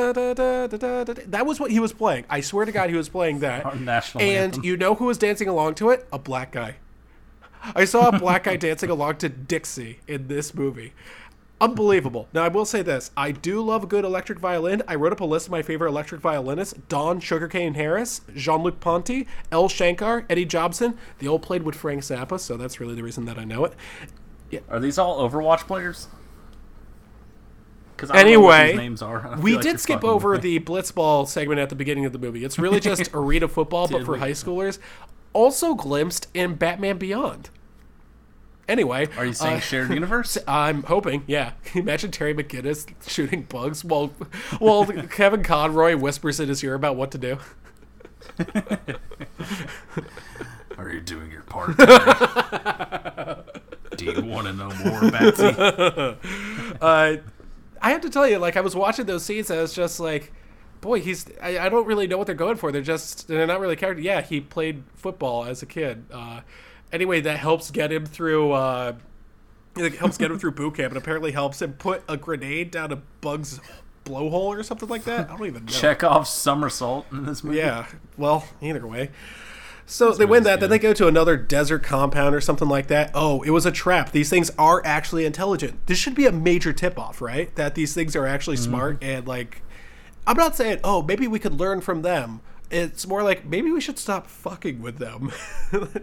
That 0.04 1.44
was 1.46 1.60
what 1.60 1.70
he 1.70 1.80
was 1.80 1.92
playing. 1.92 2.24
I 2.30 2.40
swear 2.40 2.64
to 2.64 2.72
God, 2.72 2.90
he 2.90 2.96
was 2.96 3.08
playing 3.08 3.40
that. 3.40 3.64
Our 3.64 3.74
national 3.76 4.22
and 4.22 4.30
anthem. 4.54 4.64
you 4.64 4.76
know 4.76 4.94
who 4.94 5.06
was 5.06 5.18
dancing 5.18 5.48
along 5.48 5.74
to 5.76 5.90
it? 5.90 6.06
A 6.12 6.18
black 6.18 6.52
guy. 6.52 6.76
I 7.74 7.84
saw 7.86 8.08
a 8.08 8.18
black 8.18 8.44
guy 8.44 8.56
dancing 8.56 8.90
along 8.90 9.16
to 9.16 9.28
Dixie 9.28 10.00
in 10.06 10.28
this 10.28 10.54
movie. 10.54 10.92
Unbelievable. 11.60 12.28
Now, 12.32 12.42
I 12.42 12.48
will 12.48 12.64
say 12.64 12.82
this. 12.82 13.10
I 13.16 13.30
do 13.30 13.60
love 13.62 13.84
a 13.84 13.86
good 13.86 14.04
electric 14.04 14.38
violin. 14.38 14.82
I 14.88 14.96
wrote 14.96 15.12
up 15.12 15.20
a 15.20 15.24
list 15.24 15.46
of 15.46 15.52
my 15.52 15.62
favorite 15.62 15.88
electric 15.88 16.20
violinists 16.20 16.74
Don 16.88 17.20
Sugarcane 17.20 17.74
Harris, 17.74 18.22
Jean 18.34 18.62
Luc 18.62 18.80
Ponty, 18.80 19.26
L. 19.52 19.68
Shankar, 19.68 20.26
Eddie 20.28 20.44
Jobson. 20.44 20.98
They 21.18 21.28
all 21.28 21.38
played 21.38 21.62
with 21.62 21.74
Frank 21.76 22.02
Zappa, 22.02 22.40
so 22.40 22.56
that's 22.56 22.80
really 22.80 22.94
the 22.94 23.02
reason 23.02 23.24
that 23.26 23.38
I 23.38 23.44
know 23.44 23.64
it. 23.64 23.74
Are 24.68 24.80
these 24.80 24.98
all 24.98 25.28
Overwatch 25.28 25.60
players? 25.60 26.08
Because 27.96 28.10
Anyway, 28.10 28.76
names 28.76 29.02
are. 29.02 29.36
We 29.40 29.54
like 29.54 29.62
did 29.62 29.80
skip 29.80 30.04
over 30.04 30.36
the 30.36 30.58
blitzball 30.60 31.28
segment 31.28 31.60
at 31.60 31.68
the 31.68 31.76
beginning 31.76 32.04
of 32.04 32.12
the 32.12 32.18
movie. 32.18 32.44
It's 32.44 32.58
really 32.58 32.80
just 32.80 33.10
arena 33.14 33.48
football, 33.48 33.88
but 33.88 34.04
for 34.04 34.18
high 34.18 34.32
schoolers. 34.32 34.78
Also 35.32 35.74
glimpsed 35.74 36.28
in 36.34 36.54
Batman 36.54 36.98
Beyond. 36.98 37.50
Anyway, 38.68 39.08
Are 39.16 39.26
you 39.26 39.32
saying 39.34 39.56
uh, 39.56 39.60
shared 39.60 39.90
universe? 39.90 40.38
I'm 40.48 40.82
hoping, 40.84 41.24
yeah. 41.26 41.52
Imagine 41.74 42.10
Terry 42.10 42.34
McGinnis 42.34 42.86
shooting 43.06 43.42
bugs 43.42 43.84
while 43.84 44.08
while 44.58 44.84
Kevin 45.10 45.42
Conroy 45.42 45.96
whispers 45.96 46.40
in 46.40 46.48
his 46.48 46.64
ear 46.64 46.74
about 46.74 46.96
what 46.96 47.10
to 47.12 47.18
do. 47.18 47.38
Are 50.78 50.90
you 50.90 51.00
doing 51.00 51.30
your 51.30 51.42
part? 51.42 51.76
Do 53.96 54.04
you 54.06 54.24
want 54.24 54.46
to 54.46 54.52
know 54.52 54.70
more, 54.84 55.00
Batsy? 55.10 56.16
Uh, 56.80 57.18
I 57.80 57.90
have 57.90 58.00
to 58.00 58.10
tell 58.10 58.26
you, 58.26 58.38
like 58.38 58.56
I 58.56 58.60
was 58.62 58.74
watching 58.74 59.04
those 59.06 59.24
scenes, 59.24 59.50
and 59.50 59.58
I 59.58 59.62
was 59.62 59.74
just 59.74 60.00
like, 60.00 60.32
boy, 60.80 61.00
he's. 61.00 61.26
I, 61.42 61.58
I 61.58 61.68
don't 61.68 61.86
really 61.86 62.06
know 62.06 62.16
what 62.18 62.26
they're 62.26 62.34
going 62.34 62.56
for. 62.56 62.72
They're 62.72 62.80
just 62.82 63.28
they're 63.28 63.46
not 63.46 63.60
really 63.60 63.76
character. 63.76 64.02
Yeah, 64.02 64.22
he 64.22 64.40
played 64.40 64.84
football 64.94 65.44
as 65.44 65.62
a 65.62 65.66
kid. 65.66 66.04
Uh, 66.10 66.40
anyway, 66.94 67.20
that 67.20 67.38
helps 67.38 67.70
get 67.70 67.92
him 67.92 68.06
through. 68.06 68.52
Uh, 68.52 68.94
it 69.76 69.96
helps 69.96 70.16
get 70.16 70.30
him 70.30 70.38
through 70.38 70.52
boot 70.52 70.76
camp, 70.76 70.92
and 70.92 70.96
apparently 70.96 71.32
helps 71.32 71.60
him 71.60 71.74
put 71.74 72.02
a 72.08 72.16
grenade 72.16 72.70
down 72.70 72.92
a 72.92 72.96
bug's 73.20 73.60
blowhole 74.04 74.56
or 74.58 74.62
something 74.62 74.88
like 74.88 75.04
that. 75.04 75.30
I 75.30 75.36
don't 75.36 75.46
even 75.46 75.64
know. 75.64 75.72
Chekhov's 75.72 76.30
somersault 76.30 77.06
in 77.10 77.26
this 77.26 77.42
movie. 77.42 77.58
Yeah. 77.58 77.86
Well, 78.16 78.46
either 78.62 78.86
way. 78.86 79.10
So 79.86 80.12
they 80.12 80.24
win 80.24 80.44
that. 80.44 80.60
Then 80.60 80.70
they 80.70 80.78
go 80.78 80.94
to 80.94 81.08
another 81.08 81.36
desert 81.36 81.82
compound 81.82 82.34
or 82.34 82.40
something 82.40 82.68
like 82.68 82.86
that. 82.86 83.10
Oh, 83.12 83.42
it 83.42 83.50
was 83.50 83.66
a 83.66 83.72
trap. 83.72 84.12
These 84.12 84.30
things 84.30 84.50
are 84.56 84.80
actually 84.84 85.26
intelligent. 85.26 85.86
This 85.86 85.98
should 85.98 86.14
be 86.14 86.26
a 86.26 86.32
major 86.32 86.72
tip 86.72 86.98
off, 86.98 87.20
right? 87.20 87.54
That 87.56 87.74
these 87.74 87.92
things 87.92 88.16
are 88.16 88.26
actually 88.26 88.56
smart 88.56 89.02
and 89.02 89.26
like. 89.26 89.62
I'm 90.26 90.38
not 90.38 90.56
saying, 90.56 90.80
oh, 90.82 91.02
maybe 91.02 91.28
we 91.28 91.38
could 91.38 91.60
learn 91.60 91.82
from 91.82 92.00
them. 92.00 92.40
It's 92.74 93.06
more 93.06 93.22
like 93.22 93.44
maybe 93.44 93.70
we 93.70 93.80
should 93.80 93.98
stop 93.98 94.26
fucking 94.26 94.82
with 94.82 94.98
them. 94.98 95.32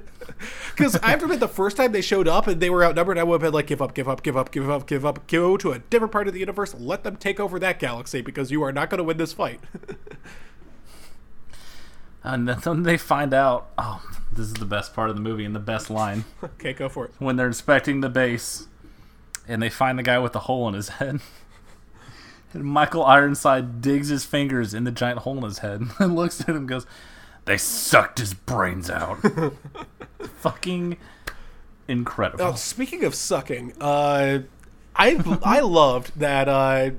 Because 0.69 0.95
I 0.97 1.09
have 1.09 1.19
to 1.19 1.25
admit, 1.25 1.39
the 1.39 1.47
first 1.47 1.77
time 1.77 1.91
they 1.91 2.01
showed 2.01 2.27
up 2.27 2.47
and 2.47 2.59
they 2.59 2.69
were 2.69 2.83
outnumbered, 2.83 3.17
I 3.17 3.23
would 3.23 3.41
have 3.41 3.51
been 3.51 3.53
like, 3.53 3.67
give 3.67 3.81
up, 3.81 3.93
give 3.93 4.07
up, 4.07 4.23
give 4.23 4.35
up, 4.35 4.49
give 4.49 4.69
up, 4.69 4.87
give 4.87 5.05
up, 5.05 5.27
go 5.27 5.57
to 5.57 5.71
a 5.71 5.79
different 5.79 6.11
part 6.11 6.27
of 6.27 6.33
the 6.33 6.39
universe, 6.39 6.73
let 6.79 7.03
them 7.03 7.17
take 7.17 7.39
over 7.39 7.59
that 7.59 7.77
galaxy 7.77 8.21
because 8.21 8.49
you 8.49 8.63
are 8.63 8.71
not 8.71 8.89
going 8.89 8.97
to 8.97 9.03
win 9.03 9.17
this 9.17 9.33
fight. 9.33 9.59
And 12.23 12.47
then 12.47 12.83
they 12.83 12.97
find 12.97 13.33
out. 13.33 13.71
Oh, 13.77 14.01
this 14.31 14.47
is 14.47 14.53
the 14.53 14.65
best 14.65 14.93
part 14.93 15.09
of 15.09 15.15
the 15.15 15.21
movie 15.21 15.45
and 15.45 15.55
the 15.55 15.59
best 15.59 15.89
line 15.89 16.23
okay, 16.43 16.73
go 16.73 16.87
for 16.87 17.05
it. 17.05 17.11
when 17.19 17.35
they're 17.35 17.47
inspecting 17.47 18.01
the 18.01 18.09
base, 18.09 18.67
and 19.47 19.61
they 19.61 19.69
find 19.69 19.97
the 19.97 20.03
guy 20.03 20.19
with 20.19 20.33
the 20.33 20.41
hole 20.41 20.67
in 20.67 20.73
his 20.73 20.89
head. 20.89 21.19
And 22.53 22.65
Michael 22.65 23.05
Ironside 23.05 23.81
digs 23.81 24.09
his 24.09 24.25
fingers 24.25 24.73
in 24.73 24.83
the 24.83 24.91
giant 24.91 25.19
hole 25.19 25.37
in 25.37 25.43
his 25.43 25.59
head 25.59 25.83
and 25.99 26.15
looks 26.15 26.41
at 26.41 26.49
him 26.49 26.57
and 26.57 26.67
goes, 26.67 26.85
They 27.45 27.57
sucked 27.57 28.19
his 28.19 28.33
brains 28.33 28.89
out. 28.89 29.19
Fucking 30.19 30.97
incredible. 31.87 32.43
Now, 32.45 32.53
speaking 32.53 33.03
of 33.03 33.15
sucking, 33.15 33.73
uh, 33.79 34.39
I 34.95 35.39
I 35.43 35.59
loved 35.61 36.19
that 36.19 36.47
uh, 36.47 36.91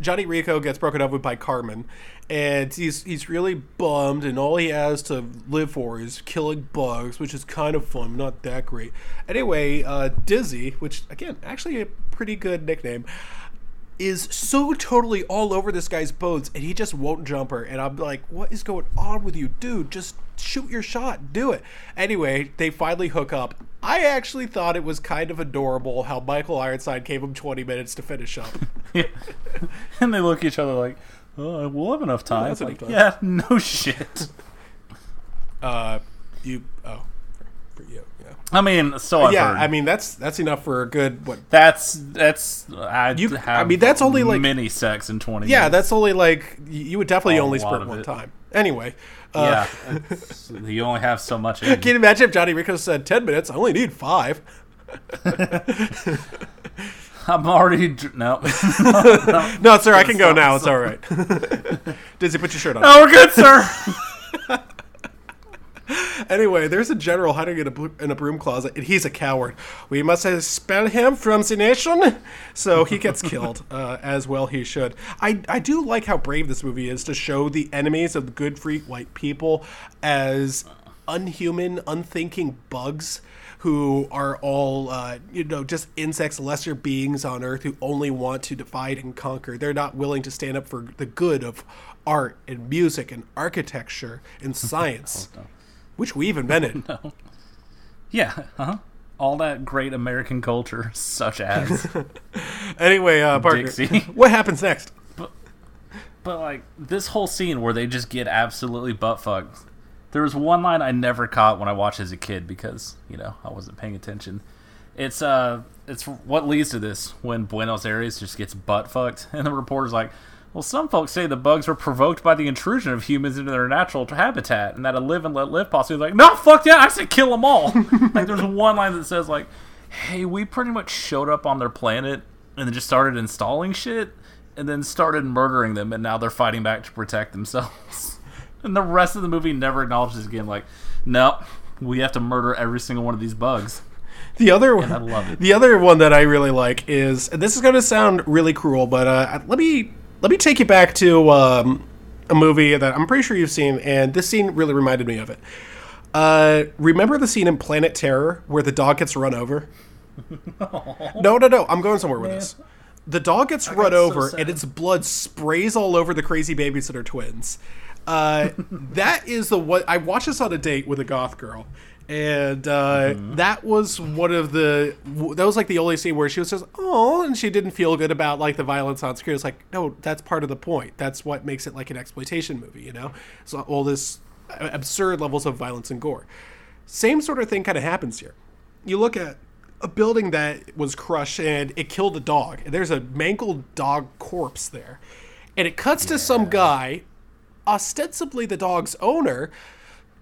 Johnny 0.00 0.26
Rico 0.26 0.60
gets 0.60 0.78
broken 0.78 1.00
up 1.02 1.10
with 1.10 1.22
by 1.22 1.36
Carmen, 1.36 1.84
and 2.30 2.72
he's 2.72 3.04
he's 3.04 3.28
really 3.28 3.54
bummed, 3.54 4.24
and 4.24 4.38
all 4.38 4.56
he 4.56 4.68
has 4.68 5.02
to 5.04 5.24
live 5.48 5.72
for 5.72 6.00
is 6.00 6.20
killing 6.22 6.68
bugs, 6.72 7.18
which 7.18 7.34
is 7.34 7.44
kind 7.44 7.74
of 7.74 7.86
fun, 7.86 8.16
not 8.16 8.42
that 8.42 8.66
great. 8.66 8.92
Anyway, 9.28 9.82
uh, 9.82 10.08
Dizzy, 10.08 10.70
which 10.78 11.02
again 11.10 11.36
actually 11.42 11.80
a 11.80 11.86
pretty 11.86 12.36
good 12.36 12.64
nickname. 12.66 13.04
Is 13.98 14.28
so 14.30 14.74
totally 14.74 15.24
all 15.24 15.52
over 15.52 15.72
this 15.72 15.88
guy's 15.88 16.12
bones, 16.12 16.50
and 16.54 16.62
he 16.62 16.72
just 16.72 16.94
won't 16.94 17.24
jump 17.26 17.50
her. 17.50 17.64
And 17.64 17.80
I'm 17.80 17.96
like, 17.96 18.22
"What 18.30 18.52
is 18.52 18.62
going 18.62 18.86
on 18.96 19.24
with 19.24 19.34
you, 19.34 19.48
dude? 19.58 19.90
Just 19.90 20.14
shoot 20.36 20.70
your 20.70 20.82
shot, 20.82 21.32
do 21.32 21.50
it." 21.50 21.62
Anyway, 21.96 22.52
they 22.58 22.70
finally 22.70 23.08
hook 23.08 23.32
up. 23.32 23.54
I 23.82 24.04
actually 24.04 24.46
thought 24.46 24.76
it 24.76 24.84
was 24.84 25.00
kind 25.00 25.32
of 25.32 25.40
adorable 25.40 26.04
how 26.04 26.20
Michael 26.20 26.58
Ironside 26.60 27.04
gave 27.04 27.22
him 27.22 27.34
20 27.34 27.64
minutes 27.64 27.94
to 27.96 28.02
finish 28.02 28.38
up. 28.38 28.50
Yeah. 28.94 29.04
and 30.00 30.14
they 30.14 30.20
look 30.20 30.38
at 30.38 30.44
each 30.46 30.58
other 30.58 30.72
like, 30.72 30.96
oh, 31.36 31.68
we'll 31.68 31.92
have 31.92 32.00
enough 32.00 32.24
time. 32.24 32.48
that's 32.48 32.62
Like, 32.62 32.80
enough 32.80 33.18
yeah, 33.22 33.44
no 33.50 33.58
shit. 33.58 34.28
Uh, 35.60 35.98
you 36.42 36.64
oh, 36.86 37.02
for 37.74 37.82
you, 37.82 37.96
yeah, 37.96 38.00
I 38.50 38.60
mean, 38.62 38.98
so 38.98 39.22
I've 39.22 39.32
yeah. 39.34 39.48
heard. 39.48 39.58
I 39.58 39.66
mean, 39.68 39.84
that's 39.84 40.14
that's 40.14 40.38
enough 40.38 40.64
for 40.64 40.80
a 40.82 40.86
good 40.88 41.26
what? 41.26 41.38
that's 41.50 41.92
that's 42.12 42.66
I 42.74 43.10
You- 43.12 43.28
have 43.36 43.60
I 43.60 43.64
mean, 43.68 43.78
that's 43.78 44.00
only, 44.00 44.22
like- 44.22 44.40
mini 44.40 44.68
sex 44.70 45.10
in 45.10 45.18
twenty. 45.18 45.48
Yeah, 45.48 45.58
minutes. 45.60 45.72
that's 45.72 45.92
only 45.92 46.12
like 46.14 46.56
you 46.66 46.96
would 46.98 47.08
definitely 47.08 47.36
A 47.36 47.42
only 47.42 47.60
of 47.60 47.86
one 47.88 47.98
it. 48.00 48.04
time. 48.04 48.32
Anyway, 48.52 48.94
uh, 49.34 49.66
yeah. 49.90 49.98
you 50.64 50.82
only 50.82 51.00
have 51.00 51.20
so 51.20 51.36
much. 51.36 51.62
In. 51.62 51.68
Can 51.80 51.90
you 51.90 51.96
imagine 51.96 52.28
if 52.28 52.32
Johnny 52.34 52.54
Rico 52.54 52.76
said 52.76 53.04
10 53.04 53.26
minutes? 53.26 53.50
I 53.50 53.54
only 53.56 53.74
need 53.74 53.92
five. 53.92 54.40
I'm 57.26 57.46
already 57.46 57.88
dr- 57.88 58.14
no. 58.16 58.40
No, 59.60 59.76
sir, 59.78 59.92
I 59.92 60.02
can 60.02 60.16
go 60.16 60.32
now. 60.32 60.56
It's 60.56 60.66
all 60.66 60.78
right. 60.78 60.98
Dizzy, 62.18 62.38
put 62.38 62.54
your 62.54 62.60
shirt 62.60 62.76
on. 62.78 62.82
oh, 62.86 63.02
we're 63.04 63.10
good, 63.10 63.30
sir. 63.32 64.64
Anyway, 66.28 66.68
there's 66.68 66.90
a 66.90 66.94
general 66.94 67.32
hiding 67.32 67.58
in 67.58 67.66
a, 67.66 67.70
blo- 67.70 67.90
in 68.00 68.10
a 68.10 68.14
broom 68.14 68.38
closet, 68.38 68.72
and 68.76 68.84
he's 68.84 69.04
a 69.04 69.10
coward. 69.10 69.54
We 69.88 70.02
must 70.02 70.26
expel 70.26 70.88
him 70.88 71.16
from 71.16 71.42
the 71.42 71.56
nation. 71.56 72.16
So 72.54 72.84
he 72.84 72.98
gets 72.98 73.22
killed, 73.22 73.64
uh, 73.70 73.98
as 74.02 74.26
well 74.26 74.48
he 74.48 74.64
should. 74.64 74.94
I, 75.20 75.40
I 75.48 75.58
do 75.60 75.84
like 75.84 76.04
how 76.04 76.18
brave 76.18 76.48
this 76.48 76.64
movie 76.64 76.88
is 76.88 77.04
to 77.04 77.14
show 77.14 77.48
the 77.48 77.68
enemies 77.72 78.16
of 78.16 78.26
the 78.26 78.32
good 78.32 78.58
free 78.58 78.80
white 78.80 79.14
people 79.14 79.64
as 80.02 80.64
unhuman, 81.06 81.80
unthinking 81.86 82.58
bugs 82.68 83.22
who 83.58 84.06
are 84.10 84.36
all, 84.38 84.90
uh, 84.90 85.18
you 85.32 85.44
know, 85.44 85.64
just 85.64 85.88
insects, 85.96 86.38
lesser 86.38 86.74
beings 86.74 87.24
on 87.24 87.42
Earth 87.42 87.62
who 87.62 87.76
only 87.80 88.10
want 88.10 88.42
to 88.44 88.54
divide 88.54 88.98
and 88.98 89.16
conquer. 89.16 89.56
They're 89.56 89.74
not 89.74 89.94
willing 89.94 90.22
to 90.22 90.30
stand 90.30 90.56
up 90.56 90.66
for 90.68 90.86
the 90.96 91.06
good 91.06 91.42
of 91.42 91.64
art 92.06 92.36
and 92.46 92.68
music 92.68 93.10
and 93.10 93.24
architecture 93.36 94.20
and 94.40 94.56
science 94.56 95.28
which 95.98 96.16
we've 96.16 96.38
invented. 96.38 96.84
yeah. 98.10 98.44
Uh-huh. 98.56 98.78
All 99.18 99.36
that 99.38 99.64
great 99.64 99.92
American 99.92 100.40
culture, 100.40 100.92
such 100.94 101.40
as. 101.40 101.88
anyway, 102.78 103.20
uh, 103.20 103.40
Parker, 103.40 103.64
Dixie. 103.64 103.86
what 104.14 104.30
happens 104.30 104.62
next? 104.62 104.92
But, 105.16 105.32
But 106.22 106.38
like 106.38 106.62
this 106.78 107.08
whole 107.08 107.26
scene 107.26 107.60
where 107.60 107.72
they 107.72 107.88
just 107.88 108.08
get 108.08 108.28
absolutely 108.28 108.92
butt 108.92 109.20
fucked. 109.20 109.64
There 110.12 110.22
was 110.22 110.34
one 110.36 110.62
line 110.62 110.80
I 110.80 110.92
never 110.92 111.26
caught 111.26 111.58
when 111.58 111.68
I 111.68 111.72
watched 111.72 112.00
as 112.00 112.12
a 112.12 112.16
kid 112.16 112.46
because 112.46 112.96
you 113.10 113.16
know 113.16 113.34
I 113.44 113.52
wasn't 113.52 113.76
paying 113.76 113.96
attention. 113.96 114.40
It's 114.96 115.20
uh, 115.20 115.62
it's 115.88 116.06
what 116.06 116.46
leads 116.46 116.70
to 116.70 116.78
this 116.78 117.10
when 117.22 117.44
Buenos 117.44 117.84
Aires 117.84 118.20
just 118.20 118.38
gets 118.38 118.54
butt 118.54 118.88
fucked, 118.88 119.26
and 119.32 119.44
the 119.44 119.52
reporter's 119.52 119.92
like, 119.92 120.12
"Well, 120.52 120.62
some 120.62 120.88
folks 120.88 121.12
say 121.12 121.26
the 121.26 121.36
bugs 121.36 121.68
were 121.68 121.74
provoked 121.74 122.22
by 122.22 122.34
the 122.34 122.48
intrusion 122.48 122.92
of 122.92 123.04
humans 123.04 123.38
into 123.38 123.50
their 123.50 123.68
natural 123.68 124.06
habitat, 124.06 124.76
and 124.76 124.84
that 124.84 124.94
a 124.94 125.00
live 125.00 125.24
and 125.24 125.34
let 125.34 125.50
live 125.50 125.70
policy." 125.70 125.94
is 125.94 126.00
like, 126.00 126.14
"No, 126.14 126.34
fuck 126.36 126.64
that! 126.64 126.78
I 126.78 126.88
said 126.88 127.10
kill 127.10 127.30
them 127.30 127.44
all." 127.44 127.72
like, 128.14 128.26
there's 128.26 128.42
one 128.42 128.76
line 128.76 128.92
that 128.92 129.04
says 129.04 129.28
like, 129.28 129.46
"Hey, 129.88 130.24
we 130.24 130.44
pretty 130.44 130.70
much 130.70 130.90
showed 130.90 131.28
up 131.28 131.46
on 131.46 131.58
their 131.58 131.68
planet 131.68 132.22
and 132.56 132.66
then 132.66 132.74
just 132.74 132.86
started 132.86 133.16
installing 133.16 133.72
shit." 133.72 134.12
and 134.58 134.68
then 134.68 134.82
started 134.82 135.24
murdering 135.24 135.74
them, 135.74 135.92
and 135.92 136.02
now 136.02 136.18
they're 136.18 136.30
fighting 136.30 136.64
back 136.64 136.82
to 136.82 136.90
protect 136.90 137.32
themselves. 137.32 138.18
and 138.64 138.76
the 138.76 138.82
rest 138.82 139.14
of 139.14 139.22
the 139.22 139.28
movie 139.28 139.52
never 139.52 139.84
acknowledges 139.84 140.26
again, 140.26 140.46
like, 140.46 140.64
nope, 141.06 141.44
we 141.80 142.00
have 142.00 142.10
to 142.12 142.20
murder 142.20 142.54
every 142.54 142.80
single 142.80 143.04
one 143.04 143.14
of 143.14 143.20
these 143.20 143.34
bugs. 143.34 143.82
The 144.36 144.50
other 144.50 144.76
one 144.76 144.90
I 144.90 144.98
love 144.98 145.30
it. 145.30 145.38
the 145.38 145.52
other 145.52 145.78
one 145.78 145.98
that 145.98 146.12
I 146.12 146.22
really 146.22 146.50
like 146.50 146.88
is 146.88 147.28
and 147.28 147.40
this 147.40 147.54
is 147.54 147.62
going 147.62 147.74
to 147.74 147.82
sound 147.82 148.26
really 148.26 148.52
cruel, 148.52 148.86
but 148.86 149.06
uh, 149.06 149.40
let 149.46 149.58
me 149.58 149.92
let 150.20 150.30
me 150.30 150.36
take 150.36 150.58
you 150.58 150.64
back 150.64 150.94
to 150.94 151.30
um, 151.30 151.86
a 152.30 152.34
movie 152.34 152.76
that 152.76 152.94
I'm 152.94 153.06
pretty 153.06 153.22
sure 153.22 153.36
you've 153.36 153.50
seen, 153.50 153.78
and 153.80 154.14
this 154.14 154.28
scene 154.28 154.50
really 154.52 154.74
reminded 154.74 155.06
me 155.06 155.18
of 155.18 155.30
it. 155.30 155.38
Uh, 156.14 156.64
remember 156.78 157.18
the 157.18 157.26
scene 157.26 157.46
in 157.46 157.58
Planet 157.58 157.94
Terror 157.94 158.42
where 158.46 158.62
the 158.62 158.72
dog 158.72 158.98
gets 158.98 159.16
run 159.16 159.34
over? 159.34 159.68
No, 160.60 161.38
no, 161.38 161.46
no. 161.46 161.64
I'm 161.68 161.80
going 161.80 162.00
somewhere 162.00 162.18
with 162.18 162.32
this. 162.32 162.56
The 163.06 163.20
dog 163.20 163.50
gets 163.50 163.68
run 163.68 163.76
got 163.76 163.92
so 163.92 164.04
over, 164.04 164.30
sad. 164.30 164.40
and 164.40 164.50
its 164.50 164.64
blood 164.64 165.04
sprays 165.04 165.76
all 165.76 165.94
over 165.94 166.12
the 166.12 166.22
crazy 166.24 166.54
babies 166.54 166.88
that 166.88 166.96
are 166.96 167.04
twins. 167.04 167.58
Uh, 168.06 168.50
that 168.70 169.28
is 169.28 169.48
the 169.48 169.58
what 169.58 169.84
I 169.88 169.98
watched 169.98 170.26
this 170.26 170.40
on 170.40 170.52
a 170.52 170.58
date 170.58 170.88
with 170.88 170.98
a 170.98 171.04
goth 171.04 171.38
girl, 171.38 171.66
and 172.08 172.66
uh, 172.66 173.14
Mm-hmm. 173.14 173.34
that 173.34 173.64
was 173.64 174.00
one 174.00 174.32
of 174.32 174.52
the 174.52 174.96
that 175.04 175.44
was 175.44 175.56
like 175.56 175.66
the 175.66 175.78
only 175.78 175.96
scene 175.96 176.16
where 176.16 176.28
she 176.28 176.40
was 176.40 176.50
just 176.50 176.64
oh, 176.78 177.22
and 177.24 177.36
she 177.36 177.50
didn't 177.50 177.72
feel 177.72 177.96
good 177.96 178.10
about 178.10 178.38
like 178.38 178.56
the 178.56 178.64
violence 178.64 179.02
on 179.02 179.16
screen. 179.16 179.34
It's 179.34 179.44
like 179.44 179.64
no, 179.72 179.94
that's 180.00 180.22
part 180.22 180.42
of 180.42 180.48
the 180.48 180.56
point. 180.56 180.94
That's 180.96 181.24
what 181.24 181.44
makes 181.44 181.66
it 181.66 181.74
like 181.74 181.90
an 181.90 181.96
exploitation 181.96 182.58
movie, 182.60 182.82
you 182.82 182.92
know. 182.92 183.12
So 183.44 183.60
all 183.62 183.84
this 183.84 184.20
absurd 184.48 185.20
levels 185.20 185.44
of 185.44 185.56
violence 185.56 185.90
and 185.90 186.00
gore. 186.00 186.26
Same 186.86 187.20
sort 187.20 187.38
of 187.38 187.48
thing 187.50 187.62
kind 187.64 187.76
of 187.76 187.84
happens 187.84 188.20
here. 188.20 188.34
You 188.86 188.96
look 188.98 189.14
at 189.16 189.36
a 189.82 189.88
building 189.88 190.30
that 190.30 190.76
was 190.76 190.94
crushed 190.94 191.38
and 191.38 191.72
it 191.76 191.88
killed 191.90 192.16
a 192.16 192.20
dog. 192.20 192.60
And 192.64 192.72
there's 192.72 192.90
a 192.90 193.00
mangled 193.00 193.74
dog 193.74 194.08
corpse 194.18 194.68
there. 194.68 194.98
And 195.56 195.68
it 195.68 195.76
cuts 195.76 196.06
to 196.06 196.18
some 196.18 196.48
guy, 196.48 197.02
ostensibly 197.66 198.46
the 198.46 198.56
dog's 198.56 198.96
owner, 199.00 199.50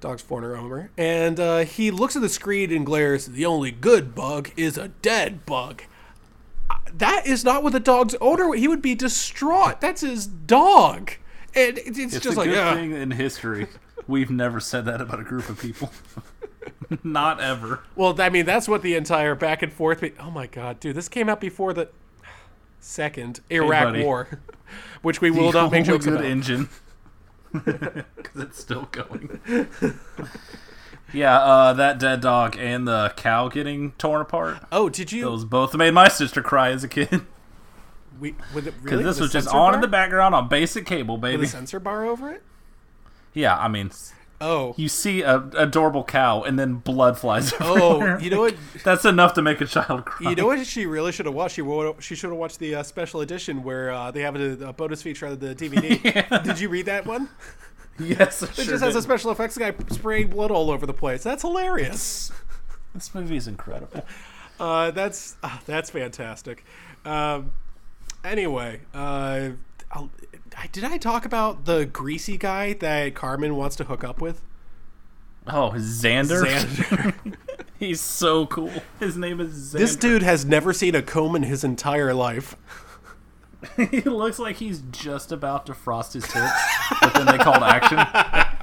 Dog's 0.01 0.23
Forner 0.23 0.55
Homer. 0.57 0.91
And 0.97 1.41
uh, 1.41 1.59
he 1.61 1.91
looks 1.91 2.17
at 2.17 2.23
the 2.23 2.29
screen 2.29 2.73
and 2.73 2.85
glares, 2.87 3.27
The 3.27 3.47
only 3.47 3.71
good 3.71 4.15
bug 4.15 4.51
is 4.57 4.77
a 4.79 4.89
dead 4.89 5.47
bug. 5.47 5.83
Uh, 6.71 6.77
That 6.93 7.27
is 7.27 7.45
not 7.45 7.63
what 7.63 7.73
the 7.73 7.81
dog's 7.81 8.15
owner. 8.21 8.53
He 8.55 8.69
would 8.69 8.83
be 8.83 8.95
distraught. 8.95 9.81
That's 9.81 10.03
his 10.03 10.27
dog. 10.27 11.13
And 11.55 11.79
it's, 11.79 11.99
It's 11.99 12.21
just 12.21 12.37
a 12.37 12.41
like, 12.41 12.49
good 12.49 12.57
yeah. 12.57 12.75
thing 12.75 12.93
in 12.93 13.11
history. 13.13 13.67
We've 14.07 14.31
never 14.31 14.61
said 14.61 14.85
that 14.85 15.01
about 15.01 15.19
a 15.21 15.25
group 15.25 15.49
of 15.49 15.59
people. 15.61 15.91
Not 17.03 17.41
ever. 17.41 17.81
Well, 17.97 18.21
I 18.21 18.29
mean, 18.29 18.45
that's 18.47 18.69
what 18.69 18.83
the 18.83 18.95
entire 18.95 19.35
back 19.35 19.63
and 19.63 19.73
forth. 19.73 20.01
Be- 20.03 20.13
oh 20.21 20.31
my 20.31 20.47
god, 20.47 20.79
dude, 20.79 20.95
this 20.95 21.09
came 21.09 21.29
out 21.29 21.41
before 21.41 21.73
the 21.73 21.89
second 22.81 23.41
Iraq 23.51 23.85
buddy. 23.85 24.05
War, 24.05 24.41
which 25.03 25.21
we 25.21 25.31
will 25.31 25.53
not 25.53 25.73
make 25.73 25.85
jokes 25.87 26.05
good 26.05 26.15
about. 26.15 26.27
engine. 26.27 26.69
Because 28.17 28.41
it's 28.43 28.59
still 28.61 28.89
going. 28.93 29.41
yeah, 31.13 31.39
uh, 31.39 31.73
that 31.75 31.99
dead 31.99 32.21
dog 32.21 32.57
and 32.59 32.87
the 32.87 33.13
cow 33.17 33.49
getting 33.49 33.93
torn 33.93 34.21
apart. 34.21 34.59
oh, 34.73 34.89
did 34.89 35.13
you? 35.13 35.23
Those 35.23 35.45
both 35.45 35.75
made 35.77 35.95
my 35.95 36.09
sister 36.09 36.43
cry 36.43 36.71
as 36.71 36.85
a 36.85 36.89
kid. 36.89 37.23
we, 38.21 38.33
Because 38.55 38.73
really? 38.83 39.05
this 39.05 39.17
With 39.17 39.21
was 39.23 39.33
just 39.33 39.49
on 39.49 39.55
bar? 39.55 39.75
in 39.75 39.81
the 39.81 39.89
background 39.89 40.35
on 40.35 40.49
basic 40.49 40.87
cable, 40.87 41.15
With 41.17 41.23
baby. 41.23 41.45
a 41.45 41.49
censor 41.49 41.81
bar 41.81 42.05
over 42.07 42.31
it. 42.33 42.43
Yeah, 43.35 43.57
I 43.57 43.69
mean, 43.69 43.91
Oh, 44.39 44.75
you 44.77 44.89
see 44.89 45.23
a 45.23 45.37
adorable 45.57 46.05
cow 46.05 46.43
and 46.43 46.59
then 46.59 46.75
blood 46.75 47.19
flies 47.19 47.55
oh, 47.61 48.19
you 48.19 48.29
know 48.29 48.41
what? 48.41 48.55
That's 48.85 49.07
enough 49.07 49.33
to 49.35 49.43
make 49.43 49.61
a 49.63 49.67
child 49.67 50.05
cry. 50.05 50.31
You 50.31 50.37
know 50.37 50.47
what 50.47 50.67
she 50.67 50.85
really 50.85 51.11
should 51.13 51.25
have 51.27 51.35
watched? 51.35 51.55
She, 51.55 51.63
she 52.01 52.15
should 52.15 52.29
have 52.31 52.39
watched 52.39 52.59
the 52.59 52.75
uh, 52.75 52.83
special 52.83 53.23
edition 53.23 53.63
where 53.63 53.91
uh, 53.91 54.11
they 54.11 54.21
have 54.21 54.37
a, 54.37 54.69
a 54.69 54.73
bonus 54.75 55.03
feature 55.03 55.27
of 55.27 55.41
the 55.41 55.55
DVD. 55.55 56.43
Did 56.45 56.61
you 56.61 56.69
read 56.69 56.85
that 56.87 57.07
one? 57.07 57.31
Yes, 57.99 58.43
It 58.43 58.55
sure 58.55 58.65
just 58.67 58.85
has 58.85 58.93
did. 58.93 58.99
a 58.99 59.03
special 59.03 59.31
effects 59.31 59.57
guy 59.57 59.73
spraying 59.91 60.29
blood 60.29 60.51
all 60.51 60.71
over 60.71 60.85
the 60.85 60.93
place. 60.93 61.23
That's 61.23 61.41
hilarious. 61.43 62.31
This 62.93 63.15
movie 63.15 63.37
is 63.37 63.49
incredible. 63.49 64.05
Uh, 64.59 64.91
that's 64.91 65.37
uh, 65.43 65.59
that's 65.67 65.91
fantastic. 65.91 66.65
Um, 67.05 67.53
anyway, 68.25 68.81
uh, 68.95 69.51
did 70.73 70.85
I 70.85 70.99
talk 70.99 71.25
about 71.25 71.65
the 71.65 71.87
greasy 71.87 72.37
guy 72.37 72.73
that 72.75 73.15
Carmen 73.15 73.57
wants 73.57 73.77
to 73.77 73.85
hook 73.85 74.05
up 74.05 74.21
with? 74.21 74.43
Oh, 75.47 75.73
Xander. 75.77 76.45
Xander. 76.45 77.37
He's 77.79 78.01
so 78.01 78.47
cool. 78.47 78.73
His 78.99 79.17
name 79.17 79.41
is 79.41 79.53
Xander. 79.75 79.79
this 79.79 79.97
dude 79.97 80.23
has 80.23 80.45
never 80.45 80.73
seen 80.73 80.95
a 80.95 81.03
comb 81.03 81.37
in 81.37 81.43
his 81.43 81.63
entire 81.63 82.15
life. 82.15 82.57
he 83.77 84.01
looks 84.03 84.39
like 84.39 84.57
he's 84.57 84.81
just 84.91 85.33
about 85.33 85.67
to 85.67 85.75
frost 85.75 86.13
his 86.13 86.25
tits, 86.25 86.53
but 87.01 87.15
then 87.15 87.27
they 87.27 87.39
called 87.39 87.63
action. 87.63 87.99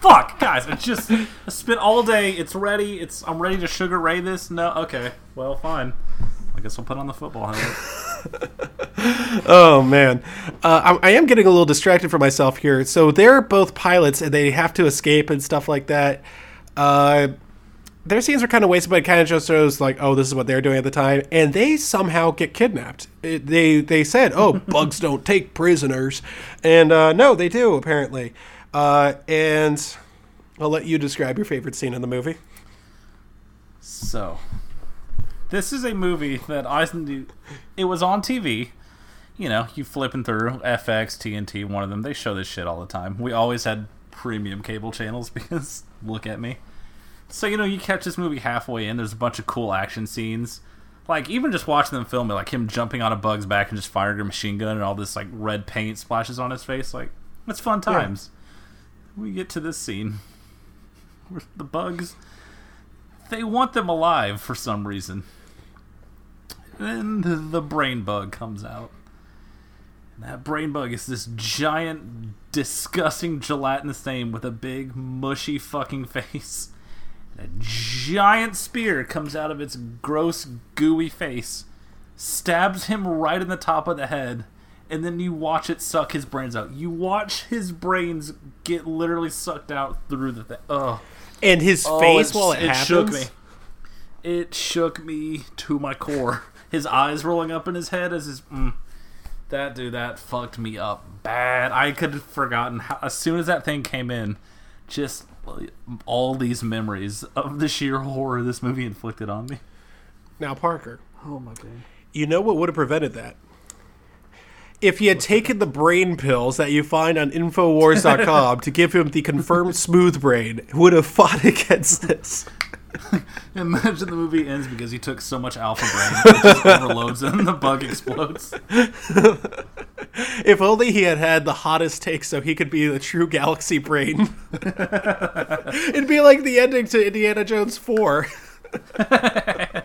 Fuck, 0.02 0.40
guys! 0.40 0.68
I 0.68 0.76
just 0.76 1.12
I 1.12 1.26
spent 1.50 1.80
all 1.80 2.04
day. 2.04 2.32
It's 2.32 2.56
ready. 2.56 3.00
It's 3.00 3.24
I'm 3.28 3.42
ready 3.42 3.58
to 3.58 3.68
sugar 3.68 4.00
ray 4.00 4.20
this. 4.22 4.50
No, 4.52 4.72
okay. 4.74 5.12
Well, 5.36 5.56
fine. 5.56 5.94
I 6.56 6.62
guess 6.62 6.78
I'll 6.78 6.86
put 6.86 6.98
on 6.98 7.08
the 7.08 7.14
football 7.14 7.52
helmet. 7.52 7.78
Oh 9.46 9.82
man, 9.82 10.24
uh, 10.64 10.98
I, 11.04 11.10
I 11.10 11.12
am 11.12 11.26
getting 11.26 11.46
a 11.46 11.50
little 11.50 11.66
distracted 11.66 12.10
for 12.10 12.20
myself 12.20 12.58
here. 12.58 12.86
So 12.86 13.12
they're 13.12 13.42
both 13.42 13.76
pilots, 13.76 14.22
and 14.22 14.34
they 14.34 14.52
have 14.52 14.74
to 14.76 14.86
escape 14.86 15.30
and 15.30 15.44
stuff 15.44 15.68
like 15.68 15.88
that. 15.88 16.22
Uh, 16.78 17.30
their 18.06 18.22
scenes 18.22 18.44
are 18.44 18.48
kind 18.48 18.64
of 18.64 18.70
wasted, 18.70 18.90
but 18.90 19.00
it 19.00 19.06
kind 19.06 19.22
of 19.22 19.28
just 19.28 19.48
shows 19.48 19.82
like, 19.82 19.98
oh, 20.00 20.16
this 20.16 20.28
is 20.28 20.36
what 20.36 20.48
they're 20.48 20.62
doing 20.62 20.78
at 20.78 20.84
the 20.84 20.92
time, 20.92 21.24
and 21.32 21.54
they 21.54 21.78
somehow 21.78 22.32
get 22.32 22.54
kidnapped. 22.54 23.08
It, 23.22 23.48
they 23.48 23.82
they 23.82 24.04
said, 24.04 24.32
oh, 24.34 24.54
bugs 24.68 25.00
don't 25.00 25.26
take 25.26 25.54
prisoners, 25.54 26.22
and 26.64 26.92
uh, 26.92 27.14
no, 27.14 27.36
they 27.36 27.50
do 27.50 27.76
apparently. 27.76 28.34
Uh, 28.74 29.14
and 29.28 29.96
I'll 30.60 30.70
let 30.70 30.86
you 30.86 30.98
describe 30.98 31.38
your 31.38 31.46
favorite 31.46 31.76
scene 31.76 31.94
in 31.94 32.02
the 32.02 32.08
movie. 32.08 32.38
So, 33.82 34.40
this 35.54 35.72
is 35.72 35.84
a 35.86 35.94
movie 35.94 36.38
that 36.48 36.66
I. 36.66 36.88
It 37.78 37.86
was 37.86 38.02
on 38.02 38.24
TV. 38.24 38.70
You 39.38 39.50
know, 39.50 39.68
you 39.76 39.84
flipping 39.84 40.24
through 40.24 40.50
FX, 40.64 41.16
TNT, 41.16 41.64
one 41.64 41.84
of 41.84 41.92
them. 41.92 42.02
They 42.02 42.14
show 42.14 42.34
this 42.34 42.48
shit 42.48 42.66
all 42.66 42.80
the 42.80 42.88
time. 42.88 43.20
We 43.20 43.32
always 43.32 43.64
had 43.64 43.88
premium 44.10 44.64
cable 44.64 44.92
channels 44.92 45.30
because 45.38 45.84
look 46.04 46.26
at 46.26 46.40
me. 46.40 46.58
So 47.30 47.46
you 47.46 47.56
know, 47.56 47.66
you 47.66 47.78
catch 47.78 48.04
this 48.04 48.18
movie 48.18 48.40
halfway 48.40 48.88
in. 48.88 48.98
There's 48.98 49.14
a 49.14 49.18
bunch 49.18 49.38
of 49.38 49.46
cool 49.46 49.74
action 49.74 50.08
scenes. 50.08 50.62
Like 51.08 51.30
even 51.30 51.52
just 51.52 51.68
watching 51.68 51.98
them 51.98 52.06
film 52.06 52.32
it, 52.32 52.34
like 52.34 52.50
him 52.50 52.68
jumping 52.68 53.04
on 53.04 53.12
a 53.12 53.16
bug's 53.16 53.46
back 53.46 53.70
and 53.70 53.78
just 53.78 53.90
firing 53.90 54.20
a 54.22 54.24
machine 54.24 54.58
gun, 54.58 54.78
and 54.78 54.84
all 54.84 54.96
this 54.96 55.16
like 55.16 55.28
red 55.32 55.68
paint 55.68 56.00
splashes 56.00 56.40
on 56.40 56.50
his 56.50 56.64
face. 56.64 56.96
Like 56.96 57.12
it's 57.48 57.60
fun 57.60 57.80
times. 57.80 58.32
We 59.16 59.32
get 59.32 59.50
to 59.50 59.60
this 59.60 59.78
scene 59.78 60.16
where 61.30 61.42
the 61.56 61.64
bugs 61.64 62.16
they 63.30 63.44
want 63.44 63.74
them 63.74 63.90
alive 63.90 64.42
for 64.42 64.56
some 64.56 64.88
reason. 64.88 65.24
Then 66.80 67.22
the, 67.22 67.62
brain 67.62 68.04
bug 68.04 68.32
comes 68.32 68.64
out. 68.64 68.92
And 70.16 70.24
that 70.26 70.44
brain 70.44 70.72
bug 70.72 70.94
is 70.94 71.06
this 71.06 71.28
giant, 71.36 72.34
disgusting 72.52 73.40
gelatinous 73.40 74.00
thing 74.00 74.32
with 74.32 74.46
a 74.46 74.52
big, 74.52 74.96
mushy 74.96 75.58
fucking 75.58 76.06
face. 76.06 76.70
And 77.38 77.48
a 77.48 77.50
giant 77.64 78.56
spear 78.56 79.04
comes 79.04 79.36
out 79.36 79.50
of 79.52 79.60
its 79.60 79.76
gross, 79.76 80.46
gooey 80.76 81.10
face, 81.10 81.66
stabs 82.16 82.86
him 82.86 83.08
right 83.08 83.42
in 83.42 83.48
the 83.48 83.58
top 83.58 83.88
of 83.88 83.98
the 83.98 84.06
head, 84.08 84.46
and 84.90 85.04
then 85.04 85.20
you 85.20 85.34
watch 85.34 85.70
it 85.70 85.82
suck 85.82 86.12
his 86.12 86.26
brains 86.26 86.56
out. 86.56 86.72
You 86.74 86.92
watch 86.92 87.46
his 87.46 87.72
brains 87.72 88.34
get 88.64 88.86
literally 88.86 89.32
sucked 89.32 89.72
out 89.72 89.98
through 90.10 90.34
the 90.34 90.44
thing. 90.44 90.58
Ugh. 90.70 91.00
And 91.42 91.62
his 91.62 91.86
Oh, 91.90 92.00
face 92.00 92.34
while 92.36 92.52
it, 92.52 92.60
happens. 92.60 92.86
shook 92.88 93.12
me. 93.12 93.24
It 94.24 94.54
shook 94.54 95.04
me 95.04 95.46
to 95.58 95.80
my 95.80 95.94
core. 95.96 96.44
His 96.74 96.86
eyes 96.86 97.24
rolling 97.24 97.52
up 97.52 97.68
in 97.68 97.76
his 97.76 97.90
head 97.90 98.12
as 98.12 98.26
his. 98.26 98.42
Mm, 98.42 98.74
that 99.50 99.76
dude, 99.76 99.94
that 99.94 100.20
fucked 100.20 100.58
me 100.58 100.78
up 100.78 101.06
bad. 101.22 101.72
I 101.72 101.92
could 101.92 102.14
have 102.14 102.24
forgotten 102.24 102.80
how. 102.80 103.00
As 103.02 103.14
soon 103.14 103.40
as 103.40 103.46
that 103.46 103.64
thing 103.64 103.84
came 103.84 104.10
in, 104.10 104.38
just 104.88 105.26
all 106.06 106.36
these 106.36 106.64
memories 106.64 107.24
of 107.36 107.60
the 107.60 107.68
sheer 107.68 108.00
horror 108.00 108.42
this 108.42 108.64
movie 108.64 108.86
inflicted 108.86 109.30
on 109.30 109.46
me. 109.46 109.60
Now, 110.40 110.56
Parker, 110.56 111.00
Oh 111.26 111.40
my 111.40 111.54
god. 111.54 111.84
You 112.12 112.28
know 112.28 112.42
what 112.42 112.58
would 112.58 112.70
have 112.70 112.76
prevented 112.76 113.14
that? 113.14 113.36
If 114.82 115.00
he 115.00 115.08
had 115.08 115.22
taken 115.22 115.60
the 115.60 115.66
brain 115.66 116.18
pills 116.18 116.58
that 116.58 116.72
you 116.72 116.84
find 116.84 117.18
on 117.18 117.32
Infowars.com 117.32 118.60
to 118.62 118.72
give 118.72 118.94
him 118.94 119.10
the 119.10 119.22
confirmed 119.22 119.76
smooth 119.76 120.20
brain, 120.20 120.68
would 120.74 120.92
have 120.94 121.06
fought 121.06 121.44
against 121.46 122.08
this. 122.08 122.46
Imagine 123.56 124.10
the 124.10 124.16
movie 124.16 124.48
ends 124.48 124.68
because 124.68 124.92
he 124.92 125.00
took 125.00 125.22
so 125.22 125.40
much 125.40 125.58
alpha 125.58 125.86
brain, 125.86 126.36
it 126.36 126.44
just 126.44 126.66
overloads 126.66 127.22
and 127.24 127.48
the 127.48 127.54
bug 127.54 127.84
explodes. 127.84 128.54
If 130.46 130.62
only 130.62 130.92
he 130.92 131.04
had 131.04 131.18
had 131.18 131.44
the 131.46 131.54
hottest 131.54 132.02
take 132.04 132.24
so 132.24 132.40
he 132.42 132.54
could 132.56 132.70
be 132.70 132.88
the 132.88 133.00
true 133.00 133.28
galaxy 133.28 133.78
brain. 133.80 134.34
It'd 134.54 136.08
be 136.08 136.22
like 136.22 136.44
the 136.44 136.60
ending 136.60 136.86
to 136.88 137.06
Indiana 137.06 137.44
Jones 137.44 137.78
4. 137.78 138.28
uh, 139.00 139.82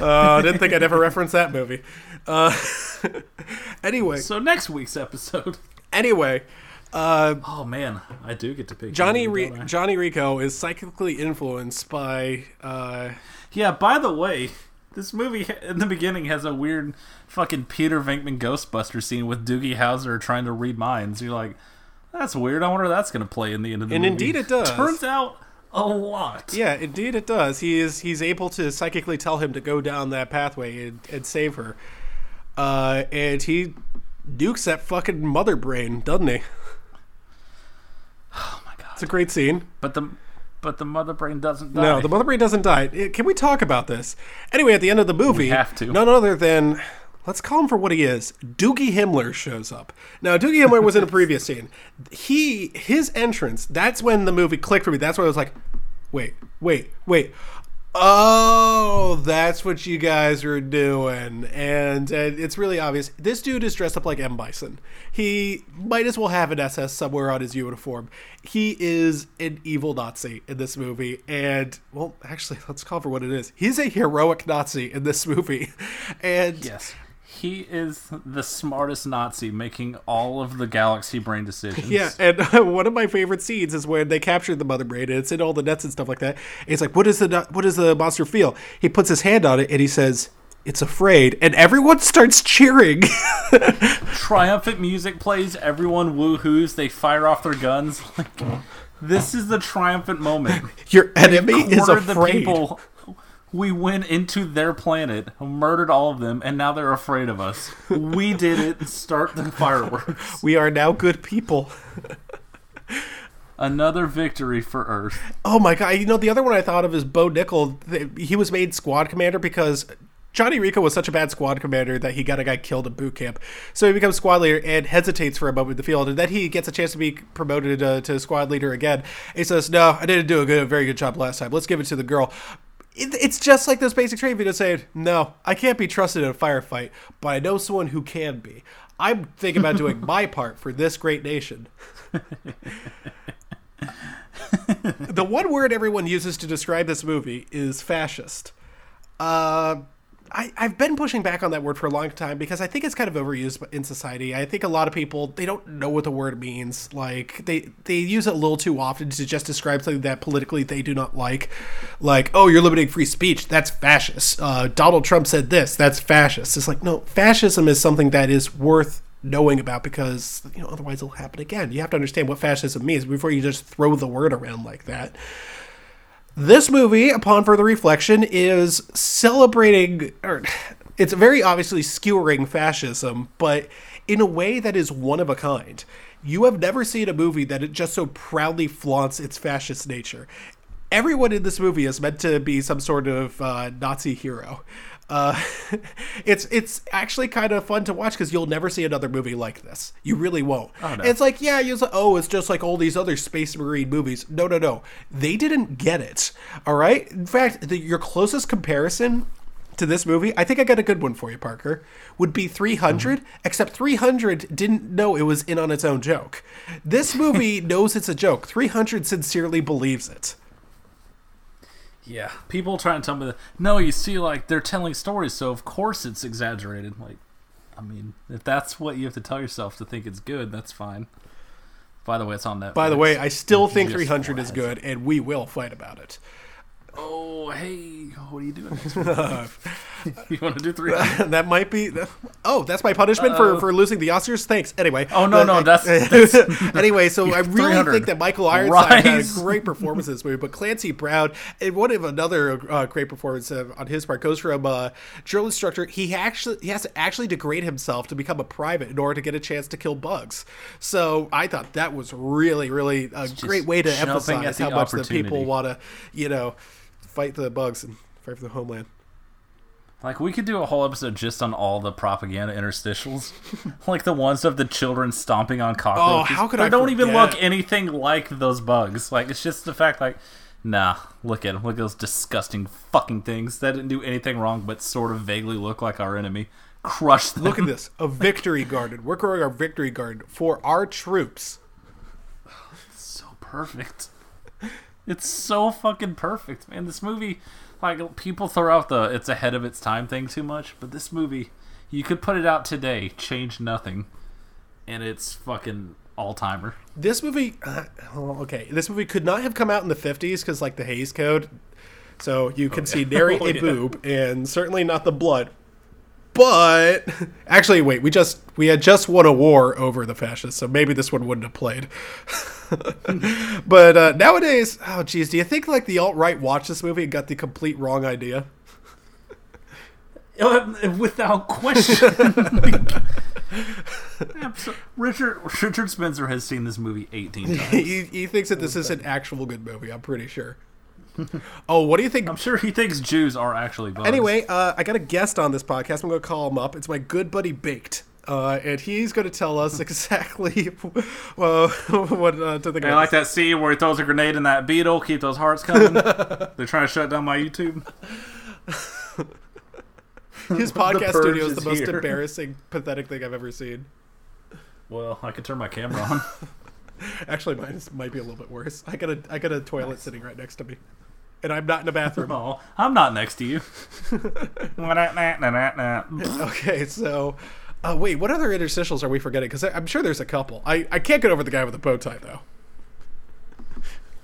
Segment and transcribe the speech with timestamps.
[0.00, 1.82] I didn't think I'd ever reference that movie.
[2.26, 2.56] Uh,
[3.82, 5.58] anyway, So next week's episode.
[5.92, 6.42] anyway,
[6.92, 11.14] uh, Oh man, I do get to pick Johnny you, Re- Johnny Rico is psychically
[11.14, 13.10] influenced by uh,
[13.52, 14.50] Yeah, by the way,
[14.94, 16.94] this movie in the beginning has a weird
[17.26, 21.20] fucking Peter Venkman Ghostbuster scene with Doogie Howser trying to read minds.
[21.22, 21.56] You're like,
[22.12, 22.62] that's weird.
[22.62, 24.12] I wonder if that's going to play in the end of the And movie.
[24.12, 24.70] indeed it does.
[24.70, 25.36] Turns out
[25.72, 26.54] a lot.
[26.54, 27.60] yeah, indeed it does.
[27.60, 31.26] He is he's able to psychically tell him to go down that pathway and, and
[31.26, 31.76] save her.
[32.56, 33.74] Uh, and he
[34.36, 36.40] dukes that fucking mother brain, doesn't he?
[38.98, 39.62] It's a great scene.
[39.80, 40.08] But the
[40.60, 41.82] but the mother brain doesn't die.
[41.82, 42.90] No, the mother brain doesn't die.
[42.92, 44.16] Eh, Can we talk about this?
[44.52, 45.86] Anyway, at the end of the movie, have to.
[45.86, 46.82] none other than
[47.24, 48.32] let's call him for what he is.
[48.44, 49.92] Doogie Himmler shows up.
[50.20, 51.68] Now, Doogie Himmler was in a previous scene.
[52.10, 53.66] He his entrance.
[53.66, 54.98] That's when the movie clicked for me.
[54.98, 55.54] That's when I was like,
[56.10, 57.32] wait, wait, wait.
[58.00, 61.44] Oh, that's what you guys are doing.
[61.52, 63.10] And, and it's really obvious.
[63.18, 64.36] This dude is dressed up like M.
[64.36, 64.78] Bison.
[65.10, 68.08] He might as well have an SS somewhere on his uniform.
[68.42, 71.20] He is an evil Nazi in this movie.
[71.26, 73.52] And, well, actually, let's call for what it is.
[73.56, 75.70] He's a heroic Nazi in this movie.
[76.22, 76.94] And Yes.
[77.38, 81.88] He is the smartest Nazi making all of the galaxy brain decisions.
[81.88, 85.04] Yeah, and uh, one of my favorite scenes is when they captured the mother brain,
[85.04, 86.36] and it's in all the nets and stuff like that.
[86.66, 88.56] It's like, what does the what does the monster feel?
[88.80, 90.30] He puts his hand on it, and he says,
[90.64, 93.02] "It's afraid," and everyone starts cheering.
[94.14, 98.00] Triumphant music plays, everyone woohoos, they fire off their guns.
[98.18, 98.28] Like,
[99.00, 100.64] this is the triumphant moment.
[100.88, 102.32] Your enemy is Cornered the afraid.
[102.32, 102.80] people.
[103.52, 107.70] We went into their planet, murdered all of them, and now they're afraid of us.
[107.88, 108.88] We did it.
[108.88, 110.42] Start the fireworks.
[110.42, 111.70] We are now good people.
[113.58, 115.18] Another victory for Earth.
[115.44, 115.90] Oh my god!
[115.90, 118.18] You know the other one I thought of is Bo Nickal.
[118.18, 119.86] He was made squad commander because
[120.32, 122.92] Johnny Rico was such a bad squad commander that he got a guy killed in
[122.92, 123.40] boot camp.
[123.72, 126.28] So he becomes squad leader and hesitates for a moment in the field, and then
[126.28, 129.02] he gets a chance to be promoted uh, to squad leader again.
[129.34, 131.50] He says, "No, I didn't do a good, very good job last time.
[131.50, 132.32] Let's give it to the girl."
[132.98, 136.28] It, it's just like those basic training videos saying, "No, I can't be trusted in
[136.28, 136.90] a firefight,
[137.20, 138.64] but I know someone who can be."
[139.00, 141.68] I'm thinking about doing my part for this great nation.
[144.68, 148.52] the one word everyone uses to describe this movie is fascist.
[149.20, 149.82] Uh,
[150.30, 152.84] I, I've been pushing back on that word for a long time because I think
[152.84, 154.34] it's kind of overused in society.
[154.34, 156.92] I think a lot of people they don't know what the word means.
[156.92, 160.62] Like they they use it a little too often to just describe something that politically
[160.62, 161.50] they do not like.
[162.00, 163.48] Like, oh, you're limiting free speech.
[163.48, 164.40] That's fascist.
[164.40, 165.76] Uh, Donald Trump said this.
[165.76, 166.56] That's fascist.
[166.56, 170.98] It's like no, fascism is something that is worth knowing about because you know otherwise
[170.98, 171.72] it'll happen again.
[171.72, 174.84] You have to understand what fascism means before you just throw the word around like
[174.84, 175.16] that.
[176.40, 180.44] This movie, upon further reflection, is celebrating, or
[180.96, 183.66] it's very obviously skewering fascism, but
[184.06, 185.84] in a way that is one of a kind.
[186.22, 190.28] You have never seen a movie that it just so proudly flaunts its fascist nature.
[190.92, 194.62] Everyone in this movie is meant to be some sort of uh, Nazi hero.
[195.08, 195.40] Uh,
[196.24, 199.62] it's it's actually kind of fun to watch because you'll never see another movie like
[199.62, 199.92] this.
[200.02, 200.70] You really won't.
[200.96, 201.04] no.
[201.04, 204.26] It's like yeah, you say, oh, it's just like all these other space marine movies.
[204.28, 204.82] No, no, no.
[205.10, 206.32] They didn't get it.
[206.66, 207.10] All right.
[207.10, 209.26] In fact, the, your closest comparison
[209.78, 211.84] to this movie, I think I got a good one for you, Parker.
[212.18, 216.42] Would be 300, except 300 didn't know it was in on its own joke.
[216.84, 218.46] This movie knows it's a joke.
[218.46, 220.34] 300 sincerely believes it.
[222.08, 222.30] Yeah.
[222.48, 225.64] People try and tell me that, no, you see, like, they're telling stories, so of
[225.64, 226.98] course it's exaggerated.
[226.98, 227.18] Like,
[227.76, 230.72] I mean, if that's what you have to tell yourself to think it's good, that's
[230.72, 231.06] fine.
[232.04, 232.74] By the way, it's on Netflix.
[232.74, 236.18] By the way, I still think 300 is good, and we will fight about it.
[237.00, 238.78] Oh, hey, what are you doing?
[240.28, 241.30] you want to do 300?
[241.30, 241.90] that might be.
[242.44, 244.44] Oh, that's my punishment for, for losing the Oscars.
[244.44, 244.74] Thanks.
[244.76, 245.06] Anyway.
[245.12, 246.34] Oh, no, no, But- that's-
[246.74, 250.36] anyway, so I really think that Michael Ironside had a great performance in this movie,
[250.36, 254.40] but Clancy Brown and one of another uh, great performance uh, on his part goes
[254.40, 254.90] from uh,
[255.24, 255.84] drill instructor.
[255.86, 259.20] He actually he has to actually degrade himself to become a private in order to
[259.20, 260.44] get a chance to kill bugs.
[260.80, 264.98] So I thought that was really, really a great way to emphasize how much the
[265.22, 265.78] people want to,
[266.12, 266.54] you know,
[267.18, 268.86] fight the bugs and fight for the homeland.
[270.04, 273.32] Like, we could do a whole episode just on all the propaganda interstitials.
[273.88, 276.30] like the ones of the children stomping on cockroaches.
[276.30, 279.10] Oh, how could They I don't even look anything like those bugs.
[279.10, 280.16] Like, it's just the fact, like,
[280.62, 281.64] nah, look at them.
[281.64, 285.56] Look at those disgusting fucking things that didn't do anything wrong but sort of vaguely
[285.56, 286.46] look like our enemy.
[286.84, 287.42] Crush them.
[287.42, 289.02] Look at this, a victory garden.
[289.02, 291.58] We're growing our victory garden for our troops.
[292.94, 294.10] so perfect.
[295.08, 296.84] It's so fucking perfect, man.
[296.86, 297.40] This movie,
[297.82, 301.10] like people throw out the "it's ahead of its time" thing too much, but this
[301.12, 301.50] movie,
[301.90, 304.06] you could put it out today, change nothing,
[304.86, 306.74] and it's fucking all timer.
[306.96, 310.40] This movie, uh, oh, okay, this movie could not have come out in the 50s
[310.40, 311.48] because, like, the Hays Code.
[312.18, 313.60] So you can see nary Oh, a yeah.
[313.60, 315.50] boob and certainly not the blood.
[316.38, 317.04] But
[317.48, 320.94] actually, wait, we just we had just won a war over the fascists, so maybe
[320.94, 321.88] this one wouldn't have played.
[323.66, 327.02] but uh, nowadays, oh geez, do you think like the alt right watched this movie
[327.02, 328.44] and got the complete wrong idea?
[330.96, 332.08] Without question.
[334.96, 337.70] Richard Richard Spencer has seen this movie eighteen times.
[337.70, 339.90] he, he thinks that this is an actual good movie.
[339.90, 340.56] I'm pretty sure.
[341.68, 342.28] oh, what do you think?
[342.28, 344.08] I'm sure he thinks Jews are actually bugs.
[344.08, 346.02] Anyway, uh, I got a guest on this podcast.
[346.02, 346.76] I'm going to call him up.
[346.76, 348.04] It's my good buddy Baked.
[348.26, 350.68] uh, and he's going to tell us exactly
[351.38, 354.42] uh, what uh, to think I like that scene where he throws a grenade in
[354.44, 355.00] that beetle.
[355.00, 355.94] Keep those hearts coming.
[355.94, 357.86] They're trying to shut down my YouTube.
[360.48, 361.96] His podcast studio is is the most here.
[361.96, 363.86] embarrassing, pathetic thing I've ever seen.
[364.88, 366.20] Well, I could turn my camera on.
[367.28, 368.82] Actually, mine is, might be a little bit worse.
[368.86, 370.76] I got a I got a toilet sitting right next to me,
[371.42, 372.30] and I'm not in a bathroom.
[372.32, 373.60] Oh, I'm not next to you.
[376.40, 377.36] Okay, so.
[377.82, 379.48] Uh, wait, what other interstitials are we forgetting?
[379.48, 380.62] Because I'm sure there's a couple.
[380.66, 382.40] I, I can't get over the guy with the bow tie, though.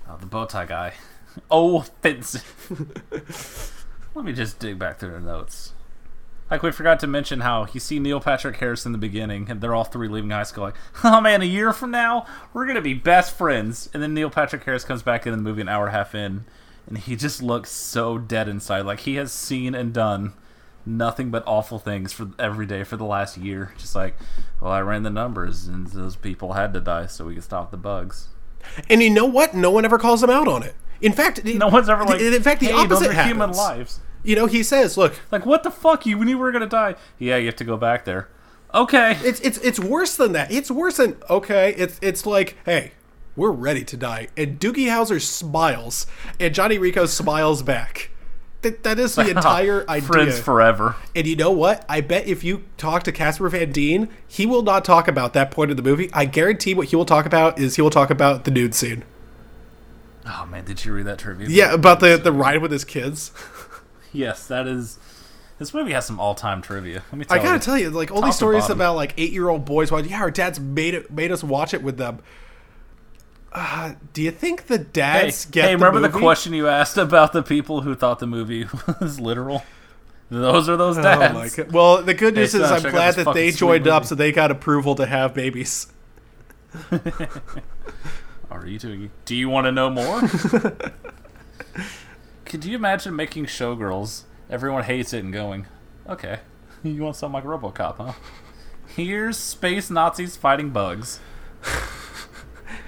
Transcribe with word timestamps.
Oh, 0.09 0.17
the 0.17 0.25
bow 0.25 0.45
tie 0.45 0.65
guy. 0.65 0.93
Oh, 1.49 1.79
offensive. 1.79 3.71
Let 4.15 4.25
me 4.25 4.33
just 4.33 4.59
dig 4.59 4.77
back 4.79 4.99
through 4.99 5.11
the 5.11 5.19
notes. 5.19 5.73
Like 6.49 6.61
we 6.61 6.71
forgot 6.71 6.99
to 6.99 7.07
mention 7.07 7.39
how 7.39 7.65
you 7.73 7.79
see 7.79 7.99
Neil 7.99 8.19
Patrick 8.19 8.57
Harris 8.57 8.85
in 8.85 8.91
the 8.91 8.99
beginning, 8.99 9.49
and 9.49 9.61
they're 9.61 9.73
all 9.73 9.83
three 9.83 10.07
leaving 10.07 10.29
high 10.29 10.43
school. 10.43 10.65
Like, 10.65 10.75
oh 11.03 11.19
man, 11.19 11.41
a 11.41 11.45
year 11.45 11.73
from 11.73 11.89
now 11.91 12.27
we're 12.53 12.67
gonna 12.67 12.81
be 12.81 12.93
best 12.93 13.35
friends. 13.35 13.89
And 13.93 14.03
then 14.03 14.13
Neil 14.13 14.29
Patrick 14.29 14.63
Harris 14.63 14.83
comes 14.83 15.01
back 15.01 15.25
in 15.25 15.31
the 15.31 15.37
movie 15.39 15.61
an 15.61 15.69
hour 15.69 15.87
and 15.87 15.95
a 15.95 15.97
half 15.97 16.13
in, 16.13 16.45
and 16.87 16.97
he 16.97 17.15
just 17.15 17.41
looks 17.41 17.71
so 17.71 18.17
dead 18.17 18.47
inside. 18.47 18.81
Like 18.85 19.01
he 19.01 19.15
has 19.15 19.31
seen 19.31 19.73
and 19.75 19.93
done 19.93 20.33
nothing 20.85 21.31
but 21.31 21.43
awful 21.47 21.79
things 21.79 22.13
for 22.13 22.29
every 22.37 22.65
day 22.65 22.83
for 22.83 22.95
the 22.97 23.05
last 23.05 23.37
year. 23.37 23.73
Just 23.77 23.95
like, 23.95 24.15
well, 24.61 24.71
I 24.71 24.81
ran 24.81 25.03
the 25.03 25.09
numbers, 25.09 25.67
and 25.67 25.87
those 25.87 26.15
people 26.15 26.53
had 26.53 26.73
to 26.73 26.79
die 26.79 27.07
so 27.07 27.25
we 27.25 27.33
could 27.35 27.43
stop 27.43 27.71
the 27.71 27.77
bugs. 27.77 28.27
And 28.89 29.01
you 29.01 29.09
know 29.09 29.25
what? 29.25 29.53
No 29.53 29.71
one 29.71 29.85
ever 29.85 29.97
calls 29.97 30.23
him 30.23 30.29
out 30.29 30.47
on 30.47 30.63
it. 30.63 30.75
In 31.01 31.11
fact, 31.11 31.43
No 31.43 31.67
one's 31.67 31.89
ever 31.89 32.03
like, 32.05 32.21
in 32.21 32.41
fact, 32.41 32.61
the 32.61 32.67
hey, 32.67 32.73
opposite 32.73 32.89
those 33.01 33.09
are 33.09 33.13
happens. 33.13 33.31
human 33.31 33.51
lives. 33.51 33.99
You 34.23 34.35
know, 34.35 34.47
he 34.47 34.63
says, 34.63 34.97
"Look, 34.97 35.13
Like, 35.31 35.45
what 35.45 35.61
the 35.63 35.69
fuck? 35.69 36.05
You 36.05 36.17
knew 36.23 36.35
we 36.37 36.43
were 36.43 36.51
gonna 36.51 36.65
die. 36.65 36.95
Yeah, 37.19 37.37
you 37.37 37.45
have 37.45 37.55
to 37.57 37.63
go 37.63 37.77
back 37.77 38.05
there. 38.05 38.27
Okay. 38.73 39.17
it's 39.23 39.39
it's 39.41 39.57
it's 39.59 39.79
worse 39.79 40.15
than 40.15 40.31
that. 40.33 40.51
It's 40.51 40.71
worse 40.71 40.97
than 40.97 41.15
okay. 41.29 41.73
It's 41.77 41.99
it's 42.01 42.25
like, 42.25 42.57
hey, 42.65 42.91
we're 43.35 43.51
ready 43.51 43.83
to 43.85 43.97
die." 43.97 44.27
And 44.37 44.59
Doogie 44.59 44.87
Howser 44.87 45.21
smiles, 45.21 46.07
and 46.39 46.53
Johnny 46.53 46.77
Rico 46.77 47.05
smiles 47.05 47.63
back. 47.63 48.09
That 48.61 48.83
that 48.83 48.97
is 48.99 49.15
the 49.15 49.29
entire 49.35 49.85
idea. 49.89 50.07
Friends 50.07 50.39
forever. 50.39 50.95
And 51.15 51.27
you 51.27 51.35
know 51.35 51.51
what? 51.51 51.85
I 51.87 52.01
bet 52.01 52.25
if 52.27 52.43
you 52.43 52.63
talk 52.77 53.03
to 53.03 53.11
Casper 53.11 53.47
Van 53.49 53.71
Dien, 53.71 54.09
he 54.27 54.45
will 54.45 54.63
not 54.63 54.83
talk 54.83 55.07
about 55.07 55.33
that 55.33 55.51
point 55.51 55.71
of 55.71 55.77
the 55.77 55.83
movie. 55.83 56.09
I 56.13 56.25
guarantee 56.25 56.73
what 56.73 56.87
he 56.87 56.95
will 56.95 57.05
talk 57.05 57.25
about 57.25 57.59
is 57.59 57.75
he 57.75 57.81
will 57.81 57.89
talk 57.91 58.09
about 58.09 58.43
the 58.45 58.51
nude 58.51 58.73
scene. 58.73 59.03
Oh 60.27 60.47
man, 60.49 60.65
did 60.65 60.83
you 60.83 60.93
read 60.93 61.05
that 61.05 61.19
trivia? 61.19 61.47
Yeah, 61.47 61.73
about 61.73 61.99
the 61.99 62.17
the 62.17 62.31
ride 62.31 62.61
with 62.61 62.71
his 62.71 62.83
kids. 62.85 63.31
Yes, 64.15 64.47
that 64.47 64.65
is. 64.65 64.97
This 65.59 65.73
movie 65.73 65.91
has 65.91 66.05
some 66.05 66.21
all-time 66.21 66.61
trivia. 66.61 67.03
Let 67.11 67.17
me 67.17 67.25
tell 67.25 67.37
I 67.37 67.43
gotta 67.43 67.55
you. 67.55 67.59
tell 67.59 67.77
you, 67.77 67.89
like 67.89 68.11
all 68.11 68.21
Top 68.21 68.29
these 68.29 68.35
stories 68.37 68.69
about 68.69 68.95
like 68.95 69.13
eight 69.17 69.33
year 69.33 69.49
old 69.49 69.65
boys. 69.65 69.91
Watching, 69.91 70.09
yeah, 70.11 70.21
our 70.21 70.31
dads 70.31 70.57
made 70.57 70.93
it 70.93 71.11
made 71.11 71.33
us 71.33 71.43
watch 71.43 71.73
it 71.73 71.83
with 71.83 71.97
them. 71.97 72.19
Uh, 73.57 73.93
do 74.11 74.21
you 74.21 74.31
think 74.31 74.67
the 74.67 74.77
Hey, 74.77 74.83
dads 74.91 75.45
hey, 75.45 75.51
get? 75.51 75.65
remember 75.73 76.01
the, 76.01 76.09
movie? 76.09 76.19
question 76.19 76.53
you 76.53 76.67
asked 76.67 76.97
about 76.97 77.31
the 77.31 77.41
people 77.41 77.81
who 77.81 77.95
thought 77.95 78.19
the 78.19 78.27
movie 78.27 78.67
was 78.99 79.17
literal? 79.19 79.63
Those 80.29 80.67
are 80.67 80.75
those 80.75 80.97
Oh 80.97 81.01
dads. 81.01 81.33
my 81.33 81.47
god! 81.49 81.71
Well, 81.71 82.03
the 82.03 82.13
good 82.13 82.35
Hey, 82.35 82.41
news 82.41 82.53
is 82.53 82.67
son, 82.67 82.85
I'm 82.85 82.91
glad 82.91 83.15
that 83.15 83.33
they 83.33 83.51
joined 83.51 83.87
up, 83.87 84.01
movie. 84.03 84.07
so 84.09 84.15
they 84.15 84.31
got 84.33 84.51
approval 84.51 84.93
to 84.95 85.05
have 85.05 85.33
babies. 85.33 85.87
Are 88.51 88.65
you 88.67 88.79
doing? 88.79 89.11
Do 89.25 89.35
you 89.35 89.49
want 89.49 89.65
to 89.65 89.71
know 89.71 89.89
more? 89.89 90.21
Could 92.45 92.63
you 92.65 92.75
imagine 92.75 93.15
making 93.15 93.45
Showgirls? 93.45 94.23
Everyone 94.49 94.83
hates 94.83 95.13
it 95.13 95.23
and 95.23 95.33
going, 95.33 95.65
okay, 96.07 96.39
you 96.83 97.01
want 97.03 97.15
something 97.15 97.33
like 97.33 97.43
RoboCop, 97.43 97.97
huh? 97.97 98.13
Here's 98.87 99.37
space 99.37 99.89
Nazis 99.89 100.37
fighting 100.37 100.69
bugs. 100.69 101.19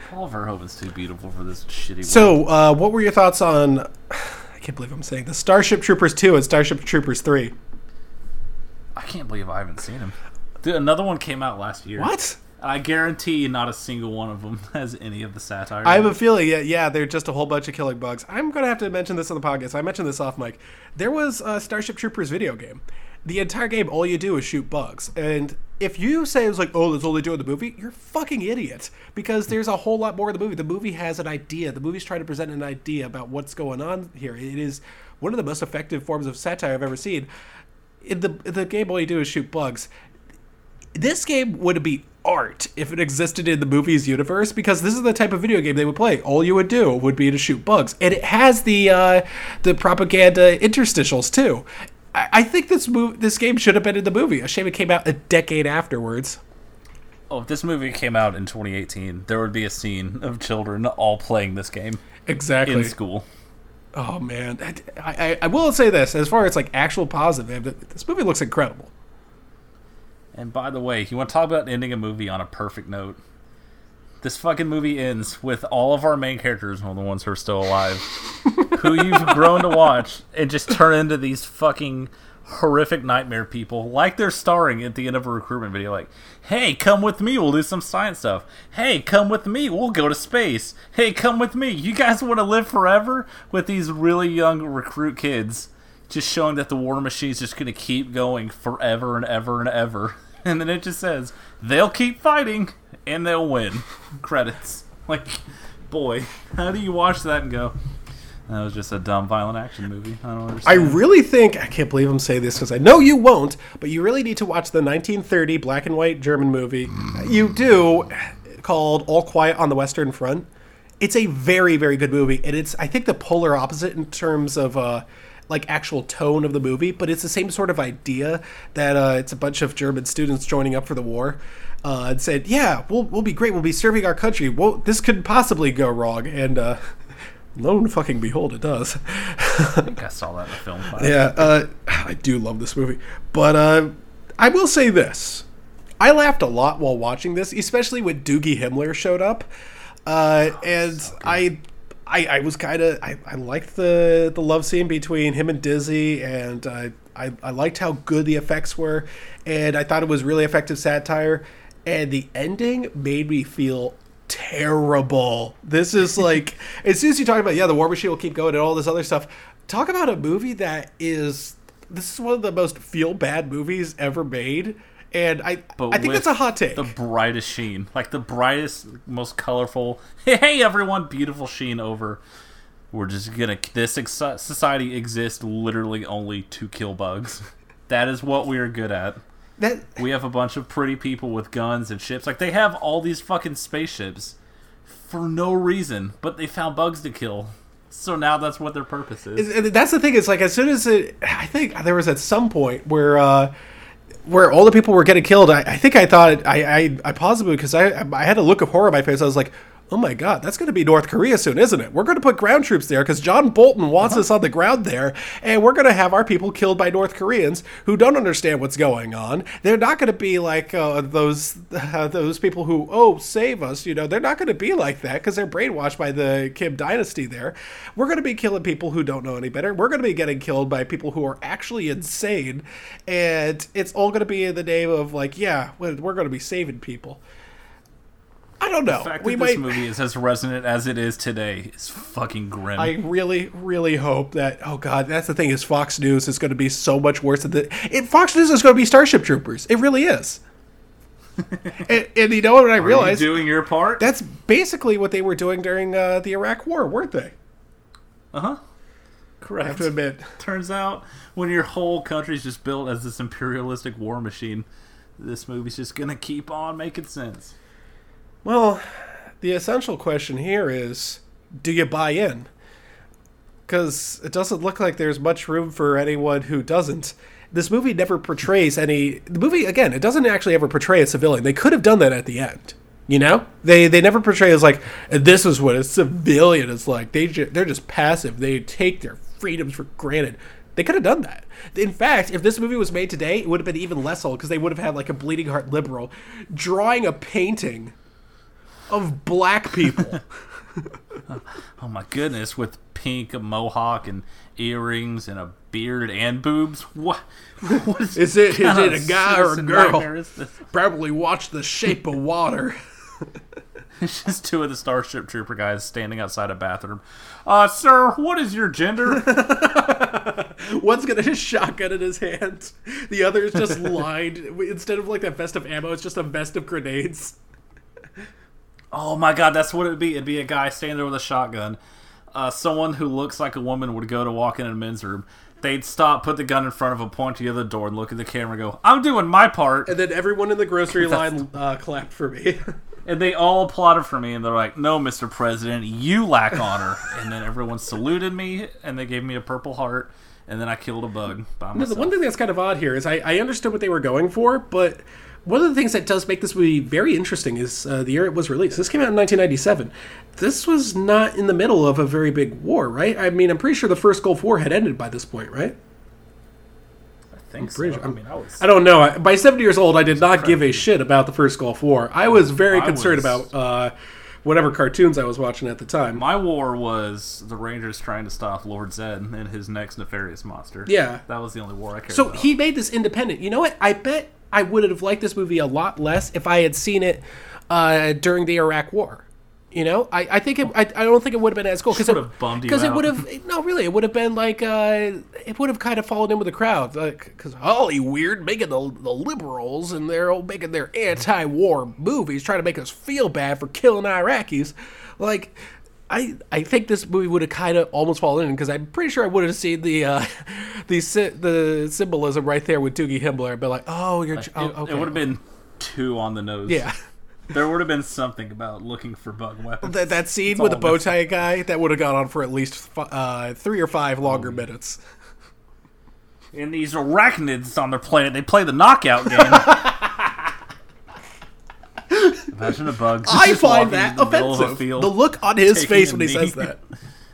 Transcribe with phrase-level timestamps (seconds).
[0.10, 2.06] Paul Verhoeven's too beautiful for this shitty.
[2.06, 3.80] So, uh, what were your thoughts on?
[4.12, 5.38] I can't believe I'm saying this.
[5.38, 7.54] Starship Troopers two and Starship Troopers three.
[8.96, 10.14] I can't believe I haven't seen them.
[10.62, 12.00] Dude, another one came out last year.
[12.00, 12.38] What?
[12.62, 15.84] I guarantee not a single one of them has any of the satire.
[15.86, 18.26] I have a feeling, yeah, yeah, they're just a whole bunch of killing bugs.
[18.30, 19.76] I'm gonna have to mention this on the podcast.
[19.76, 20.58] I mentioned this off mic.
[20.96, 22.82] There was a Starship Troopers video game.
[23.28, 25.12] The entire game, all you do is shoot bugs.
[25.16, 27.91] And if you say it's like, oh, that's all they do in the movie, you're
[27.91, 28.90] fucking idiot.
[29.16, 30.56] Because there's a whole lot more in the movie.
[30.56, 31.72] The movie has an idea.
[31.72, 34.36] The movie's trying to present an idea about what's going on here.
[34.36, 34.82] It is
[35.20, 37.28] one of the most effective forms of satire I've ever seen.
[38.04, 39.90] In the in the game, all you do is shoot bugs
[40.94, 45.02] this game would be art if it existed in the movie's universe because this is
[45.02, 46.22] the type of video game they would play.
[46.22, 49.22] All you would do would be to shoot bugs, and it has the uh,
[49.64, 51.66] the propaganda interstitials too.
[52.31, 54.39] I, think this move this game should have been in the movie.
[54.39, 56.39] A shame it came out a decade afterwards.
[57.30, 60.85] Oh, if this movie came out in 2018, there would be a scene of children
[60.85, 62.76] all playing this game Exactly.
[62.76, 63.26] in school.
[63.94, 68.07] Oh man, I, I, I will say this as far as like actual positive, this
[68.07, 68.89] movie looks incredible.
[70.34, 72.88] And by the way, you want to talk about ending a movie on a perfect
[72.88, 73.18] note?
[74.22, 77.35] This fucking movie ends with all of our main characters, well, the ones who are
[77.35, 77.98] still alive,
[78.80, 82.10] who you've grown to watch, and just turn into these fucking
[82.45, 85.91] horrific nightmare people, like they're starring at the end of a recruitment video.
[85.91, 86.10] Like,
[86.44, 88.45] hey, come with me, we'll do some science stuff.
[88.72, 90.73] Hey, come with me, we'll go to space.
[90.94, 91.69] Hey, come with me.
[91.69, 95.69] You guys want to live forever with these really young recruit kids?
[96.10, 99.69] just showing that the war machine's just going to keep going forever and ever and
[99.69, 100.15] ever.
[100.45, 102.69] And then it just says they'll keep fighting
[103.08, 103.84] and they'll win.
[104.22, 104.84] Credits.
[105.08, 105.28] Like,
[105.90, 106.26] boy,
[106.56, 107.74] how do you watch that and go?
[108.50, 110.18] That was just a dumb violent action movie.
[110.24, 110.80] I don't understand.
[110.80, 113.90] I really think I can't believe I'm saying this because I know you won't, but
[113.90, 116.88] you really need to watch the 1930 black and white German movie.
[117.28, 118.10] You do
[118.62, 120.48] called All Quiet on the Western Front.
[121.00, 124.58] It's a very very good movie, and it's I think the polar opposite in terms
[124.58, 125.04] of uh,
[125.49, 128.41] like actual tone of the movie, but it's the same sort of idea
[128.74, 131.38] that uh, it's a bunch of German students joining up for the war.
[131.86, 133.53] Uh, and said, "Yeah, we'll we'll be great.
[133.53, 134.49] We'll be serving our country.
[134.49, 136.78] Well, this could possibly go wrong." And uh,
[137.56, 138.98] lo and fucking behold, it does.
[138.98, 140.82] I think I saw that in the film.
[141.03, 142.99] Yeah, uh, I do love this movie,
[143.32, 143.90] but uh,
[144.40, 145.44] I will say this:
[146.02, 149.44] I laughed a lot while watching this, especially when Doogie Himmler showed up,
[150.06, 151.60] uh, and I
[152.10, 155.62] I, I was kind of I, I liked the the love scene between him and
[155.62, 159.06] Dizzy, and uh, I I liked how good the effects were,
[159.46, 161.44] and I thought it was really effective satire.
[161.86, 163.96] And the ending made me feel
[164.28, 165.56] terrible.
[165.64, 168.34] This is like as soon as you talk about yeah, the War Machine will keep
[168.34, 169.28] going and all this other stuff.
[169.68, 171.56] Talk about a movie that is
[171.90, 174.76] this is one of the most feel bad movies ever made.
[175.14, 176.76] And I, But I think that's a hot take.
[176.76, 180.00] The brightest sheen, like the brightest, most colorful.
[180.26, 182.20] Hey, everyone, beautiful sheen over.
[182.92, 183.58] We're just gonna.
[183.74, 187.42] This ex- society exists literally only to kill bugs.
[187.90, 189.16] That is what we are good at.
[189.60, 192.28] that We have a bunch of pretty people with guns and ships.
[192.28, 194.36] Like they have all these fucking spaceships
[194.84, 197.48] for no reason, but they found bugs to kill.
[197.90, 199.56] So now that's what their purpose is.
[199.56, 200.16] And that's the thing.
[200.16, 203.54] It's like as soon as it, I think there was at some point where uh,
[204.26, 205.50] where all the people were getting killed.
[205.50, 208.42] I, I think I thought I I, I paused it because I I had a
[208.42, 209.22] look of horror on my face.
[209.22, 209.52] I was like.
[209.90, 211.94] Oh my God, that's going to be North Korea soon, isn't it?
[211.94, 214.84] We're going to put ground troops there because John Bolton wants us on the ground
[214.84, 218.60] there, and we're going to have our people killed by North Koreans who don't understand
[218.60, 219.46] what's going on.
[219.64, 223.86] They're not going to be like uh, those uh, those people who oh save us,
[223.86, 224.08] you know.
[224.08, 227.26] They're not going to be like that because they're brainwashed by the Kim dynasty.
[227.26, 227.54] There,
[227.96, 229.74] we're going to be killing people who don't know any better.
[229.74, 232.62] We're going to be getting killed by people who are actually insane,
[233.08, 236.30] and it's all going to be in the name of like yeah, we're going to
[236.30, 237.22] be saving people.
[238.60, 239.00] I don't know.
[239.00, 239.48] The fact we that might.
[239.48, 242.80] this movie is as resonant as it is today is fucking grim.
[242.80, 244.60] I really, really hope that.
[244.66, 245.50] Oh God, that's the thing.
[245.52, 247.68] Is Fox News is going to be so much worse than the.
[247.92, 249.66] It, Fox News is going to be Starship Troopers.
[249.68, 250.40] It really is.
[251.90, 253.20] and, and you know what I Are you realized?
[253.20, 254.00] doing your part?
[254.00, 257.34] That's basically what they were doing during uh, the Iraq War, weren't they?
[258.34, 258.56] Uh huh.
[259.42, 259.68] I Correct.
[259.68, 260.20] have to admit.
[260.40, 261.04] Turns out,
[261.36, 264.66] when your whole country's just built as this imperialistic war machine,
[265.20, 267.54] this movie's just gonna keep on making sense.
[268.44, 268.82] Well,
[269.42, 271.20] the essential question here is
[271.62, 272.48] do you buy in?
[273.66, 277.14] Because it doesn't look like there's much room for anyone who doesn't.
[277.52, 279.20] This movie never portrays any.
[279.26, 281.44] The movie, again, it doesn't actually ever portray a civilian.
[281.44, 282.74] They could have done that at the end.
[283.08, 283.46] You know?
[283.64, 287.12] They they never portray as like, this is what a civilian is like.
[287.12, 288.40] They ju- they're just passive.
[288.40, 290.38] They take their freedoms for granted.
[290.76, 291.44] They could have done that.
[291.76, 294.38] In fact, if this movie was made today, it would have been even less old
[294.38, 296.12] because they would have had like a bleeding heart liberal
[296.54, 297.94] drawing a painting
[298.92, 300.20] of black people.
[301.82, 304.22] Oh my goodness, with pink mohawk and
[304.58, 306.84] earrings and a beard and boobs.
[306.96, 307.18] What?
[307.86, 309.92] what is, Is it- is it a guy or a girl?
[309.94, 310.50] nightmare is this?
[310.72, 312.76] Probably watched The Shape of Water.
[314.00, 317.02] It's just two of the Starship Trooper guys standing outside a bathroom.
[317.48, 319.14] Uh, sir, what is your gender?
[320.84, 322.72] One's got a shotgun in his hand.
[323.10, 324.38] The other is just lined.
[324.38, 327.38] Instead of like that vest of ammo, it's just a vest of grenades.
[328.92, 330.12] Oh my god, that's what it'd be.
[330.12, 331.78] It'd be a guy standing there with a shotgun.
[332.34, 335.26] Uh, someone who looks like a woman would go to walk in a men's room.
[335.62, 337.96] They'd stop, put the gun in front of him, point to the other door, and
[337.96, 339.90] look at the camera and go, I'm doing my part.
[339.90, 342.60] And then everyone in the grocery line uh, clapped for me.
[343.10, 345.32] And they all applauded for me, and they're like, No, Mr.
[345.32, 346.98] President, you lack honor.
[347.16, 350.12] and then everyone saluted me, and they gave me a purple heart,
[350.46, 351.96] and then I killed a bug by myself.
[351.96, 354.02] the one thing that's kind of odd here is I, I understood what they were
[354.02, 355.00] going for, but
[355.48, 358.26] one of the things that does make this movie very interesting is uh, the year
[358.26, 358.76] it was released.
[358.78, 359.91] This came out in 1997.
[360.38, 363.18] This was not in the middle of a very big war, right?
[363.18, 365.76] I mean, I'm pretty sure the first Gulf War had ended by this point, right?
[367.34, 367.91] I think so.
[367.91, 368.61] sure- I mean, I was.
[368.61, 369.02] I don't know.
[369.02, 371.82] I- By 70 years old, I did not give a shit about the first Gulf
[371.82, 372.11] War.
[372.14, 373.95] I was very I concerned was- about uh,
[374.48, 376.18] whatever cartoons I was watching at the time.
[376.18, 380.86] My war was the Rangers trying to stop Lord Zedd and his next nefarious monster.
[380.88, 381.19] Yeah.
[381.28, 382.38] That was the only war I cared So about.
[382.38, 383.41] he made this independent.
[383.41, 383.76] You know what?
[383.80, 387.03] I bet I would have liked this movie a lot less if I had seen
[387.03, 387.22] it
[387.69, 389.26] uh, during the Iraq War.
[389.78, 391.84] You know, I, I think it, I, I don't think it would have been as
[391.84, 394.34] cool because it bummed you because it would have no really it would have been
[394.34, 395.12] like uh,
[395.45, 398.70] it would have kind of followed in with the crowd like because Holly weird making
[398.70, 403.30] the the liberals and they're all making their anti-war movies trying to make us feel
[403.30, 404.74] bad for killing Iraqis
[405.20, 405.54] like
[406.10, 409.12] I I think this movie would have kind of almost fallen in because I'm pretty
[409.12, 410.26] sure I would have seen the uh,
[410.88, 410.99] the
[411.40, 414.78] the symbolism right there with Doogie Himmler and be like, oh, you're j- oh, it,
[414.80, 415.38] okay, it would have been
[415.78, 416.72] two on the nose.
[416.72, 416.94] yeah.
[417.49, 419.94] There would have been something about looking for bug weapons.
[419.94, 422.44] That, that scene It's with the bow tie guy that would have gone on for
[422.44, 424.99] at least uh, three or five longer minutes.
[426.53, 429.40] And these arachnids on their planet, they play the knockout game.
[432.57, 433.26] Imagine a bug.
[433.30, 434.78] I find that the offensive.
[434.78, 435.03] field.
[435.03, 436.34] The look on his face when he knee.
[436.34, 436.80] says that.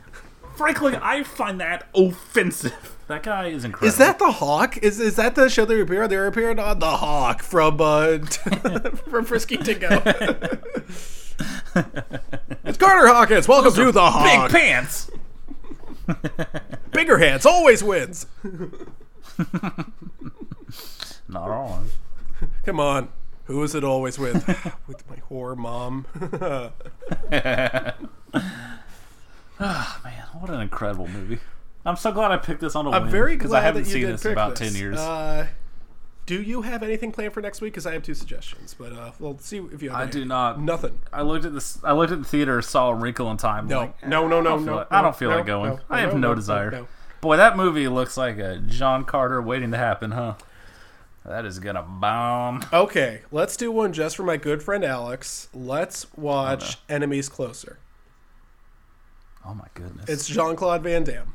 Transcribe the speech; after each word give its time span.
Frankly, 0.56 0.96
I 1.00 1.22
find 1.22 1.60
that 1.60 1.88
offensive. 1.94 2.93
That 3.06 3.22
guy 3.22 3.48
is 3.48 3.64
incredible. 3.64 3.88
Is 3.88 3.98
that 3.98 4.18
the 4.18 4.32
Hawk? 4.32 4.78
Is 4.78 4.98
is 4.98 5.16
that 5.16 5.34
the 5.34 5.50
show 5.50 5.64
they 5.66 5.80
appear? 5.80 6.08
They're 6.08 6.26
appearing 6.26 6.58
on 6.58 6.78
the 6.78 6.96
Hawk 6.96 7.42
from 7.42 7.78
uh, 7.80 8.18
from 9.08 9.24
Frisky 9.24 9.56
to 9.58 9.74
Go. 9.74 10.02
It's 12.64 12.78
Carter 12.78 13.08
Hawkins. 13.08 13.48
Welcome 13.48 13.74
to 13.74 13.90
the 13.92 14.08
Hawk. 14.10 14.50
Big 14.52 14.60
pants. 14.60 15.10
Bigger 16.92 17.18
hands 17.18 17.44
always 17.44 17.82
wins. 17.82 18.26
Not 21.28 21.50
on. 21.50 21.88
Come 22.64 22.78
on. 22.78 23.08
Who 23.46 23.62
is 23.64 23.74
it 23.74 23.82
always 23.84 24.18
with? 24.18 24.46
with 24.86 25.02
my 25.10 25.16
whore 25.28 25.56
mom. 25.56 26.06
Ah 29.60 30.00
man, 30.04 30.26
what 30.38 30.50
an 30.50 30.60
incredible 30.60 31.08
movie. 31.08 31.40
I'm 31.84 31.96
so 31.96 32.12
glad 32.12 32.30
I 32.30 32.36
picked 32.38 32.60
this 32.60 32.74
on 32.74 32.86
a 32.86 32.90
I'm 32.90 33.02
whim, 33.02 33.10
very 33.10 33.36
because 33.36 33.50
glad 33.50 33.60
I 33.60 33.62
haven't 33.64 33.82
that 33.84 33.88
you 33.88 33.94
seen 33.94 34.02
did 34.06 34.14
this 34.14 34.22
pick 34.22 34.28
in 34.30 34.32
about 34.32 34.56
this. 34.56 34.72
10 34.72 34.80
years. 34.80 34.98
Uh, 34.98 35.46
do 36.26 36.40
you 36.40 36.62
have 36.62 36.82
anything 36.82 37.12
planned 37.12 37.34
for 37.34 37.42
next 37.42 37.60
week? 37.60 37.74
Because 37.74 37.84
I 37.86 37.92
have 37.92 38.02
two 38.02 38.14
suggestions, 38.14 38.74
but 38.78 38.92
uh, 38.94 39.10
we'll 39.18 39.38
see 39.38 39.58
if 39.58 39.82
you 39.82 39.90
have. 39.90 39.98
I 39.98 40.02
any. 40.04 40.12
do 40.12 40.24
not. 40.24 40.58
Nothing. 40.60 40.98
I 41.12 41.20
looked 41.22 41.44
at 41.44 41.52
this. 41.52 41.78
I 41.84 41.92
looked 41.92 42.12
at 42.12 42.18
the 42.18 42.28
theater, 42.28 42.62
saw 42.62 42.88
a 42.90 42.94
Wrinkle 42.94 43.30
in 43.30 43.36
Time. 43.36 43.68
No, 43.68 43.80
like, 43.80 44.06
no, 44.06 44.26
no, 44.26 44.38
I 44.38 44.40
no, 44.40 44.50
don't 44.50 44.58
feel 44.60 44.66
no. 44.66 44.76
like- 44.76 44.86
I 44.92 45.02
don't 45.02 45.16
feel 45.16 45.30
no, 45.30 45.36
like 45.36 45.46
going. 45.46 45.70
no, 45.74 45.80
I 45.90 46.00
have 46.00 46.14
no, 46.14 46.18
no, 46.20 46.28
no, 46.28 46.34
desire. 46.34 46.70
no. 46.70 46.88
Boy, 47.20 47.36
that 47.36 47.56
movie 47.58 47.88
looks 47.88 48.16
like 48.16 48.38
a 48.38 48.58
John 48.58 49.04
Carter 49.04 49.42
waiting 49.42 49.70
to 49.72 49.76
happen, 49.78 50.12
huh? 50.12 50.34
That 51.26 51.44
is 51.46 51.58
gonna 51.58 51.82
bomb. 51.82 52.64
Okay, 52.72 53.22
let's 53.30 53.56
do 53.56 53.70
one 53.72 53.92
just 53.94 54.16
for 54.16 54.24
my 54.24 54.36
good 54.36 54.62
friend 54.62 54.84
Alex. 54.84 55.48
Let's 55.54 56.06
watch 56.16 56.76
Enemies 56.88 57.28
Closer. 57.30 57.78
Oh 59.46 59.54
my 59.54 59.66
goodness. 59.74 60.08
It's 60.08 60.26
Jean 60.26 60.54
Claude 60.56 60.82
Van 60.82 61.04
Damme. 61.04 61.32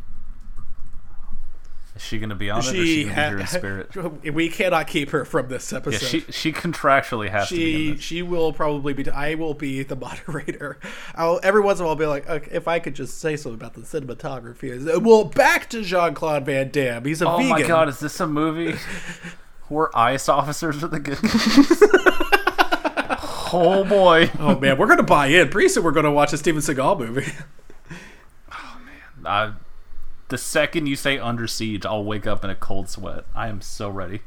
Is 2.00 2.06
she 2.06 2.18
gonna 2.18 2.34
be 2.34 2.50
on 2.50 2.60
it, 2.60 2.66
or 2.66 2.70
is 2.70 2.76
She 2.76 2.86
she 2.86 3.04
gonna 3.04 3.16
be 3.16 3.30
here 3.30 3.40
in 3.40 3.48
spirit? 3.48 4.24
we 4.34 4.48
cannot 4.48 4.88
keep 4.88 5.10
her 5.10 5.26
from 5.26 5.50
this 5.50 5.74
episode. 5.74 6.02
Yeah, 6.02 6.08
she 6.26 6.32
she 6.32 6.54
contractually 6.54 7.30
has 7.30 7.50
to 7.50 7.56
be 7.56 7.62
she 7.62 7.92
this. 7.92 8.02
she 8.02 8.22
will 8.22 8.54
probably 8.54 8.94
be. 8.94 9.10
I 9.10 9.36
will 9.36 9.54
be 9.54 9.84
the 9.84 9.96
moderator. 9.98 10.80
I'll 11.16 11.42
every 11.44 11.60
once 11.62 11.80
in 11.80 11.84
a 11.84 11.88
while 11.88 11.96
I'll 11.96 12.00
be 12.00 12.06
like, 12.06 12.30
okay, 12.30 12.50
if 12.52 12.70
I 12.70 12.80
could 12.80 12.96
just 12.96 13.20
say 13.20 13.36
something 13.36 13.60
about 13.60 13.74
the 13.74 13.82
cinematography. 13.82 15.02
Well, 15.02 15.26
back 15.26 15.70
to 15.72 15.82
Jean 15.84 16.14
Claude 16.14 16.46
Van 16.46 16.70
Damme. 16.72 17.04
He's 17.04 17.22
a 17.22 17.28
Oh 17.28 17.36
vegan. 17.38 17.52
Oh 17.52 17.56
my 17.56 17.64
god, 17.64 17.90
is 17.90 18.00
this 18.00 18.18
a 18.22 18.28
movie 18.28 18.78
where 19.68 19.96
ICE 19.98 20.30
officers 20.30 20.82
are 20.82 20.88
the 20.88 21.00
good 21.02 21.22
guys? 21.22 21.84
oh 23.52 23.84
boy. 23.88 24.32
Oh 24.40 24.58
man, 24.58 24.78
we're 24.78 24.88
gonna 24.88 25.04
buy 25.04 25.28
in. 25.28 25.50
Pretty 25.50 25.68
soon 25.70 25.84
we're 25.84 25.92
gonna 25.92 26.12
watch 26.12 26.32
a 26.34 26.38
Steven 26.38 26.62
Seagal 26.62 27.00
movie. 27.00 27.32
Oh 28.52 28.78
man, 28.86 29.26
I, 29.26 29.52
the 30.30 30.38
second 30.38 30.86
you 30.86 30.96
say 30.96 31.18
under 31.18 31.48
siege, 31.48 31.86
I'll 31.86 32.04
wake 32.04 32.26
up 32.26 32.44
in 32.44 32.50
a 32.50 32.56
cold 32.56 32.90
sweat. 32.90 33.26
I 33.36 33.48
am 33.48 33.62
so 33.62 33.90
ready. 33.90 34.22